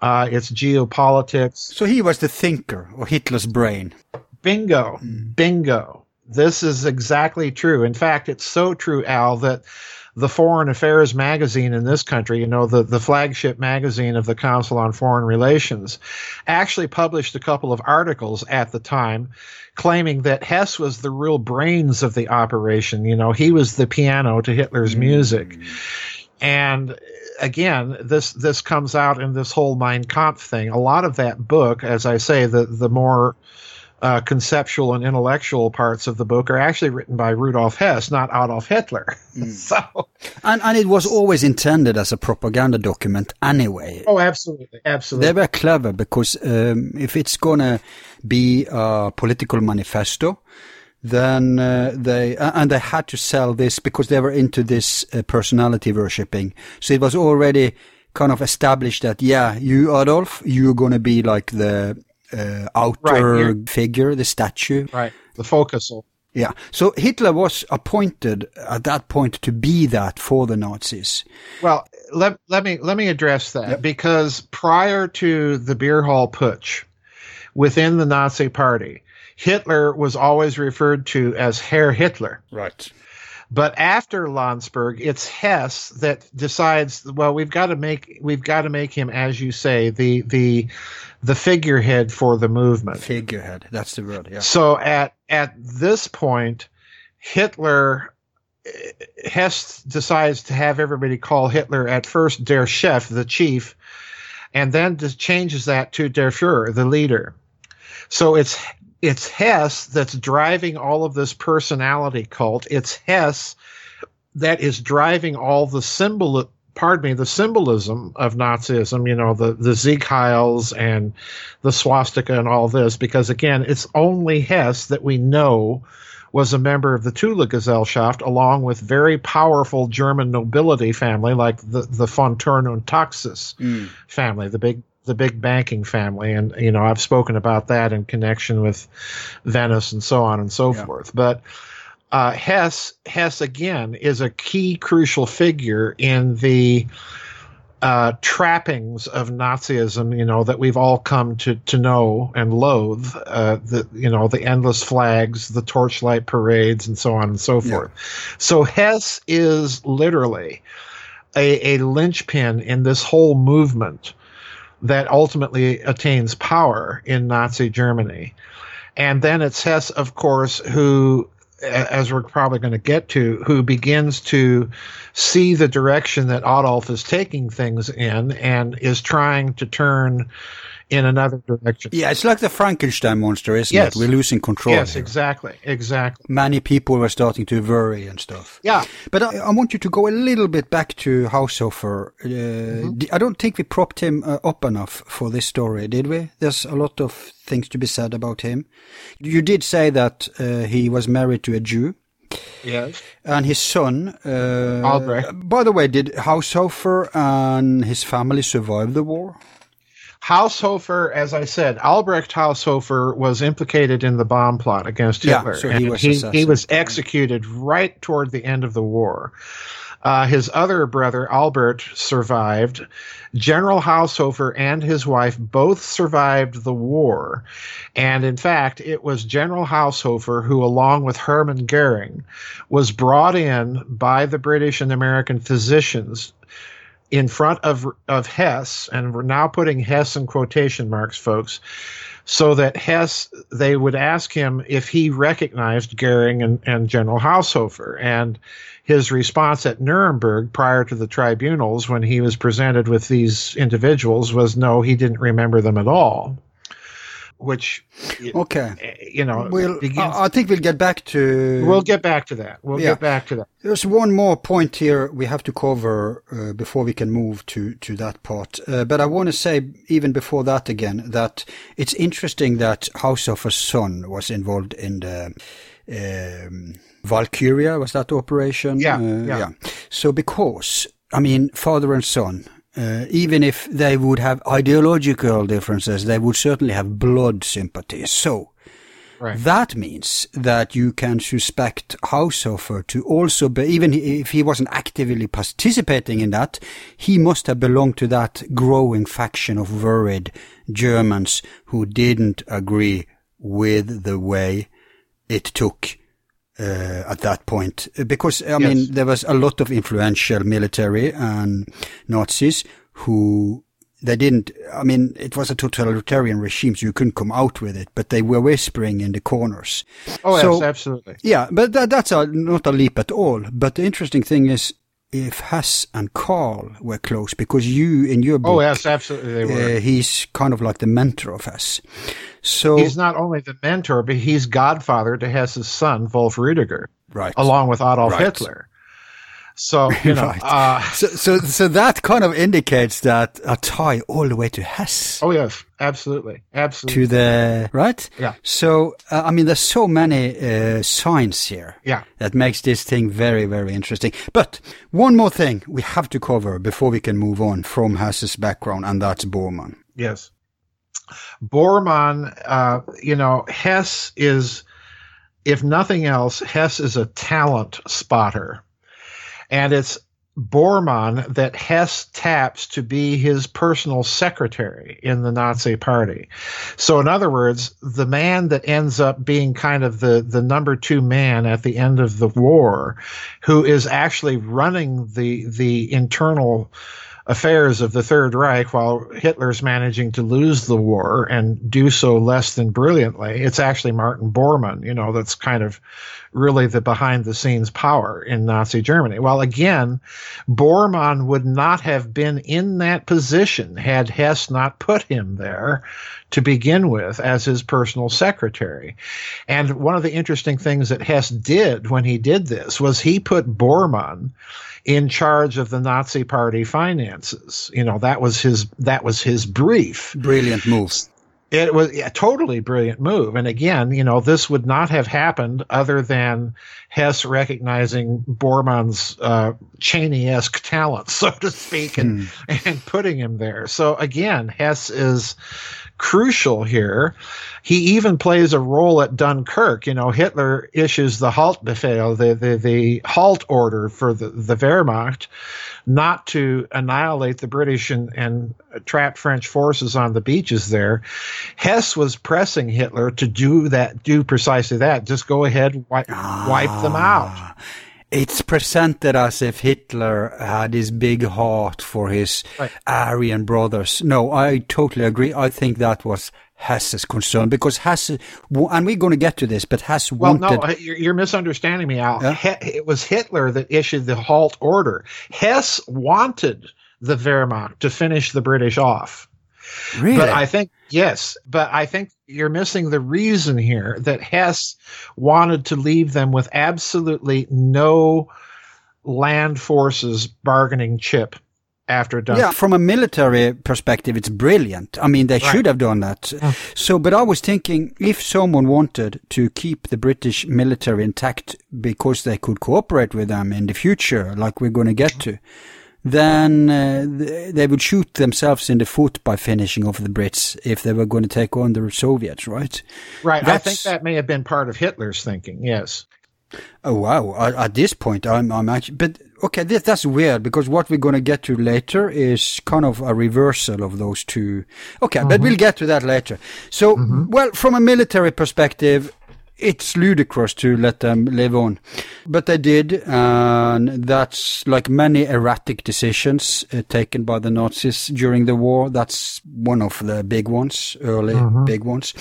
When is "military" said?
310.44-311.12, 492.80-493.54, 500.48-501.04, 527.80-528.30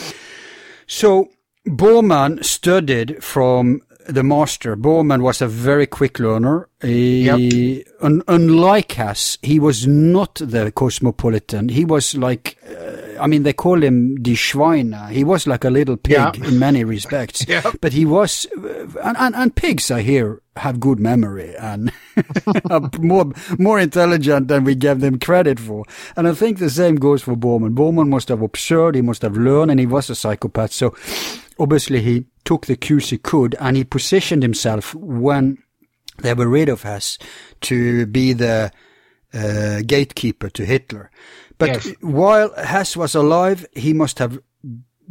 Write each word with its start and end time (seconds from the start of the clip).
So 0.88 1.30
Bormann 1.68 2.44
studied 2.44 3.24
from 3.24 3.82
the 4.08 4.24
master. 4.24 4.76
Bormann 4.76 5.22
was 5.22 5.42
a 5.42 5.48
very 5.48 5.86
quick 5.88 6.20
learner. 6.20 6.68
He, 6.82 7.84
un, 8.02 8.22
unlike 8.28 9.00
us, 9.00 9.38
he 9.42 9.60
was 9.60 9.88
not 9.88 10.36
the 10.36 10.72
cosmopolitan. 10.72 11.70
He 11.70 11.86
was 11.86 12.16
like, 12.16 12.58
uh, 12.70 13.20
I 13.20 13.28
mean, 13.28 13.44
they 13.44 13.54
call 13.54 13.82
him 13.84 14.16
die 14.22 14.34
Schweine. 14.34 15.10
He 15.10 15.24
was 15.24 15.48
like 15.48 15.64
a 15.66 15.70
little 15.70 15.98
pig 15.98 16.14
Yeah. 16.14 16.32
in 16.48 16.60
many 16.60 16.84
respects. 16.84 17.46
Yeah. 17.48 17.72
But 17.82 17.94
he 17.94 18.06
was, 18.06 18.46
uh, 18.58 18.86
and, 19.04 19.18
and, 19.18 19.36
and 19.36 19.56
pigs, 19.56 19.90
I 19.90 20.02
hear, 20.02 20.42
have 20.58 20.80
good 20.80 21.00
memory 21.00 21.54
and 21.58 21.92
are 22.70 22.90
more 23.00 23.26
more 23.60 23.78
intelligent 23.78 24.48
than 24.48 24.64
we 24.64 24.74
give 24.76 25.02
them 25.02 25.20
credit 25.20 25.60
for. 25.60 25.84
And 26.16 26.28
I 26.30 26.34
think 26.34 26.60
the 26.60 26.70
same 26.70 26.96
goes 26.96 27.22
for 27.24 27.36
Bormann. 27.36 27.74
Bormann 27.76 28.08
must 28.10 28.30
have 28.30 28.42
observed, 28.42 28.96
he 28.96 29.02
must 29.02 29.22
have 29.22 29.36
learned, 29.36 29.72
and 29.72 29.80
he 29.82 29.86
was 29.86 30.10
a 30.10 30.16
psychopath. 30.16 30.72
So 30.72 30.94
obviously 31.60 32.02
he 32.02 32.26
took 32.44 32.66
the 32.66 32.76
cues 32.76 33.10
he 33.10 33.18
could, 33.18 33.56
and 33.60 33.76
he 33.78 33.84
positioned 33.84 34.44
himself 34.44 34.94
when 34.96 35.58
they 36.20 36.34
were 36.34 36.48
rid 36.48 36.70
of 36.70 36.84
Hess 36.84 37.18
to 37.62 38.06
be 38.06 38.34
the 38.34 38.72
uh, 39.34 39.82
gatekeeper 39.86 40.50
to 40.52 40.66
Hitler. 40.66 41.12
But 41.58 41.70
Yes. 41.70 41.94
while 42.02 42.54
Hess 42.56 42.96
was 42.96 43.16
alive, 43.16 43.66
he 43.74 43.94
must 43.94 44.20
have 44.20 44.40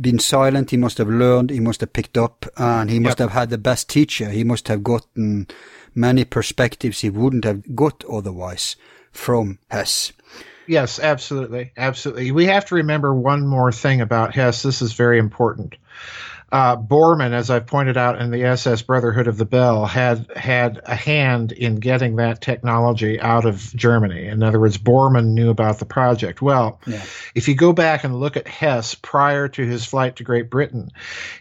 been 0.00 0.18
silent, 0.18 0.70
he 0.70 0.76
must 0.76 0.98
have 0.98 1.08
learned, 1.08 1.50
he 1.50 1.60
must 1.60 1.80
have 1.80 1.92
picked 1.92 2.16
up, 2.18 2.46
and 2.56 2.90
he 2.90 2.98
must 2.98 3.18
Yep. 3.18 3.30
have 3.30 3.38
had 3.40 3.50
the 3.50 3.58
best 3.58 3.88
teacher. 3.88 4.28
He 4.30 4.44
must 4.44 4.68
have 4.68 4.82
gotten 4.82 5.46
many 5.94 6.24
perspectives 6.24 7.00
he 7.00 7.10
wouldn't 7.10 7.44
have 7.44 7.74
got 7.74 8.04
otherwise 8.10 8.76
from 9.12 9.58
Hess. 9.70 10.12
Yes, 10.66 10.98
absolutely. 10.98 11.72
Absolutely. 11.76 12.30
We 12.32 12.46
have 12.46 12.64
to 12.66 12.74
remember 12.76 13.14
one 13.14 13.46
more 13.46 13.70
thing 13.70 14.00
about 14.00 14.34
Hess. 14.34 14.62
This 14.62 14.80
is 14.82 14.94
very 14.94 15.18
important. 15.18 15.76
Uh, 16.54 16.76
Bormann, 16.76 17.32
as 17.32 17.50
I've 17.50 17.66
pointed 17.66 17.96
out 17.96 18.20
in 18.20 18.30
the 18.30 18.44
SS 18.44 18.82
Brotherhood 18.82 19.26
of 19.26 19.38
the 19.38 19.44
Bell, 19.44 19.86
had 19.86 20.30
had 20.36 20.80
a 20.84 20.94
hand 20.94 21.50
in 21.50 21.80
getting 21.80 22.14
that 22.16 22.40
technology 22.40 23.20
out 23.20 23.44
of 23.44 23.74
Germany. 23.74 24.28
In 24.28 24.40
other 24.40 24.60
words, 24.60 24.78
Bormann 24.78 25.32
knew 25.34 25.50
about 25.50 25.80
the 25.80 25.84
project. 25.84 26.40
Well, 26.40 26.78
Yeah. 26.86 27.02
if 27.34 27.48
you 27.48 27.56
go 27.56 27.72
back 27.72 28.04
and 28.04 28.20
look 28.20 28.36
at 28.36 28.46
Hess 28.46 28.94
prior 28.94 29.48
to 29.48 29.66
his 29.66 29.84
flight 29.84 30.14
to 30.16 30.22
Great 30.22 30.48
Britain, 30.48 30.92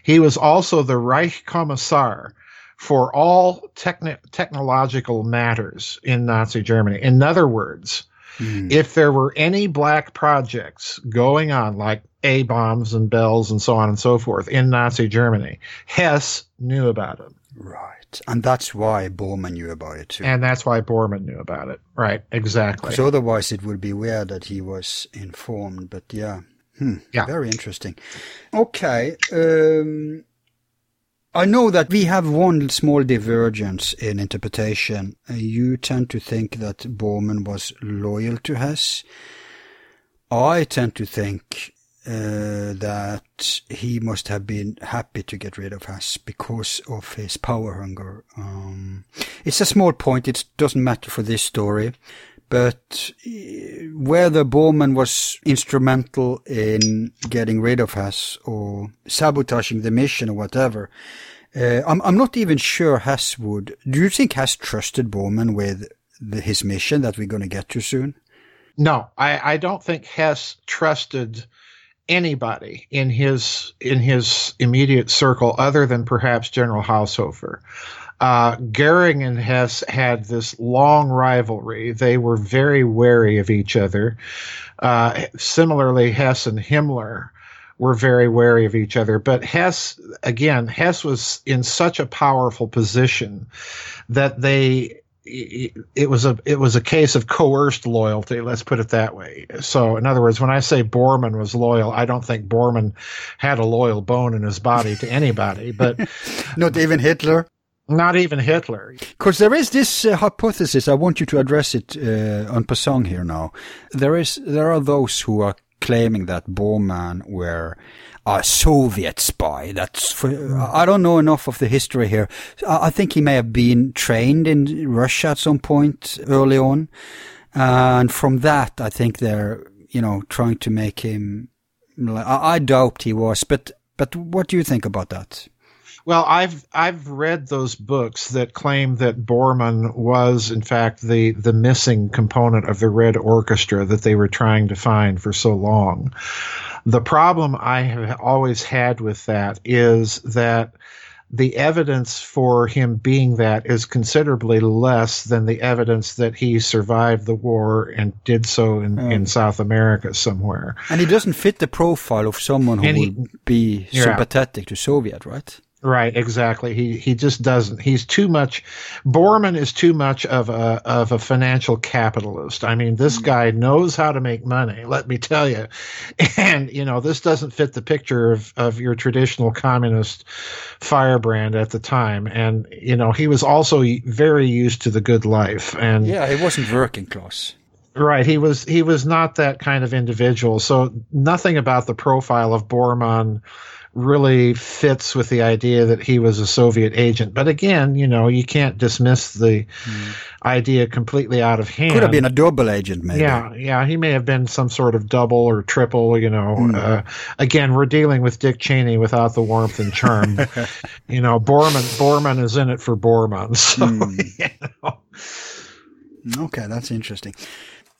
he 0.02 0.18
was 0.18 0.36
also 0.36 0.82
the 0.82 0.98
Reich 0.98 1.44
Kommissar 1.46 2.32
for 2.76 3.14
all 3.14 3.68
techni- 3.76 4.18
technological 4.32 5.22
matters 5.22 6.00
in 6.02 6.26
Nazi 6.26 6.60
Germany. 6.60 7.00
In 7.00 7.22
other 7.22 7.46
words, 7.46 8.02
if 8.40 8.94
there 8.94 9.12
were 9.12 9.32
any 9.36 9.68
black 9.68 10.12
projects 10.12 10.98
going 10.98 11.52
on, 11.52 11.76
like 11.76 12.02
A 12.24 12.42
bombs 12.42 12.94
and 12.94 13.08
bells 13.08 13.50
and 13.50 13.62
so 13.62 13.76
on 13.76 13.88
and 13.88 13.98
so 13.98 14.18
forth 14.18 14.48
in 14.48 14.70
Nazi 14.70 15.06
Germany, 15.08 15.60
Hess 15.86 16.44
knew 16.58 16.88
about 16.88 17.20
it. 17.20 17.32
Right. 17.56 18.20
And 18.26 18.42
that's 18.42 18.74
why 18.74 19.08
Bormann 19.08 19.52
knew 19.52 19.70
about 19.70 19.98
it 19.98 20.08
too. 20.08 20.24
And 20.24 20.42
that's 20.42 20.64
why 20.66 20.80
Bormann 20.80 21.24
knew 21.24 21.38
about 21.38 21.68
it. 21.68 21.80
Right, 21.96 22.22
exactly. 22.32 22.90
Because 22.90 23.04
otherwise 23.06 23.52
it 23.52 23.62
would 23.62 23.80
be 23.80 23.92
weird 23.92 24.28
that 24.28 24.46
he 24.46 24.60
was 24.60 25.06
informed. 25.12 25.90
But 25.90 26.04
yeah, 26.10 26.40
hmm, 26.78 26.96
Yeah. 27.12 27.26
very 27.26 27.48
interesting. 27.48 27.96
Okay, 28.52 29.16
um, 29.32 30.24
I 31.34 31.44
know 31.44 31.70
that 31.70 31.90
we 31.90 32.04
have 32.04 32.28
one 32.30 32.68
small 32.68 33.02
divergence 33.02 33.92
in 33.94 34.18
interpretation. 34.20 35.16
Uh, 35.28 35.34
you 35.34 35.76
tend 35.76 36.08
to 36.10 36.20
think 36.20 36.56
that 36.56 36.78
Bormann 36.96 37.44
was 37.46 37.72
loyal 37.82 38.36
to 38.38 38.54
Hess. 38.54 39.02
I 40.30 40.64
tend 40.64 40.94
to 40.96 41.04
think 41.04 41.73
uh, 42.06 42.74
that 42.74 43.60
he 43.68 43.98
must 44.00 44.28
have 44.28 44.46
been 44.46 44.76
happy 44.82 45.22
to 45.22 45.36
get 45.36 45.56
rid 45.56 45.72
of 45.72 45.84
Hess 45.84 46.16
because 46.18 46.80
of 46.88 47.14
his 47.14 47.36
power 47.36 47.80
hunger. 47.80 48.24
Um, 48.36 49.04
it's 49.44 49.60
a 49.60 49.66
small 49.66 49.92
point. 49.92 50.28
It 50.28 50.44
doesn't 50.56 50.84
matter 50.84 51.10
for 51.10 51.22
this 51.22 51.42
story. 51.42 51.94
But 52.50 53.10
uh, 53.26 53.30
whether 53.94 54.44
Bormann 54.44 54.94
was 54.94 55.38
instrumental 55.44 56.42
in 56.46 57.12
getting 57.28 57.60
rid 57.60 57.80
of 57.80 57.94
Hess 57.94 58.38
or 58.44 58.88
sabotaging 59.08 59.80
the 59.82 59.90
mission 59.90 60.28
or 60.28 60.34
whatever, 60.34 60.90
uh, 61.56 61.80
I'm, 61.86 62.02
I'm 62.02 62.16
not 62.16 62.36
even 62.36 62.58
sure 62.58 62.98
Hess 62.98 63.38
would. 63.38 63.76
Do 63.88 63.98
you 63.98 64.10
think 64.10 64.34
Hess 64.34 64.56
trusted 64.56 65.10
Bormann 65.10 65.54
with 65.54 65.88
the, 66.20 66.40
his 66.40 66.62
mission 66.64 67.02
that 67.02 67.16
we're 67.16 67.26
going 67.26 67.42
to 67.42 67.48
get 67.48 67.68
to 67.70 67.80
soon? 67.80 68.14
No, 68.76 69.08
I, 69.16 69.54
I 69.54 69.56
don't 69.56 69.82
think 69.82 70.04
Hess 70.04 70.56
trusted 70.66 71.46
anybody 72.08 72.86
in 72.90 73.10
his 73.10 73.72
in 73.80 73.98
his 73.98 74.54
immediate 74.58 75.10
circle 75.10 75.54
other 75.58 75.86
than 75.86 76.04
perhaps 76.04 76.50
General 76.50 76.82
Haushofer. 76.82 77.60
Uh, 78.20 78.56
Goering 78.56 79.22
and 79.22 79.38
Hess 79.38 79.82
had 79.88 80.24
this 80.26 80.58
long 80.58 81.08
rivalry. 81.08 81.92
They 81.92 82.16
were 82.16 82.36
very 82.36 82.84
wary 82.84 83.38
of 83.38 83.50
each 83.50 83.76
other. 83.76 84.16
Uh, 84.78 85.24
similarly, 85.36 86.10
Hess 86.10 86.46
and 86.46 86.58
Himmler 86.58 87.30
were 87.78 87.94
very 87.94 88.28
wary 88.28 88.66
of 88.66 88.74
each 88.74 88.96
other. 88.96 89.18
But 89.18 89.44
Hess, 89.44 90.00
again, 90.22 90.68
Hess 90.68 91.04
was 91.04 91.40
in 91.44 91.62
such 91.62 91.98
a 91.98 92.06
powerful 92.06 92.68
position 92.68 93.46
that 94.08 94.40
they 94.40 95.00
it 95.26 96.10
was 96.10 96.26
a 96.26 96.38
it 96.44 96.58
was 96.58 96.76
a 96.76 96.80
case 96.80 97.14
of 97.14 97.26
coerced 97.26 97.86
loyalty. 97.86 98.40
Let's 98.40 98.62
put 98.62 98.78
it 98.78 98.90
that 98.90 99.14
way. 99.14 99.46
So, 99.60 99.96
in 99.96 100.06
other 100.06 100.20
words, 100.20 100.40
when 100.40 100.50
I 100.50 100.60
say 100.60 100.82
Bormann 100.82 101.38
was 101.38 101.54
loyal, 101.54 101.92
I 101.92 102.04
don't 102.04 102.24
think 102.24 102.46
Bormann 102.46 102.92
had 103.38 103.58
a 103.58 103.64
loyal 103.64 104.02
bone 104.02 104.34
in 104.34 104.42
his 104.42 104.58
body 104.58 104.96
to 104.96 105.10
anybody, 105.10 105.72
but 105.72 105.98
Not 106.56 106.76
even 106.76 106.98
Hitler? 106.98 107.46
not 107.88 108.16
even 108.16 108.38
Hitler. 108.38 108.94
Because 108.98 109.36
there 109.36 109.52
is 109.52 109.70
this 109.70 110.04
uh, 110.04 110.16
hypothesis, 110.16 110.88
I 110.88 110.94
want 110.94 111.20
you 111.20 111.26
to 111.26 111.38
address 111.38 111.74
it 111.74 111.96
uh, 111.96 112.50
on 112.50 112.64
passant 112.64 113.06
here 113.06 113.24
now. 113.24 113.52
There 113.92 114.16
is, 114.16 114.40
there 114.46 114.72
are 114.72 114.80
those 114.80 115.20
who 115.20 115.42
are 115.42 115.54
claiming 115.80 116.26
that 116.26 116.46
Bormann 116.46 117.28
were 117.28 117.76
a 118.26 118.42
Soviet 118.42 119.20
spy. 119.20 119.72
That's 119.72 120.12
for, 120.12 120.58
I 120.58 120.86
don't 120.86 121.02
know 121.02 121.18
enough 121.18 121.46
of 121.48 121.58
the 121.58 121.68
history 121.68 122.08
here. 122.08 122.28
I, 122.66 122.90
think 122.90 123.12
he 123.12 123.20
may 123.20 123.34
have 123.34 123.52
been 123.52 123.92
trained 123.92 124.46
in 124.46 124.88
Russia 124.88 125.28
at 125.28 125.38
some 125.38 125.58
point 125.58 126.18
early 126.26 126.58
on. 126.58 126.88
And 127.54 128.10
from 128.10 128.38
that, 128.40 128.80
I 128.80 128.90
think 128.90 129.18
they're, 129.18 129.66
you 129.90 130.00
know, 130.00 130.22
trying 130.28 130.58
to 130.58 130.70
make 130.70 131.00
him, 131.00 131.48
I, 132.08 132.54
I 132.54 132.58
doubt 132.58 133.02
he 133.02 133.12
was, 133.12 133.44
but, 133.44 133.70
but 133.96 134.16
what 134.16 134.48
do 134.48 134.56
you 134.56 134.64
think 134.64 134.84
about 134.84 135.10
that? 135.10 135.48
Well, 136.06 136.24
I've 136.26 136.66
I've 136.70 137.08
read 137.08 137.48
those 137.48 137.74
books 137.74 138.32
that 138.32 138.52
claim 138.52 138.96
that 138.96 139.24
Bormann 139.24 139.94
was 139.96 140.50
in 140.50 140.60
fact 140.60 141.00
the 141.00 141.30
the 141.30 141.54
missing 141.54 142.10
component 142.10 142.68
of 142.68 142.78
the 142.78 142.90
Red 142.90 143.16
Orchestra 143.16 143.86
that 143.86 144.02
they 144.02 144.14
were 144.14 144.28
trying 144.28 144.68
to 144.68 144.76
find 144.76 145.20
for 145.20 145.32
so 145.32 145.54
long. 145.54 146.12
The 146.86 147.00
problem 147.00 147.56
I 147.58 147.82
have 147.82 148.20
always 148.20 148.62
had 148.62 149.00
with 149.00 149.24
that 149.26 149.58
is 149.64 150.18
that 150.20 150.72
the 151.30 151.56
evidence 151.56 152.20
for 152.20 152.66
him 152.68 152.94
being 152.96 153.36
that 153.36 153.66
is 153.66 153.86
considerably 153.86 154.60
less 154.60 155.24
than 155.24 155.46
the 155.46 155.60
evidence 155.62 156.14
that 156.14 156.36
he 156.36 156.60
survived 156.60 157.26
the 157.26 157.34
war 157.34 157.92
and 157.96 158.12
did 158.24 158.46
so 158.46 158.80
in, 158.80 158.96
Mm. 158.96 159.12
in 159.12 159.26
South 159.26 159.58
America 159.58 160.14
somewhere. 160.14 160.76
And 160.90 161.00
he 161.00 161.06
doesn't 161.06 161.32
fit 161.32 161.58
the 161.58 161.66
profile 161.66 162.28
of 162.28 162.36
someone 162.38 162.78
who 162.78 162.92
he- 162.92 163.10
would 163.10 163.30
be 163.46 163.88
Yeah. 163.90 164.04
sympathetic 164.04 164.66
to 164.66 164.76
Soviet, 164.76 165.26
right? 165.26 165.58
Right, 165.84 166.16
exactly. 166.16 166.72
He 166.72 166.96
he 166.96 167.14
just 167.14 167.42
doesn't. 167.42 167.78
He's 167.78 168.06
too 168.06 168.26
much. 168.26 168.64
Bormann 169.04 169.54
is 169.54 169.70
too 169.70 169.92
much 169.92 170.24
of 170.24 170.48
a 170.48 170.80
of 170.86 171.12
a 171.12 171.18
financial 171.18 171.76
capitalist. 171.76 172.64
I 172.64 172.74
mean, 172.74 172.96
this 172.96 173.18
mm. 173.18 173.24
guy 173.24 173.50
knows 173.50 173.94
how 173.94 174.10
to 174.10 174.18
make 174.18 174.46
money. 174.46 174.86
Let 174.86 175.06
me 175.06 175.18
tell 175.18 175.46
you, 175.46 175.66
and 176.38 176.72
you 176.72 176.86
know 176.86 177.00
this 177.00 177.20
doesn't 177.20 177.50
fit 177.50 177.74
the 177.74 177.82
picture 177.82 178.32
of 178.32 178.54
of 178.56 178.80
your 178.80 178.94
traditional 178.94 179.52
communist 179.52 180.26
firebrand 180.80 181.54
at 181.54 181.68
the 181.68 181.80
time. 181.80 182.28
And 182.28 182.66
you 182.72 182.96
know 182.96 183.12
he 183.12 183.26
was 183.26 183.42
also 183.42 183.84
very 184.06 184.46
used 184.46 184.80
to 184.82 184.90
the 184.90 185.02
good 185.02 185.26
life. 185.26 185.76
And 185.76 186.06
Yeah, 186.06 186.26
he 186.34 186.42
wasn't 186.42 186.72
working 186.72 187.04
class. 187.04 187.52
Right. 187.94 188.24
He 188.24 188.38
was 188.38 188.64
he 188.64 188.80
was 188.80 189.04
not 189.04 189.34
that 189.34 189.58
kind 189.58 189.84
of 189.84 189.92
individual. 189.92 190.60
So 190.60 190.94
nothing 191.12 191.58
about 191.58 191.86
the 191.86 191.94
profile 191.94 192.54
of 192.54 192.68
Bormann 192.68 193.42
really 193.94 194.54
fits 194.54 195.14
with 195.14 195.28
the 195.28 195.42
idea 195.42 195.86
that 195.86 196.02
he 196.02 196.18
was 196.18 196.38
a 196.38 196.46
Soviet 196.46 196.92
agent. 196.96 197.32
But 197.32 197.48
again, 197.48 197.94
you 197.94 198.06
know, 198.06 198.28
you 198.28 198.44
can't 198.44 198.76
dismiss 198.76 199.34
the 199.34 199.66
hmm. 199.84 200.10
idea 200.44 200.86
completely 200.86 201.42
out 201.42 201.60
of 201.60 201.68
hand. 201.68 201.92
Could 201.92 202.02
have 202.02 202.10
been 202.10 202.24
a 202.24 202.30
double 202.30 202.70
agent, 202.70 203.04
maybe. 203.04 203.20
Yeah, 203.20 203.54
yeah, 203.54 203.86
he 203.86 203.96
may 203.96 204.10
have 204.10 204.24
been 204.24 204.46
some 204.46 204.68
sort 204.68 204.94
of 204.94 205.08
double 205.08 205.38
or 205.38 205.62
triple. 205.62 206.18
You 206.18 206.30
know, 206.30 206.56
hmm. 206.56 206.74
uh, 206.74 207.02
again, 207.38 207.74
we're 207.74 207.86
dealing 207.86 208.22
with 208.22 208.38
Dick 208.38 208.58
Cheney 208.58 208.98
without 208.98 209.34
the 209.34 209.42
warmth 209.42 209.78
and 209.78 209.92
charm. 209.92 210.38
you 211.08 211.20
know, 211.20 211.38
Bormann 211.38 211.98
Bormann 211.98 212.42
is 212.42 212.56
in 212.56 212.70
it 212.70 212.80
for 212.80 212.96
Bormann. 212.96 213.54
So, 213.74 213.86
hmm. 213.86 214.20
you 214.38 214.48
know. 214.82 216.44
Okay, 216.44 216.66
that's 216.68 216.90
interesting. 216.90 217.34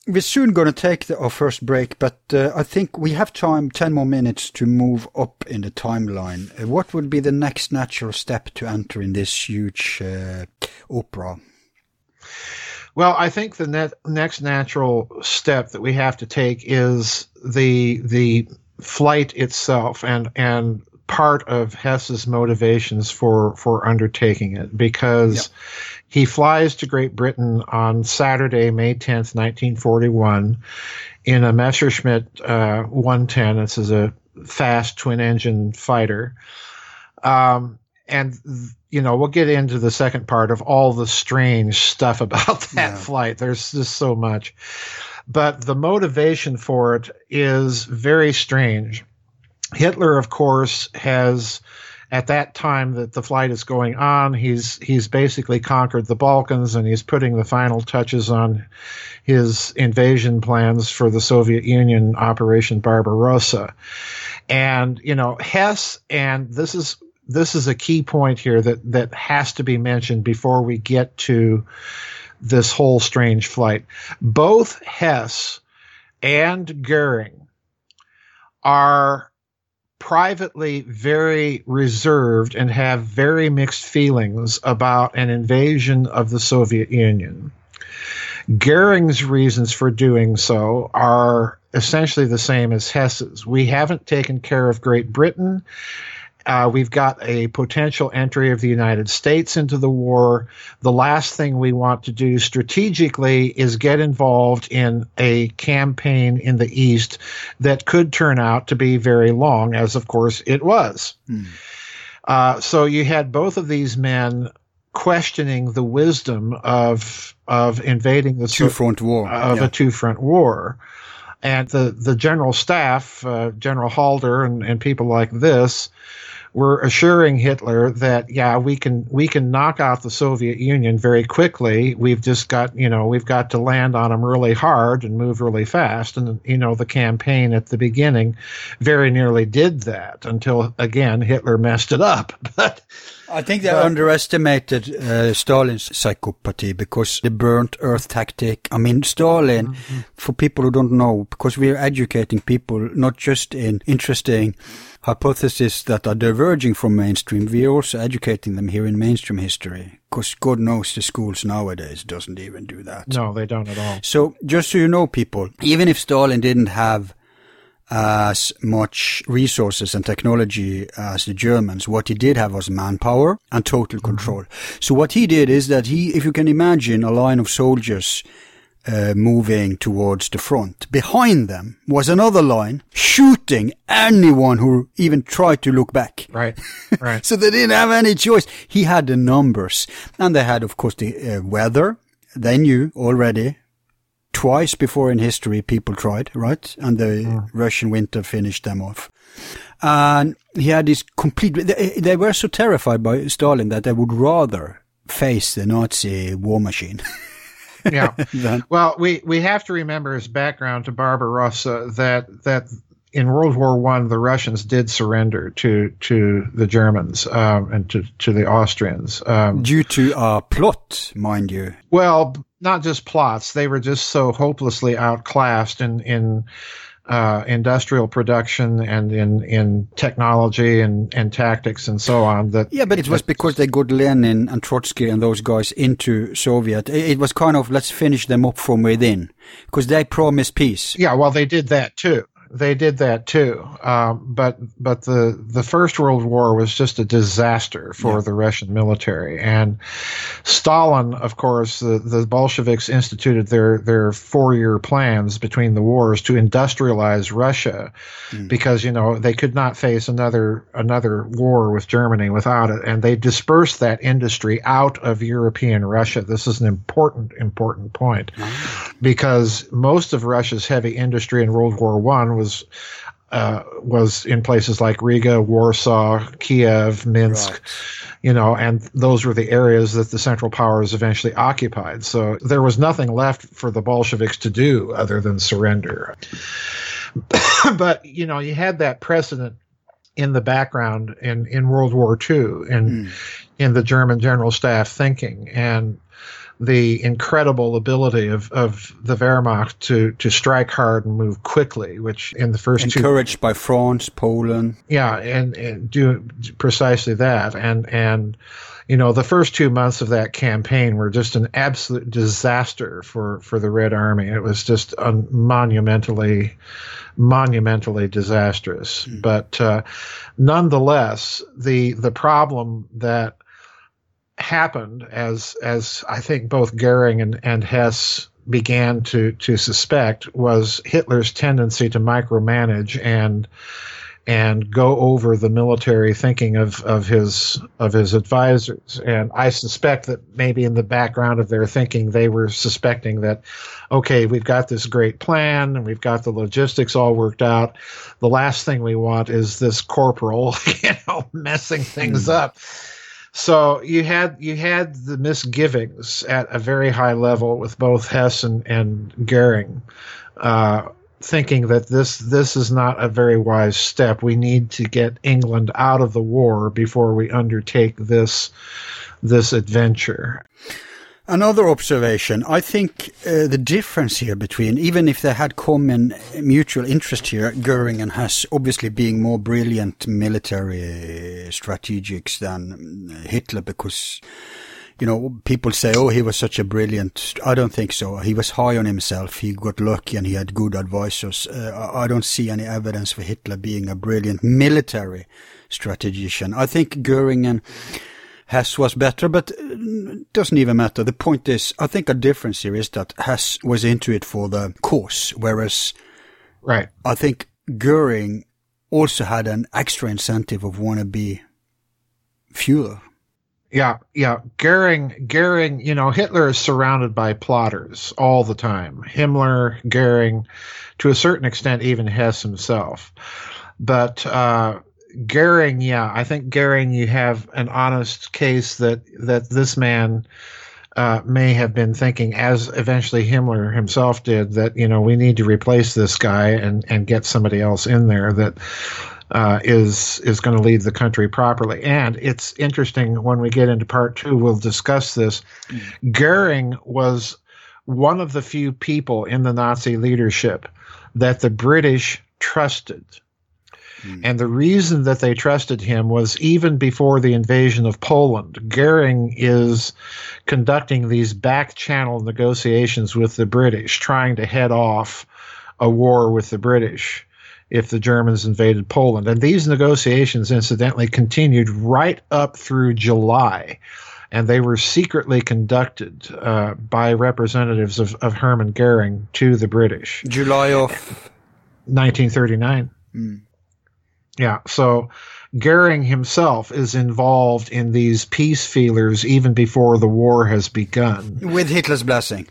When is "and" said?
20.04-20.30, 20.36-20.82, 38.06-38.38, 56.74-56.86, 64.48-65.00, 66.10-66.52, 76.22-76.82, 82.54-82.70, 121.42-121.68, 124.44-124.62, 124.62-124.80, 135.04-135.18, 136.16-136.40, 169.94-170.06, 173.52-173.66, 190.18-190.34, 196.80-196.98, 199.80-200.34, 217.72-217.88, 228.80-229.12, 230.80-231.14, 231.14-231.32, 231.88-232.00, 234.48-234.62, 235.08-235.22, 249.40-249.78, 262.86-263.02, 278.54-278.80, 292.70-293.06, 295.48-295.98, 301.04-301.16, 305.18-305.56, 305.56-305.90, 307.54-307.88, 307.88-308.36, 327.20-327.40, 327.42-327.62, 333.02-333.48, 334.26-334.70, 339.04-339.30, 345.76-345.84, 358.44-358.64, 358.64-359.12, 378.02-378.12, 390.18-390.26, 397.46-397.62, 436.50-436.84, 436.88-437.06, 441.82-442.16, 454.24-454.38, 469.26-469.40, 474.30-474.48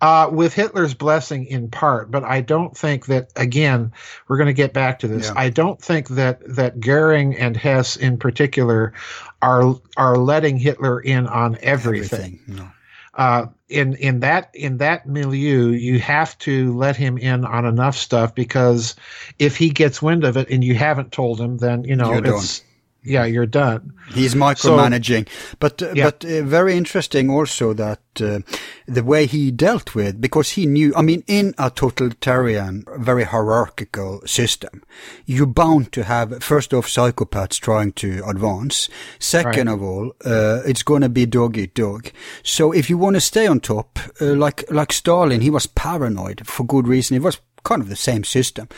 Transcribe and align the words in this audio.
Uh, 0.00 0.28
with 0.32 0.52
Hitler's 0.52 0.94
blessing 0.94 1.46
in 1.46 1.70
part, 1.70 2.10
but 2.10 2.24
I 2.24 2.40
don't 2.40 2.76
think 2.76 3.06
that 3.06 3.30
again 3.36 3.92
we're 4.26 4.36
going 4.36 4.48
to 4.48 4.52
get 4.52 4.72
back 4.72 4.98
to 5.00 5.06
this. 5.06 5.26
Yeah. 5.26 5.34
I 5.36 5.50
don't 5.50 5.80
think 5.80 6.08
that 6.08 6.40
that 6.56 6.80
Goering 6.80 7.36
and 7.36 7.56
Hess 7.56 7.96
in 7.96 8.18
particular 8.18 8.94
are 9.40 9.76
are 9.96 10.18
letting 10.18 10.56
Hitler 10.56 10.98
in 10.98 11.28
on 11.28 11.56
everything. 11.62 12.40
everything. 12.48 12.56
No. 12.56 12.68
Uh, 13.14 13.46
in 13.68 13.94
in 13.96 14.20
that 14.20 14.50
in 14.54 14.78
that 14.78 15.06
milieu, 15.06 15.68
you 15.68 15.98
have 16.00 16.36
to 16.38 16.72
let 16.76 16.96
him 16.96 17.18
in 17.18 17.44
on 17.44 17.64
enough 17.64 17.96
stuff 17.96 18.34
because 18.34 18.94
if 19.38 19.56
he 19.56 19.70
gets 19.70 20.00
wind 20.00 20.24
of 20.24 20.36
it 20.36 20.48
and 20.50 20.64
you 20.64 20.74
haven't 20.74 21.12
told 21.12 21.40
him, 21.40 21.58
then 21.58 21.84
you 21.84 21.96
know 21.96 22.12
You're 22.12 22.36
it's 22.36 22.60
done. 22.60 22.68
Yeah, 23.04 23.24
you're 23.24 23.46
done. 23.46 23.92
He's 24.14 24.34
micromanaging, 24.34 25.28
but 25.58 25.82
uh, 25.82 25.92
Yeah. 25.94 26.04
but 26.10 26.24
uh, 26.24 26.42
very 26.42 26.76
interesting 26.76 27.30
also 27.30 27.72
that 27.74 28.00
uh, 28.20 28.40
the 28.86 29.02
way 29.02 29.26
he 29.26 29.50
dealt 29.50 29.94
with 29.94 30.20
because 30.20 30.50
he 30.50 30.66
knew. 30.66 30.92
I 30.96 31.02
mean, 31.02 31.22
in 31.26 31.54
a 31.58 31.70
totalitarian, 31.70 32.84
very 32.98 33.24
hierarchical 33.24 34.22
system, 34.26 34.82
you're 35.26 35.46
bound 35.46 35.92
to 35.92 36.04
have 36.04 36.42
first 36.42 36.74
off 36.74 36.86
psychopaths 36.86 37.58
trying 37.60 37.92
to 37.92 38.22
advance. 38.26 38.88
Second 39.18 39.68
Right. 39.68 39.74
of 39.74 39.82
all, 39.82 40.12
uh, 40.24 40.60
it's 40.66 40.82
going 40.82 41.02
to 41.02 41.08
be 41.08 41.26
dog 41.26 41.56
eat 41.56 41.74
dog. 41.74 42.10
So 42.42 42.72
if 42.72 42.90
you 42.90 42.98
want 42.98 43.14
to 43.16 43.20
stay 43.20 43.46
on 43.46 43.60
top, 43.60 43.98
uh, 44.20 44.34
like 44.34 44.64
like 44.70 44.92
Stalin, 44.92 45.40
he 45.40 45.50
was 45.50 45.66
paranoid 45.66 46.46
for 46.46 46.64
good 46.66 46.86
reason. 46.88 47.14
He 47.14 47.20
was 47.20 47.40
kind 47.64 47.82
of 47.82 47.88
the 47.88 47.96
same 47.96 48.24
system. 48.24 48.68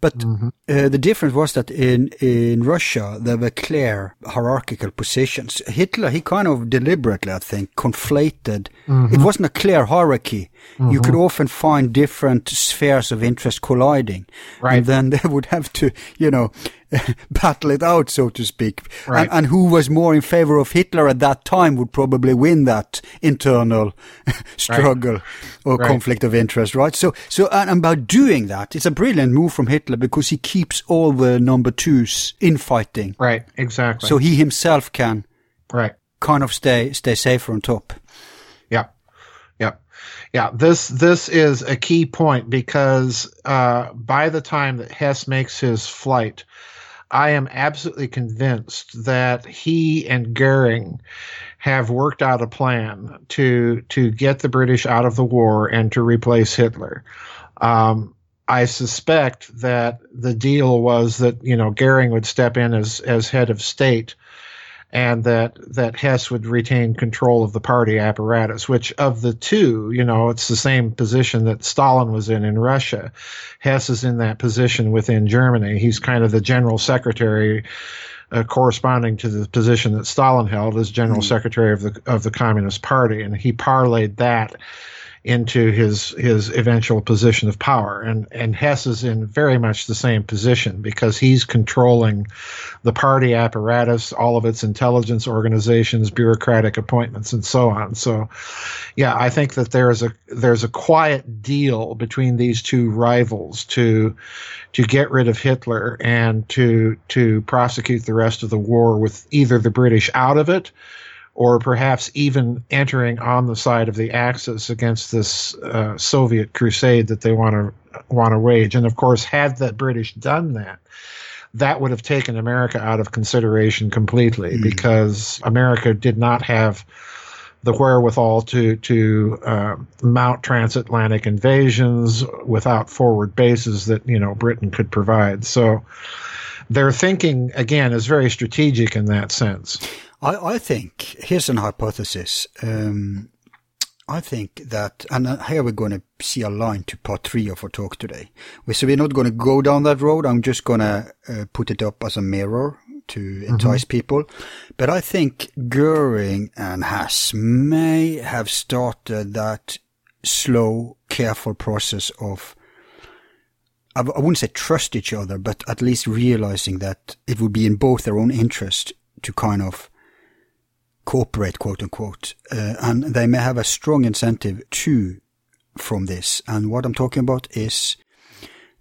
But 0.00 0.18
mm-hmm. 0.18 0.48
uh, 0.68 0.88
the 0.88 0.98
difference 0.98 1.34
was 1.34 1.52
that 1.54 1.70
in, 1.70 2.08
in 2.20 2.62
Russia, 2.62 3.18
there 3.20 3.36
were 3.36 3.50
clear 3.50 4.14
hierarchical 4.26 4.90
positions. 4.90 5.62
Hitler, 5.66 6.10
he 6.10 6.20
kind 6.20 6.48
of 6.48 6.70
deliberately, 6.70 7.32
I 7.32 7.38
think, 7.38 7.74
conflated. 7.74 8.66
It 8.66 8.90
mm-hmm. 8.90 9.22
wasn't 9.22 9.46
a 9.46 9.50
clear 9.50 9.86
hierarchy. 9.86 10.50
You 10.78 11.00
could 11.00 11.14
mm-hmm. 11.14 11.20
often 11.20 11.46
find 11.46 11.92
different 11.92 12.48
spheres 12.48 13.12
of 13.12 13.22
interest 13.22 13.62
colliding. 13.62 14.26
Right. 14.60 14.78
And 14.78 14.86
then 14.86 15.10
they 15.10 15.28
would 15.28 15.46
have 15.46 15.72
to, 15.74 15.90
you 16.18 16.30
know, 16.30 16.50
battle 17.30 17.70
it 17.70 17.82
out, 17.82 18.10
so 18.10 18.28
to 18.30 18.44
speak. 18.44 18.82
Right. 19.06 19.22
And, 19.22 19.32
and 19.32 19.46
who 19.46 19.66
was 19.66 19.90
more 19.90 20.14
in 20.14 20.20
favor 20.20 20.58
of 20.58 20.72
Hitler 20.72 21.08
at 21.08 21.18
that 21.20 21.44
time 21.44 21.76
would 21.76 21.92
probably 21.92 22.34
win 22.34 22.64
that 22.64 23.00
internal 23.22 23.92
struggle 24.56 25.20
or 25.64 25.76
Right. 25.76 25.88
conflict 25.88 26.22
of 26.24 26.34
interest, 26.34 26.74
right? 26.74 26.94
So, 26.94 27.14
so, 27.28 27.48
and, 27.48 27.68
and 27.70 27.82
by 27.82 27.94
doing 27.96 28.46
that, 28.46 28.76
it's 28.76 28.86
a 28.86 28.90
brilliant 28.90 29.32
move 29.32 29.52
from 29.52 29.66
Hitler 29.66 29.96
because 29.96 30.28
he 30.28 30.36
keeps 30.36 30.82
all 30.86 31.12
the 31.12 31.40
number 31.40 31.70
twos 31.70 32.34
infighting. 32.40 33.16
Right, 33.18 33.44
exactly. 33.56 34.08
So 34.08 34.18
he 34.18 34.36
himself 34.36 34.92
can 34.92 35.26
right. 35.72 35.94
kind 36.20 36.42
of 36.42 36.52
stay, 36.52 36.92
stay 36.92 37.14
safer 37.14 37.52
on 37.52 37.60
top. 37.60 37.92
Yeah. 38.70 38.86
Yeah. 39.58 39.72
Yeah. 40.32 40.50
This 40.54 40.88
this 40.88 41.28
is 41.28 41.62
a 41.62 41.76
key 41.76 42.06
point 42.06 42.50
because 42.50 43.32
uh, 43.44 43.92
by 43.94 44.28
the 44.28 44.40
time 44.40 44.76
that 44.78 44.90
Hess 44.90 45.26
makes 45.26 45.58
his 45.58 45.86
flight, 45.86 46.44
I 47.10 47.30
am 47.30 47.48
absolutely 47.50 48.08
convinced 48.08 49.04
that 49.04 49.46
he 49.46 50.08
and 50.08 50.34
Goering 50.34 51.00
have 51.58 51.90
worked 51.90 52.22
out 52.22 52.42
a 52.42 52.46
plan 52.46 53.18
to 53.28 53.82
to 53.90 54.10
get 54.10 54.40
the 54.40 54.48
British 54.48 54.86
out 54.86 55.06
of 55.06 55.16
the 55.16 55.24
war 55.24 55.66
and 55.66 55.90
to 55.92 56.02
replace 56.02 56.54
Hitler. 56.54 57.04
Um, 57.60 58.14
I 58.46 58.66
suspect 58.66 59.56
that 59.60 60.00
the 60.12 60.34
deal 60.34 60.82
was 60.82 61.18
that 61.18 61.42
you 61.42 61.56
know 61.56 61.70
Goering 61.70 62.10
would 62.10 62.26
step 62.26 62.56
in 62.56 62.74
as 62.74 63.00
as 63.00 63.28
head 63.28 63.50
of 63.50 63.62
state, 63.62 64.14
and 64.94 65.24
that 65.24 65.58
that 65.74 65.96
Hess 65.96 66.30
would 66.30 66.46
retain 66.46 66.94
control 66.94 67.42
of 67.42 67.52
the 67.52 67.60
party 67.60 67.98
apparatus. 67.98 68.68
Which 68.68 68.92
of 68.92 69.20
the 69.20 69.34
two, 69.34 69.90
you 69.90 70.04
know, 70.04 70.30
it's 70.30 70.46
the 70.46 70.56
same 70.56 70.92
position 70.92 71.44
that 71.46 71.64
Stalin 71.64 72.12
was 72.12 72.30
in 72.30 72.44
in 72.44 72.58
Russia. 72.58 73.12
Hess 73.58 73.90
is 73.90 74.04
in 74.04 74.18
that 74.18 74.38
position 74.38 74.92
within 74.92 75.26
Germany. 75.26 75.78
He's 75.80 75.98
kind 75.98 76.22
of 76.22 76.30
the 76.30 76.40
general 76.40 76.78
secretary. 76.78 77.64
Uh, 78.32 78.42
corresponding 78.42 79.16
to 79.18 79.28
the 79.28 79.46
position 79.48 79.92
that 79.92 80.06
Stalin 80.06 80.48
held 80.48 80.76
as 80.76 80.90
general 80.90 81.22
secretary 81.22 81.72
of 81.72 81.82
the 81.82 82.02
of 82.06 82.22
the 82.22 82.30
Communist 82.30 82.82
Party, 82.82 83.22
and 83.22 83.36
he 83.36 83.52
parlayed 83.52 84.16
that 84.16 84.56
into 85.24 85.70
his 85.70 86.10
his 86.10 86.50
eventual 86.50 87.00
position 87.00 87.48
of 87.48 87.58
power. 87.58 88.02
And 88.02 88.28
and 88.30 88.54
Hess 88.54 88.86
is 88.86 89.04
in 89.04 89.26
very 89.26 89.56
much 89.56 89.86
the 89.86 89.94
same 89.94 90.22
position 90.22 90.82
because 90.82 91.16
he's 91.16 91.44
controlling 91.44 92.26
the 92.82 92.92
party 92.92 93.32
apparatus, 93.32 94.12
all 94.12 94.36
of 94.36 94.44
its 94.44 94.62
intelligence 94.62 95.26
organizations, 95.26 96.10
bureaucratic 96.10 96.76
appointments, 96.76 97.32
and 97.32 97.42
so 97.42 97.70
on. 97.70 97.94
So, 97.94 98.28
yeah, 98.96 99.16
I 99.16 99.30
think 99.30 99.54
that 99.54 99.70
there's 99.70 100.02
a 100.02 100.12
there's 100.26 100.62
a 100.62 100.68
quiet 100.68 101.40
deal 101.40 101.94
between 101.94 102.36
these 102.36 102.60
two 102.60 102.90
rivals 102.90 103.64
to 103.64 104.16
to 104.74 104.82
get 104.82 105.10
rid 105.10 105.28
of 105.28 105.38
Hitler 105.38 105.96
and 106.00 106.46
to 106.50 106.98
to 107.08 107.40
prosecute 107.42 108.04
the 108.04 108.12
rest 108.12 108.42
of 108.42 108.50
the 108.50 108.58
war 108.58 108.98
with 108.98 109.26
either 109.30 109.58
the 109.58 109.70
British 109.70 110.10
out 110.12 110.36
of 110.36 110.50
it 110.50 110.70
or 111.34 111.58
perhaps 111.58 112.10
even 112.14 112.62
entering 112.70 113.18
on 113.18 113.46
the 113.46 113.56
side 113.56 113.88
of 113.88 113.96
the 113.96 114.12
Axis 114.12 114.70
against 114.70 115.10
this 115.10 115.54
uh, 115.56 115.98
Soviet 115.98 116.52
crusade 116.52 117.08
that 117.08 117.22
they 117.22 117.32
want 117.32 117.54
to 117.54 117.72
want 118.08 118.32
to 118.32 118.38
wage. 118.38 118.74
And 118.74 118.86
of 118.86 118.96
course, 118.96 119.24
had 119.24 119.56
the 119.58 119.72
British 119.72 120.14
done 120.14 120.52
that, 120.54 120.78
that 121.54 121.80
would 121.80 121.90
have 121.90 122.02
taken 122.02 122.36
America 122.36 122.80
out 122.80 123.00
of 123.00 123.12
consideration 123.12 123.90
completely 123.90 124.58
because 124.60 125.40
America 125.44 125.94
did 125.94 126.18
not 126.18 126.42
have 126.42 126.84
the 127.64 127.72
wherewithal 127.72 128.42
to 128.42 128.76
to 128.76 129.38
uh, 129.44 129.76
mount 130.02 130.42
transatlantic 130.42 131.26
invasions 131.26 132.22
without 132.44 132.90
forward 132.90 133.34
bases 133.34 133.86
that 133.86 134.06
you 134.06 134.18
know 134.18 134.34
Britain 134.34 134.70
could 134.70 134.90
provide. 134.90 135.44
So 135.44 135.84
their 136.70 136.92
thinking 136.92 137.52
again 137.54 137.92
is 137.92 138.06
very 138.06 138.30
strategic 138.30 138.96
in 138.96 139.06
that 139.06 139.32
sense. 139.32 139.78
I, 140.24 140.54
I 140.54 140.58
think 140.58 141.02
here's 141.20 141.48
an 141.48 141.58
hypothesis. 141.58 142.46
Um, 142.62 143.30
I 144.08 144.20
think 144.20 144.62
that, 144.66 145.06
and 145.10 145.26
uh, 145.26 145.36
here 145.44 145.62
we're 145.62 145.72
going 145.72 145.92
to 145.92 146.02
see 146.20 146.42
a 146.42 146.50
line 146.50 146.84
to 146.84 146.96
part 146.98 147.22
three 147.24 147.48
of 147.48 147.62
our 147.64 147.70
talk 147.70 147.96
today. 147.96 148.30
We- 148.66 148.74
So 148.74 148.86
we're 148.86 148.96
not 148.96 149.14
going 149.14 149.26
to 149.26 149.30
go 149.30 149.62
down 149.62 149.82
that 149.84 150.00
road. 150.00 150.26
I'm 150.26 150.42
just 150.42 150.64
going 150.64 150.80
to 150.80 151.12
uh, 151.28 151.44
put 151.52 151.70
it 151.70 151.82
up 151.82 152.02
as 152.04 152.16
a 152.16 152.22
mirror 152.22 152.78
to 153.08 153.44
entice 153.46 153.84
people. 153.84 154.24
But 154.76 154.88
I 154.90 155.00
think 155.00 155.50
Goering 155.68 156.50
and 156.56 156.84
Hess 156.84 157.32
may 157.34 158.16
have 158.16 158.48
started 158.50 159.34
that 159.34 159.78
slow, 160.22 160.96
careful 161.08 161.54
process 161.54 162.10
of 162.20 162.56
I 163.96 164.00
wouldn't 164.02 164.38
say 164.38 164.48
trust 164.48 164.96
each 164.96 165.12
other, 165.12 165.38
but 165.38 165.62
at 165.68 165.80
least 165.80 166.08
realizing 166.08 166.80
that 166.80 167.14
it 167.28 167.40
would 167.40 167.52
be 167.52 167.64
in 167.64 167.76
both 167.76 168.02
their 168.02 168.18
own 168.18 168.32
interest 168.32 168.92
to 169.22 169.32
kind 169.32 169.62
of 169.62 169.88
cooperate, 171.04 171.58
quote 171.58 171.82
unquote, 171.82 172.34
uh, 172.50 172.74
and 172.80 173.04
they 173.04 173.26
may 173.26 173.38
have 173.38 173.58
a 173.58 173.64
strong 173.64 174.04
incentive 174.04 174.62
to 174.70 175.20
from 175.76 176.06
this. 176.06 176.40
And 176.46 176.70
what 176.70 176.84
I'm 176.86 176.94
talking 176.94 177.20
about 177.20 177.48
is 177.56 177.96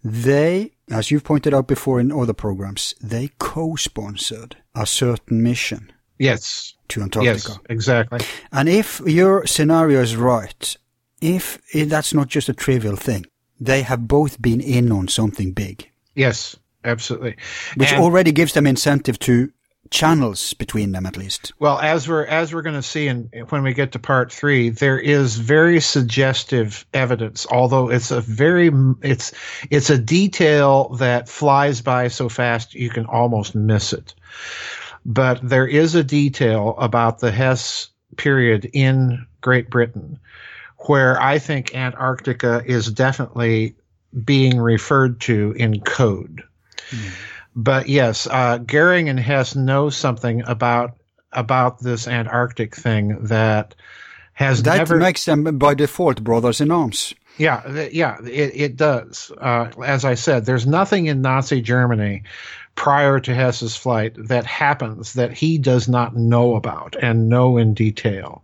they, 0.04 0.72
as 0.92 1.12
you've 1.12 1.24
pointed 1.24 1.54
out 1.54 1.68
before 1.68 2.00
in 2.00 2.12
other 2.12 2.34
programs, 2.34 2.94
they 3.02 3.30
co-sponsored 3.40 4.58
a 4.76 4.86
certain 4.86 5.42
mission 5.42 5.92
Yes. 6.20 6.74
to 6.90 7.02
Antarctica. 7.02 7.34
Yes, 7.50 7.60
exactly. 7.70 8.20
And 8.52 8.70
if 8.70 9.02
your 9.06 9.46
scenario 9.48 10.02
is 10.02 10.16
right, 10.16 10.78
if, 11.22 11.58
if 11.74 11.90
that's 11.90 12.14
not 12.14 12.28
just 12.28 12.50
a 12.50 12.54
trivial 12.54 12.96
thing, 12.96 13.26
they 13.60 13.82
have 13.84 14.08
both 14.08 14.42
been 14.42 14.60
in 14.62 14.92
on 14.92 15.08
something 15.08 15.54
big, 15.54 15.90
Yes, 16.16 16.58
absolutely. 16.84 17.38
which 17.76 17.92
And- 17.94 18.02
already 18.02 18.32
gives 18.32 18.54
them 18.54 18.68
incentive 18.68 19.18
to 19.20 19.52
channels 19.94 20.56
between 20.56 20.92
them 20.92 21.06
at 21.06 21.16
least. 21.16 21.54
Well, 21.60 21.80
as 21.80 22.10
we're 22.10 22.26
as 22.26 22.52
we're 22.54 22.64
going 22.64 22.76
to 22.76 22.82
see 22.82 23.08
in 23.08 23.30
when 23.50 23.62
we 23.62 23.74
get 23.74 23.92
to 23.92 24.00
part 24.00 24.34
three, 24.34 24.70
there 24.70 25.00
is 25.00 25.38
very 25.38 25.80
suggestive 25.80 26.86
evidence. 26.94 27.46
Although 27.50 27.90
it's 27.90 28.10
a 28.10 28.20
very 28.20 28.72
it's 29.04 29.32
it's 29.70 29.92
a 29.92 29.98
detail 29.98 30.90
that 30.96 31.30
flies 31.30 31.82
by 31.82 32.08
so 32.08 32.28
fast 32.28 32.74
you 32.74 32.90
can 32.90 33.06
almost 33.06 33.54
miss 33.54 33.94
it. 33.94 34.16
But 35.06 35.48
there 35.48 35.68
is 35.68 35.94
a 35.94 36.04
detail 36.04 36.76
about 36.80 37.20
the 37.20 37.32
Hess 37.32 37.90
period 38.18 38.70
in 38.74 39.26
Great 39.42 39.70
Britain 39.70 40.20
where 40.88 41.22
I 41.22 41.38
think 41.38 41.76
Antarctica 41.76 42.64
is 42.66 42.92
definitely 42.92 43.76
being 44.26 44.58
referred 44.60 45.22
to 45.22 45.54
in 45.56 45.82
code. 45.82 46.44
Hmm. 46.90 47.10
But 47.56 47.88
yes, 47.88 48.28
uh, 48.28 48.58
Goering 48.58 49.10
and 49.10 49.20
Hess 49.20 49.56
know 49.56 49.90
something 49.90 50.44
about 50.46 50.96
about 51.32 51.80
this 51.80 52.08
Antarctic 52.08 52.76
thing 52.76 53.26
that 53.26 53.76
has 54.34 54.64
That 54.64 54.78
never. 54.78 54.98
makes 54.98 55.26
them 55.26 55.44
by 55.58 55.74
default 55.74 56.24
brothers 56.24 56.62
in 56.62 56.72
arms. 56.72 57.14
Yeah, 57.38 57.88
yeah, 57.92 58.18
it, 58.24 58.52
it 58.56 58.76
does. 58.78 59.32
Uh, 59.40 59.70
as 59.84 60.06
I 60.06 60.14
said, 60.14 60.46
there's 60.46 60.68
nothing 60.68 61.08
in 61.08 61.22
Nazi 61.24 61.62
Germany 61.62 62.24
prior 62.76 63.20
to 63.20 63.34
Hess's 63.34 63.76
flight 63.76 64.14
that 64.18 64.46
happens 64.46 65.14
that 65.14 65.34
he 65.34 65.58
does 65.58 65.88
not 65.88 66.16
know 66.16 66.56
about 66.56 66.96
and 67.02 67.30
know 67.30 67.58
in 67.58 67.74
detail. 67.74 68.44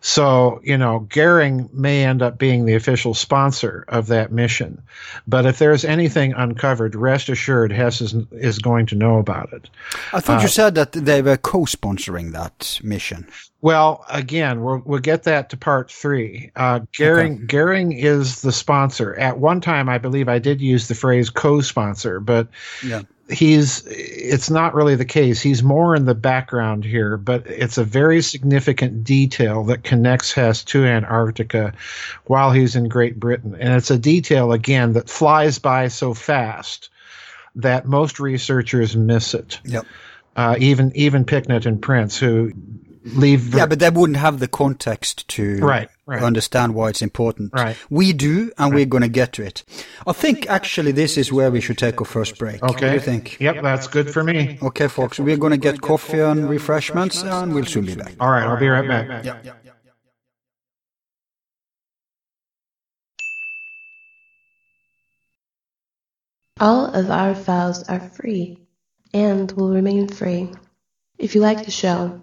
So, 0.00 0.60
you 0.62 0.76
know, 0.78 1.00
Goering 1.00 1.68
may 1.72 2.04
end 2.04 2.22
up 2.22 2.38
being 2.38 2.64
the 2.64 2.74
official 2.74 3.14
sponsor 3.14 3.84
of 3.88 4.06
that 4.08 4.30
mission. 4.30 4.82
But 5.26 5.46
if 5.46 5.58
there's 5.58 5.84
anything 5.84 6.32
uncovered, 6.34 6.94
rest 6.94 7.28
assured 7.28 7.72
Hess 7.72 8.00
is, 8.00 8.14
is 8.30 8.58
going 8.58 8.86
to 8.86 8.94
know 8.94 9.18
about 9.18 9.52
it. 9.52 9.68
I 10.12 10.20
thought 10.20 10.42
you 10.42 10.48
said 10.48 10.74
that 10.76 10.92
they 10.92 11.22
were 11.22 11.36
co-sponsoring 11.36 12.32
that 12.32 12.78
mission. 12.84 13.26
Well, 13.62 14.04
again, 14.08 14.62
we'll, 14.62 14.82
we'll 14.84 15.00
get 15.00 15.24
that 15.24 15.50
to 15.50 15.56
part 15.56 15.90
three. 15.90 16.52
Uh, 16.54 16.80
Goering, 16.96 17.46
Goering 17.46 17.92
is 17.92 18.42
the 18.42 18.52
sponsor. 18.52 19.14
At 19.16 19.38
one 19.38 19.60
time, 19.60 19.88
I 19.88 19.98
believe 19.98 20.28
I 20.28 20.38
did 20.38 20.60
use 20.60 20.86
the 20.86 20.94
phrase 20.94 21.30
co-sponsor, 21.30 22.20
but 22.20 22.48
Yeah. 22.84 23.02
he's 23.28 23.82
it's 23.88 24.50
not 24.50 24.72
really 24.72 24.94
the 24.94 25.04
case 25.04 25.40
he's 25.40 25.60
more 25.60 25.96
in 25.96 26.04
the 26.04 26.14
background 26.14 26.84
here 26.84 27.16
but 27.16 27.44
it's 27.48 27.76
a 27.76 27.82
very 27.82 28.22
significant 28.22 29.02
detail 29.26 29.64
that 29.64 29.82
connects 29.82 30.32
hess 30.32 30.64
to 30.64 30.84
antarctica 30.84 31.72
while 32.26 32.52
he's 32.52 32.76
in 32.76 32.88
great 32.88 33.18
britain. 33.18 33.56
And 33.58 33.74
it's 33.74 33.90
a 33.90 33.98
detail 33.98 34.52
again 34.52 34.92
that 34.92 35.08
flies 35.10 35.58
by 35.58 35.88
so 35.88 36.14
fast 36.14 36.90
that 37.56 37.86
most 37.86 38.20
researchers 38.20 38.96
miss 38.96 39.34
it. 39.34 39.60
Yep. 39.64 39.86
uh, 40.36 40.56
even 40.58 40.92
even 40.94 41.24
picknett 41.24 41.66
and 41.66 41.80
prince 41.80 42.18
who 42.18 42.52
leave 43.04 43.54
Yeah, 43.54 43.66
but 43.66 43.78
they 43.78 43.90
wouldn't 43.90 44.18
have 44.18 44.38
the 44.38 44.48
context 44.48 45.26
to 45.28 45.58
Right, 45.58 45.88
right. 46.06 46.22
understand 46.22 46.74
why 46.74 46.88
it's 46.88 47.02
important. 47.02 47.52
Right. 47.52 47.76
We 47.90 48.12
do, 48.12 48.52
and 48.58 48.74
we're 48.74 48.86
going 48.86 49.02
to 49.02 49.08
get 49.08 49.32
to 49.34 49.42
it. 49.44 49.64
I 50.06 50.12
think 50.12 50.48
actually 50.48 50.92
this 50.92 51.16
is 51.16 51.32
where 51.32 51.50
we 51.50 51.60
should 51.60 51.78
take 51.78 52.00
our 52.00 52.06
first 52.06 52.38
break. 52.38 52.62
What 52.62 52.78
do 52.78 52.86
okay 52.86 52.94
you 52.94 53.00
think? 53.00 53.38
yep 53.40 53.62
that's 53.62 53.86
good 53.88 54.10
for 54.10 54.22
me 54.24 54.58
Okay, 54.62 54.88
folks, 54.88 55.18
we're 55.18 55.36
going 55.36 55.52
to 55.52 55.58
get 55.58 55.80
coffee 55.80 56.20
and 56.20 56.48
refreshments, 56.48 57.22
and 57.22 57.54
we'll 57.54 57.64
soon 57.66 57.86
be 57.86 57.94
back. 57.94 58.14
all 58.20 58.30
right 58.30 58.44
i'll 58.44 58.58
be 58.58 58.68
right 58.68 58.88
back 58.88 59.24
All 66.58 66.86
of 66.86 67.10
our 67.10 67.34
files 67.34 67.82
are 67.88 68.00
free 68.00 68.58
and 69.12 69.52
will 69.52 69.70
remain 69.70 70.08
free. 70.08 70.52
If 71.18 71.34
you 71.34 71.40
like 71.42 71.64
the 71.64 71.70
show, 71.70 72.22